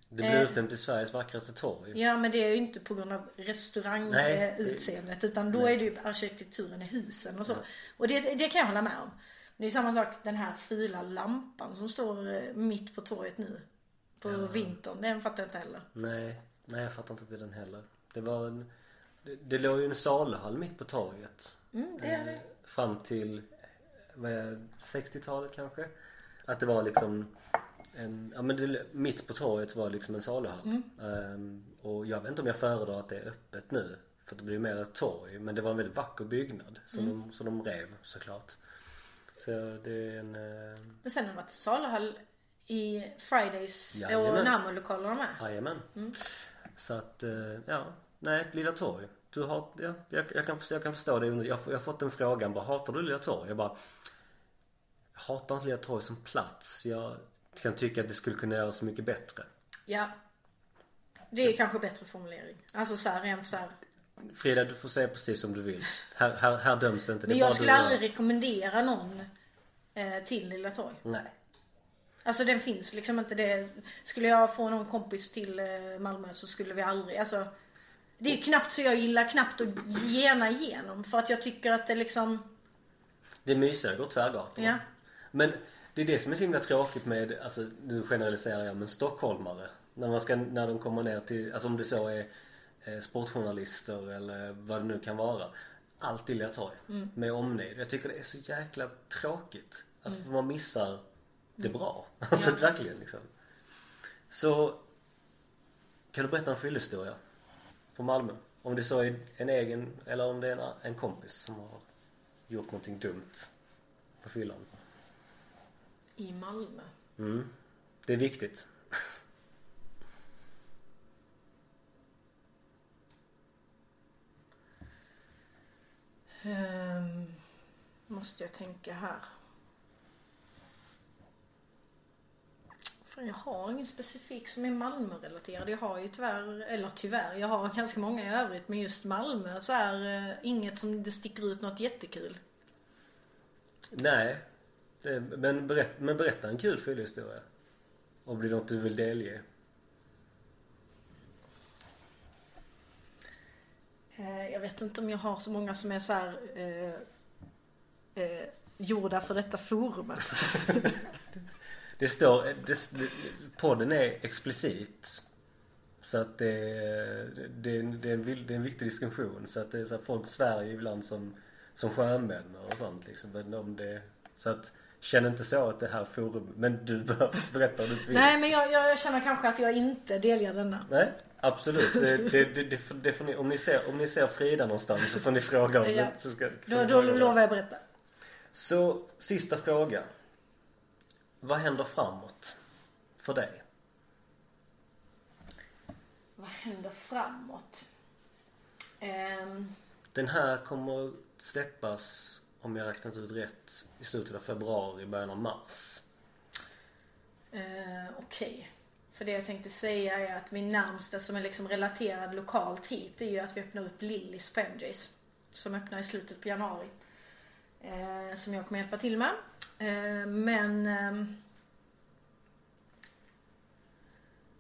Det 0.10 0.16
blir 0.16 0.26
Eh. 0.36 0.42
utnämnt 0.42 0.70
till 0.70 0.78
Sveriges 0.78 1.14
vackraste 1.14 1.54
torg. 1.54 2.02
Ja 2.02 2.18
men 2.18 2.32
det 2.32 2.38
är 2.44 2.50
ju 2.50 2.56
inte 2.56 2.80
på 2.80 2.96
grund 2.96 3.12
av 3.14 3.22
Nej, 3.22 3.46
det- 3.46 3.52
restaurangutseendet 3.52 5.24
utan 5.24 5.52
då 5.52 5.60
är 5.68 5.78
det 5.78 5.84
ju 5.84 5.98
arkitekturen 6.04 6.82
i 6.82 6.86
husen 6.86 7.40
och 7.40 7.48
så. 7.48 7.56
Och 7.98 8.08
det, 8.08 8.20
det 8.20 8.50
kan 8.50 8.60
jag 8.60 8.68
hålla 8.68 8.82
med 8.82 8.98
om. 9.04 9.12
Det 9.58 9.66
är 9.66 9.72
samma 9.72 9.94
sak 9.94 10.08
den 10.24 10.36
här 10.36 10.56
fula 10.58 11.02
lampan 11.02 11.76
som 11.76 11.90
står 11.90 12.34
eh, 12.34 12.54
mitt 12.54 12.96
på 12.96 13.02
torget 13.02 13.38
nu. 13.38 13.62
På 14.20 14.30
vintern, 14.30 15.02
den 15.02 15.22
fattar 15.22 15.40
jag 15.44 15.48
inte 15.48 15.58
heller. 15.58 15.82
Nej, 15.94 16.42
nej 16.66 16.84
jag 16.84 16.94
fattar 16.94 17.14
inte 17.22 17.38
den 17.38 17.54
heller. 17.54 17.84
Det 18.14 18.22
var 18.22 18.48
en, 18.48 18.72
det, 19.24 19.36
det 19.36 19.58
låg 19.58 19.80
ju 19.80 19.86
en 19.86 19.96
saluhall 19.96 20.58
mitt 20.58 20.78
på 20.78 20.84
torget. 20.84 21.54
Mm, 21.74 21.98
det 22.02 22.08
är 22.08 22.26
det. 22.26 22.32
Eh, 22.32 22.40
Fram 22.64 23.04
till, 23.04 23.42
vad 24.14 24.32
är 24.32 24.44
det, 24.52 24.68
60-talet 25.00 25.52
kanske? 25.56 25.88
Att 26.46 26.60
det 26.60 26.66
var 26.66 26.84
liksom 26.84 27.36
en, 27.96 28.32
ja 28.36 28.42
men 28.42 28.56
det, 28.58 28.86
mitt 28.92 29.28
på 29.28 29.34
torget 29.34 29.76
var 29.76 29.90
liksom 29.90 30.16
en 30.16 30.22
saluhall. 30.22 30.60
Mm. 30.66 30.84
Ehm, 31.02 31.66
och 31.82 32.06
jag 32.06 32.22
vet 32.22 32.30
inte 32.30 32.42
om 32.42 32.48
jag 32.48 32.56
föredrar 32.56 33.00
att 33.00 33.10
det 33.10 33.18
är 33.20 33.28
öppet 33.28 33.72
nu. 33.72 33.98
För 34.26 34.36
det 34.36 34.44
blir 34.44 34.60
mer 34.60 34.76
ett 34.82 34.94
torg. 34.94 35.40
Men 35.40 35.56
det 35.56 35.62
var 35.62 35.72
en 35.72 35.78
väldigt 35.78 35.96
vacker 35.96 36.26
byggnad. 36.26 36.80
Som, 36.88 37.00
Mm. 37.04 37.22
de, 37.22 37.32
som 37.34 37.46
de 37.46 37.64
rev 37.64 37.88
såklart. 38.04 38.52
Så 39.46 39.52
det 39.84 39.92
är 40.16 40.20
en, 40.20 40.36
eh, 40.36 40.80
Men 41.02 41.12
sen 41.12 41.24
har 41.26 41.32
det 41.32 41.36
varit 41.38 41.52
saluhall 41.52 42.20
i 42.68 43.04
Fridays 43.20 43.96
Jajamän. 43.96 44.38
och 44.38 44.44
Närmolokalerna 44.44 45.14
med. 45.16 45.28
Jajamän. 45.42 45.78
Mm. 45.96 46.14
Så 46.78 46.94
att, 46.94 47.24
eh, 47.24 47.60
ja. 47.66 47.86
Nej, 48.20 48.48
Lilla 48.52 48.72
Torg. 48.72 49.08
Du 49.30 49.44
har, 49.44 49.68
ja, 49.78 49.94
jag, 50.10 50.26
jag, 50.34 50.46
kan, 50.46 50.60
jag 50.70 50.84
kan 50.84 50.94
förstå 50.94 51.20
det. 51.20 51.28
Jag, 51.28 51.46
jag 51.46 51.58
har 51.74 51.80
fått 51.80 52.00
den 52.00 52.12
frågan 52.12 52.54
bara, 52.54 52.66
hatar 52.66 52.94
du 52.94 53.02
Lilla 53.02 53.20
Torg? 53.20 53.48
Jag 53.48 53.58
bara, 53.58 53.78
jag 55.14 55.20
hatar 55.20 55.56
inte 55.56 55.68
Lilla 55.68 55.78
Torg 55.78 56.04
som 56.04 56.16
plats. 56.16 56.86
Jag 56.86 57.18
kan 57.62 57.76
tycka 57.76 58.02
att 58.02 58.08
det 58.08 58.14
skulle 58.14 58.36
kunna 58.36 58.56
göras 58.56 58.78
så 58.78 58.86
mycket 58.86 59.06
bättre. 59.06 59.44
Ja. 59.86 60.12
Det 61.30 61.42
är 61.42 61.58
kanske 61.58 61.80
bättre 61.80 62.06
formulering. 62.06 62.58
Alltså 62.74 62.98
så 62.98 63.10
här, 63.10 63.22
rent 63.22 63.48
så 63.48 63.58
här. 63.58 63.70
Frida, 64.36 64.64
du 64.64 64.76
får 64.76 64.90
säga 64.90 65.08
precis 65.08 65.42
som 65.42 65.54
du 65.54 65.62
vill. 65.62 65.86
Här, 66.16 66.36
här, 66.36 66.58
här 66.58 66.76
döms 66.76 67.10
inte. 67.10 67.28
Det 67.28 67.28
Men 67.28 67.38
jag 67.38 67.56
skulle 67.56 67.74
aldrig 67.74 68.02
rekommendera 68.02 68.82
någon 68.82 69.22
eh, 69.94 70.24
till 70.24 70.50
Lilla 70.50 70.72
Torg. 70.72 70.96
Nej. 71.04 71.32
Alltså 72.28 72.44
den 72.46 72.60
finns 72.60 72.94
liksom 72.94 73.20
inte 73.20 73.36
det. 73.36 73.70
Skulle 74.04 74.28
jag 74.28 74.56
få 74.56 74.70
någon 74.70 74.86
kompis 74.86 75.32
till 75.32 75.60
eh, 75.60 75.66
Malmö 76.00 76.34
så 76.34 76.48
skulle 76.48 76.74
vi 76.74 76.82
aldrig, 76.82 77.18
alltså. 77.18 77.48
Det 78.18 78.38
är 78.40 78.42
knappt 78.42 78.72
så 78.72 78.82
jag 78.82 78.96
gillar 78.96 79.30
knappt 79.30 79.62
att 79.62 79.68
gena 80.12 80.50
igenom 80.50 81.04
för 81.04 81.18
att 81.18 81.30
jag 81.30 81.42
tycker 81.42 81.72
att 81.72 81.88
det 81.88 81.96
liksom, 81.96 82.44
Det 83.44 83.52
är 83.52 83.56
mysigare 83.56 83.94
att 83.96 84.00
gå 84.00 84.08
Tvärgatan. 84.10 84.64
ja. 84.64 84.78
Men 85.32 85.52
det 85.94 86.02
är 86.02 86.06
det 86.06 86.20
som 86.20 86.32
är 86.32 86.36
så 86.36 86.42
himla 86.42 86.60
tråkigt 86.60 87.06
med, 87.06 87.40
alltså 87.40 87.66
nu 87.84 88.04
generaliserar 88.04 88.66
jag 88.66 88.76
men 88.76 88.88
stockholmare. 88.88 89.68
När 89.94 90.08
man 90.08 90.22
ska, 90.22 90.36
när 90.36 90.68
de 90.68 90.80
kommer 90.80 91.04
ner 91.04 91.20
till, 91.20 91.54
alltså 91.54 91.68
om 91.68 91.78
det 91.78 91.84
så 91.84 92.08
är 92.08 92.26
eh, 92.84 93.00
sportjournalister 93.02 94.12
eller 94.12 94.52
vad 94.52 94.82
det 94.82 94.86
nu 94.86 95.00
kan 95.00 95.18
vara. 95.18 95.46
Alltid 96.00 96.38
Lilla 96.38 96.50
Torg. 96.50 96.76
Med 97.14 97.34
omnejd. 97.34 97.80
Jag 97.80 97.90
tycker 97.90 98.10
det 98.10 98.20
är 98.20 98.24
så 98.24 98.38
jäkla 98.38 98.90
tråkigt. 99.22 99.84
Alltså 100.04 100.22
för 100.22 100.30
man 100.32 100.48
missar 100.48 101.00
det 101.56 101.70
bra. 101.70 102.06
Alltså 102.20 102.50
Ja. 102.50 102.56
verkligen 102.56 102.98
liksom. 103.00 103.20
Så 104.30 104.80
kan 106.12 106.26
du 106.26 106.32
berätta 106.32 106.52
en 106.52 106.58
fyllehistoria? 106.58 107.16
Från 107.94 108.06
Malmö? 108.06 108.34
Om 108.62 108.76
det 108.76 108.84
så 108.84 109.00
är 109.00 109.20
en 109.36 109.50
egen 109.50 110.00
eller 110.06 110.26
om 110.26 110.42
det 110.42 110.48
är 110.48 110.58
en, 110.58 110.74
en 110.82 110.96
kompis 110.96 111.34
som 111.34 111.56
har 111.56 111.80
gjort 112.48 112.66
någonting 112.66 113.00
dumt 113.00 113.32
på 114.22 114.30
fyllan. 114.30 114.66
I 116.16 116.34
Malmö. 116.34 116.82
Mm. 117.18 117.50
Det 118.06 118.14
är 118.14 118.18
viktigt. 118.18 118.68
Ehm, 126.44 127.34
måste 128.08 128.44
jag 128.44 128.54
tänka 128.54 128.94
här. 128.94 129.20
Jag 133.18 133.34
har 133.34 133.72
ingen 133.72 133.86
specifik 133.86 134.48
som 134.48 134.66
är 134.66 134.72
Malmö-relaterad. 134.72 135.70
Jag 135.70 135.78
har 135.78 136.00
ju 136.00 136.08
tyvärr, 136.08 136.62
eller 136.62 136.90
tyvärr, 136.90 137.36
jag 137.36 137.48
har 137.48 137.74
ganska 137.74 138.00
många 138.00 138.26
i 138.26 138.36
övrigt. 138.36 138.68
Men 138.68 138.80
just 138.80 139.04
Malmö 139.04 139.62
så 139.62 139.74
är 139.74 140.30
eh, 140.30 140.36
inget 140.42 140.80
som 140.80 141.04
det 141.04 141.12
sticker 141.12 141.52
ut 141.52 141.62
något 141.62 141.80
jättekul. 141.80 142.38
Nej. 143.90 144.38
Det, 145.02 145.20
men, 145.20 145.68
berätt, 145.68 146.00
men 146.00 146.18
berätta 146.18 146.50
en 146.50 146.58
kul 146.58 146.80
fyllehistoria. 146.80 147.40
Om 148.26 148.42
det 148.42 148.48
är 148.48 148.52
något 148.52 148.68
du 148.68 148.80
vill 148.80 148.96
delge. 148.96 149.42
Eh, 154.16 154.50
jag 154.50 154.60
vet 154.60 154.82
inte 154.82 155.02
om 155.02 155.10
jag 155.10 155.18
har 155.18 155.40
så 155.40 155.52
många 155.52 155.76
som 155.76 155.92
är 155.92 156.00
så 156.00 156.14
här 156.14 156.38
eh, 156.56 156.94
eh, 158.24 158.46
gjorda 158.78 159.22
för 159.22 159.36
detta 159.36 159.58
forumet. 159.58 160.20
Det 161.98 162.08
står, 162.08 162.44
det, 162.66 162.90
podden 163.58 163.92
är 163.92 164.18
explicit. 164.22 165.22
Så 166.02 166.18
att 166.18 166.38
det, 166.38 166.54
det, 167.36 167.48
det, 167.48 167.76
är 167.76 167.80
en, 167.80 168.02
det 168.48 168.54
är 168.54 168.56
en 168.56 168.64
viktig 168.64 168.88
distinktion. 168.88 169.44
Så 169.48 169.60
att 169.60 169.72
det 169.72 169.80
är 169.80 169.86
så 169.86 169.96
att 169.96 170.04
folk 170.06 170.28
svär 170.28 170.64
ibland 170.64 171.06
som, 171.06 171.34
som 171.76 171.90
sjömän 171.90 172.44
och 172.72 172.78
sånt 172.78 173.08
liksom. 173.08 173.30
Men 173.32 173.54
om 173.54 173.76
det, 173.76 174.02
så 174.38 174.50
att 174.50 174.72
känn 175.00 175.26
inte 175.26 175.44
så 175.44 175.70
att 175.70 175.80
det 175.80 175.88
här 175.88 176.06
forum, 176.06 176.48
men 176.58 176.86
du 176.86 176.98
behöver 177.04 177.54
berätta 177.54 177.84
om 177.84 177.90
du 177.90 177.96
inte 177.96 178.08
vill. 178.08 178.16
Nej 178.16 178.40
men 178.40 178.50
jag, 178.50 178.72
jag 178.72 179.00
känner 179.00 179.20
kanske 179.22 179.48
att 179.50 179.60
jag 179.60 179.78
inte 179.78 180.20
delger 180.20 180.54
denna. 180.54 180.86
Nej, 180.90 181.12
absolut. 181.38 181.94
Det, 181.94 182.18
det, 182.46 182.64
det, 182.64 183.14
får- 183.14 183.24
ni, 183.26 183.36
om, 183.36 183.50
ni 183.50 183.58
ser, 183.58 183.90
om 183.90 183.98
ni 183.98 184.08
ser 184.08 184.28
Frida 184.28 184.66
någonstans 184.66 185.12
så 185.12 185.20
får 185.20 185.32
ni 185.32 185.42
fråga 185.42 185.82
om 185.82 185.90
Ja. 185.92 185.96
det. 186.04 186.12
Så 186.18 186.30
ska, 186.32 186.50
Då, 186.66 186.84
då 186.84 187.02
lovar 187.02 187.42
jag 187.42 187.50
berätta. 187.50 187.76
Så 188.52 189.04
sista 189.20 189.58
fråga. 189.58 190.02
Vad 191.46 191.60
händer 191.60 191.84
framåt? 191.84 192.58
För 193.18 193.34
dig? 193.34 193.62
Vad 196.36 196.50
händer 196.50 196.90
framåt? 196.90 197.86
Ehm, 199.00 199.76
Den 200.14 200.28
här 200.28 200.58
kommer 200.66 201.12
släppas, 201.38 202.42
om 202.62 202.76
jag 202.76 202.88
räknat 202.88 203.18
ut 203.18 203.32
rätt, 203.32 203.86
i 204.00 204.04
slutet 204.04 204.36
av 204.36 204.40
februari, 204.40 205.06
början 205.06 205.30
av 205.30 205.38
mars. 205.38 206.00
eh, 207.52 208.06
Okej. 208.18 208.72
För 209.14 209.26
det 209.26 209.32
jag 209.32 209.46
tänkte 209.46 209.70
säga 209.70 210.20
är 210.20 210.36
att 210.38 210.52
min 210.52 210.72
närmsta 210.72 211.20
som 211.20 211.36
är 211.36 211.42
liksom 211.42 211.68
relaterad 211.68 212.36
lokalt 212.36 212.86
hit 212.88 213.22
är 213.22 213.30
ju 213.30 213.40
att 213.40 213.58
vi 213.58 213.62
öppnar 213.62 213.82
upp 213.86 214.02
Lillys 214.02 214.54
på 214.54 214.60
MJs. 214.60 215.10
Som 215.54 215.76
öppnar 215.76 216.00
i 216.00 216.04
slutet 216.04 216.42
på 216.42 216.48
januari. 216.48 216.88
Eh, 217.86 218.36
som 218.36 218.54
jag 218.54 218.68
kommer 218.68 218.80
hjälpa 218.80 218.98
till 218.98 219.18
med. 219.18 219.32
Eh, 219.78 220.28
men 220.28 220.88
ehm, 220.88 221.36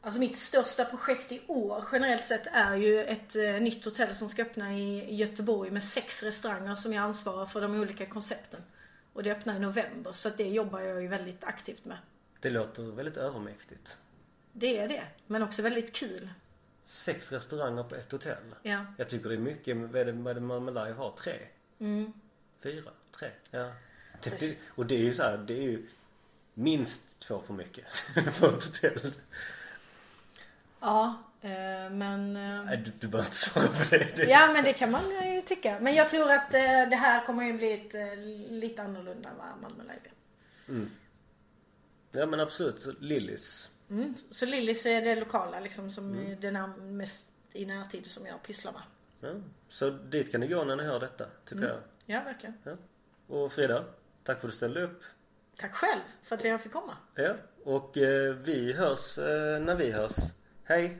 Alltså 0.01 0.19
mitt 0.19 0.37
största 0.37 0.85
projekt 0.85 1.31
i 1.31 1.41
år 1.47 1.83
generellt 1.91 2.25
sett 2.25 2.47
är 2.47 2.75
ju 2.75 3.03
ett 3.03 3.35
eh, 3.35 3.53
nytt 3.53 3.85
hotell 3.85 4.15
som 4.15 4.29
ska 4.29 4.41
öppna 4.41 4.73
i, 4.77 5.03
i 5.03 5.15
Göteborg 5.15 5.71
med 5.71 5.83
sex 5.83 6.23
restauranger 6.23 6.75
som 6.75 6.93
jag 6.93 7.03
ansvarar 7.03 7.45
för 7.45 7.61
de 7.61 7.75
olika 7.75 8.05
koncepten. 8.05 8.61
Och 9.13 9.23
det 9.23 9.31
öppnar 9.31 9.55
i 9.55 9.59
november 9.59 10.13
så 10.13 10.27
att 10.27 10.37
det 10.37 10.43
jobbar 10.43 10.79
jag 10.79 11.01
ju 11.01 11.07
väldigt 11.07 11.43
aktivt 11.43 11.85
med. 11.85 11.97
Det 12.39 12.49
låter 12.49 12.83
väldigt 12.83 13.17
övermäktigt. 13.17 13.97
Det 14.51 14.77
är 14.77 14.87
det, 14.87 15.03
men 15.27 15.43
också 15.43 15.61
väldigt 15.61 15.93
kul. 15.95 16.29
Sex 16.85 17.31
restauranger 17.31 17.83
på 17.83 17.95
ett 17.95 18.11
hotell. 18.11 18.55
Ja. 18.61 18.85
Jag 18.97 19.09
tycker 19.09 19.29
det 19.29 19.35
är 19.35 19.39
mycket. 19.39 19.77
Vad 19.77 19.95
är 19.95 20.05
det, 20.05 20.11
vad 20.11 20.31
är 20.31 20.35
det 20.35 20.41
Malmö 20.41 20.71
Live 20.71 20.97
har? 20.97 21.11
Tre? 21.11 21.39
Mm. 21.79 22.13
Fyra? 22.63 22.91
Tre? 23.19 23.29
Ja. 23.51 23.71
Det, 24.23 24.39
det, 24.39 24.57
och 24.67 24.85
det 24.85 24.95
är 24.95 24.99
ju 24.99 25.13
så 25.15 25.23
här, 25.23 25.37
det 25.37 25.53
är 25.53 25.61
ju 25.61 25.87
minst 26.53 27.19
två 27.19 27.41
för 27.47 27.53
mycket 27.53 27.85
på 28.39 28.45
ett 28.45 28.63
hotell. 28.63 29.13
Ja, 30.79 31.15
eh, 31.41 31.89
men... 31.91 32.35
eh, 32.35 32.63
Nej, 32.65 32.77
du, 32.77 32.91
du 32.99 33.07
behöver 33.07 33.27
inte 33.29 33.37
svara 33.37 33.67
på 33.67 33.83
det. 33.89 34.23
Ja 34.29 34.51
men 34.53 34.63
det 34.63 34.73
kan 34.73 34.91
man 34.91 35.33
ju 35.33 35.41
tycka. 35.41 35.79
Men 35.79 35.95
jag 35.95 36.09
tror 36.09 36.31
att 36.31 36.53
eh, 36.53 36.61
det 36.61 36.95
här 36.95 37.25
kommer 37.25 37.43
ju 37.43 37.53
bli 37.53 37.73
ett, 37.73 38.17
lite 38.51 38.81
annorlunda 38.83 39.29
än 39.29 39.35
vad 39.37 39.61
Malmö 39.61 39.83
Live. 39.83 40.09
Mm. 40.69 40.89
Ja 42.11 42.25
men 42.25 42.39
absolut. 42.39 42.79
Så 42.79 42.91
Lillis. 42.99 43.69
Mm. 43.89 44.15
Så 44.31 44.45
Lillis 44.45 44.85
är 44.85 45.01
det 45.01 45.15
lokala 45.15 45.59
liksom 45.59 45.91
som 45.91 46.19
är 46.19 46.35
det 46.35 46.51
när, 46.51 46.67
mest 46.67 47.29
i 47.53 47.65
närtid 47.65 48.05
som 48.11 48.25
jag 48.25 48.43
pysslar 48.43 48.71
med. 48.71 48.81
Ja. 49.19 49.39
Så 49.69 49.89
dit 49.89 50.31
kan 50.31 50.41
ni 50.41 50.47
gå 50.47 50.63
när 50.63 50.75
ni 50.75 50.83
hör 50.83 50.99
detta, 50.99 51.25
tycker 51.45 51.55
Mm. 51.63 51.69
jag. 51.69 51.79
Ja 52.17 52.23
verkligen. 52.23 52.55
Ja. 52.63 52.75
Och 53.27 53.51
Frida, 53.51 53.85
tack 54.23 54.39
för 54.39 54.47
att 54.47 54.51
du 54.51 54.57
ställde 54.57 54.83
upp. 54.83 55.03
Tack 55.57 55.75
själv 55.75 56.01
för 56.23 56.35
att 56.35 56.43
jag 56.43 56.61
fick 56.61 56.71
komma. 56.71 56.97
Ja. 57.15 57.35
Och 57.63 57.97
eh, 57.97 58.33
vi 58.33 58.73
hörs 58.73 59.17
eh, 59.17 59.59
när 59.59 59.75
vi 59.75 59.91
hörs. 59.91 60.15
Hej! 60.63 60.97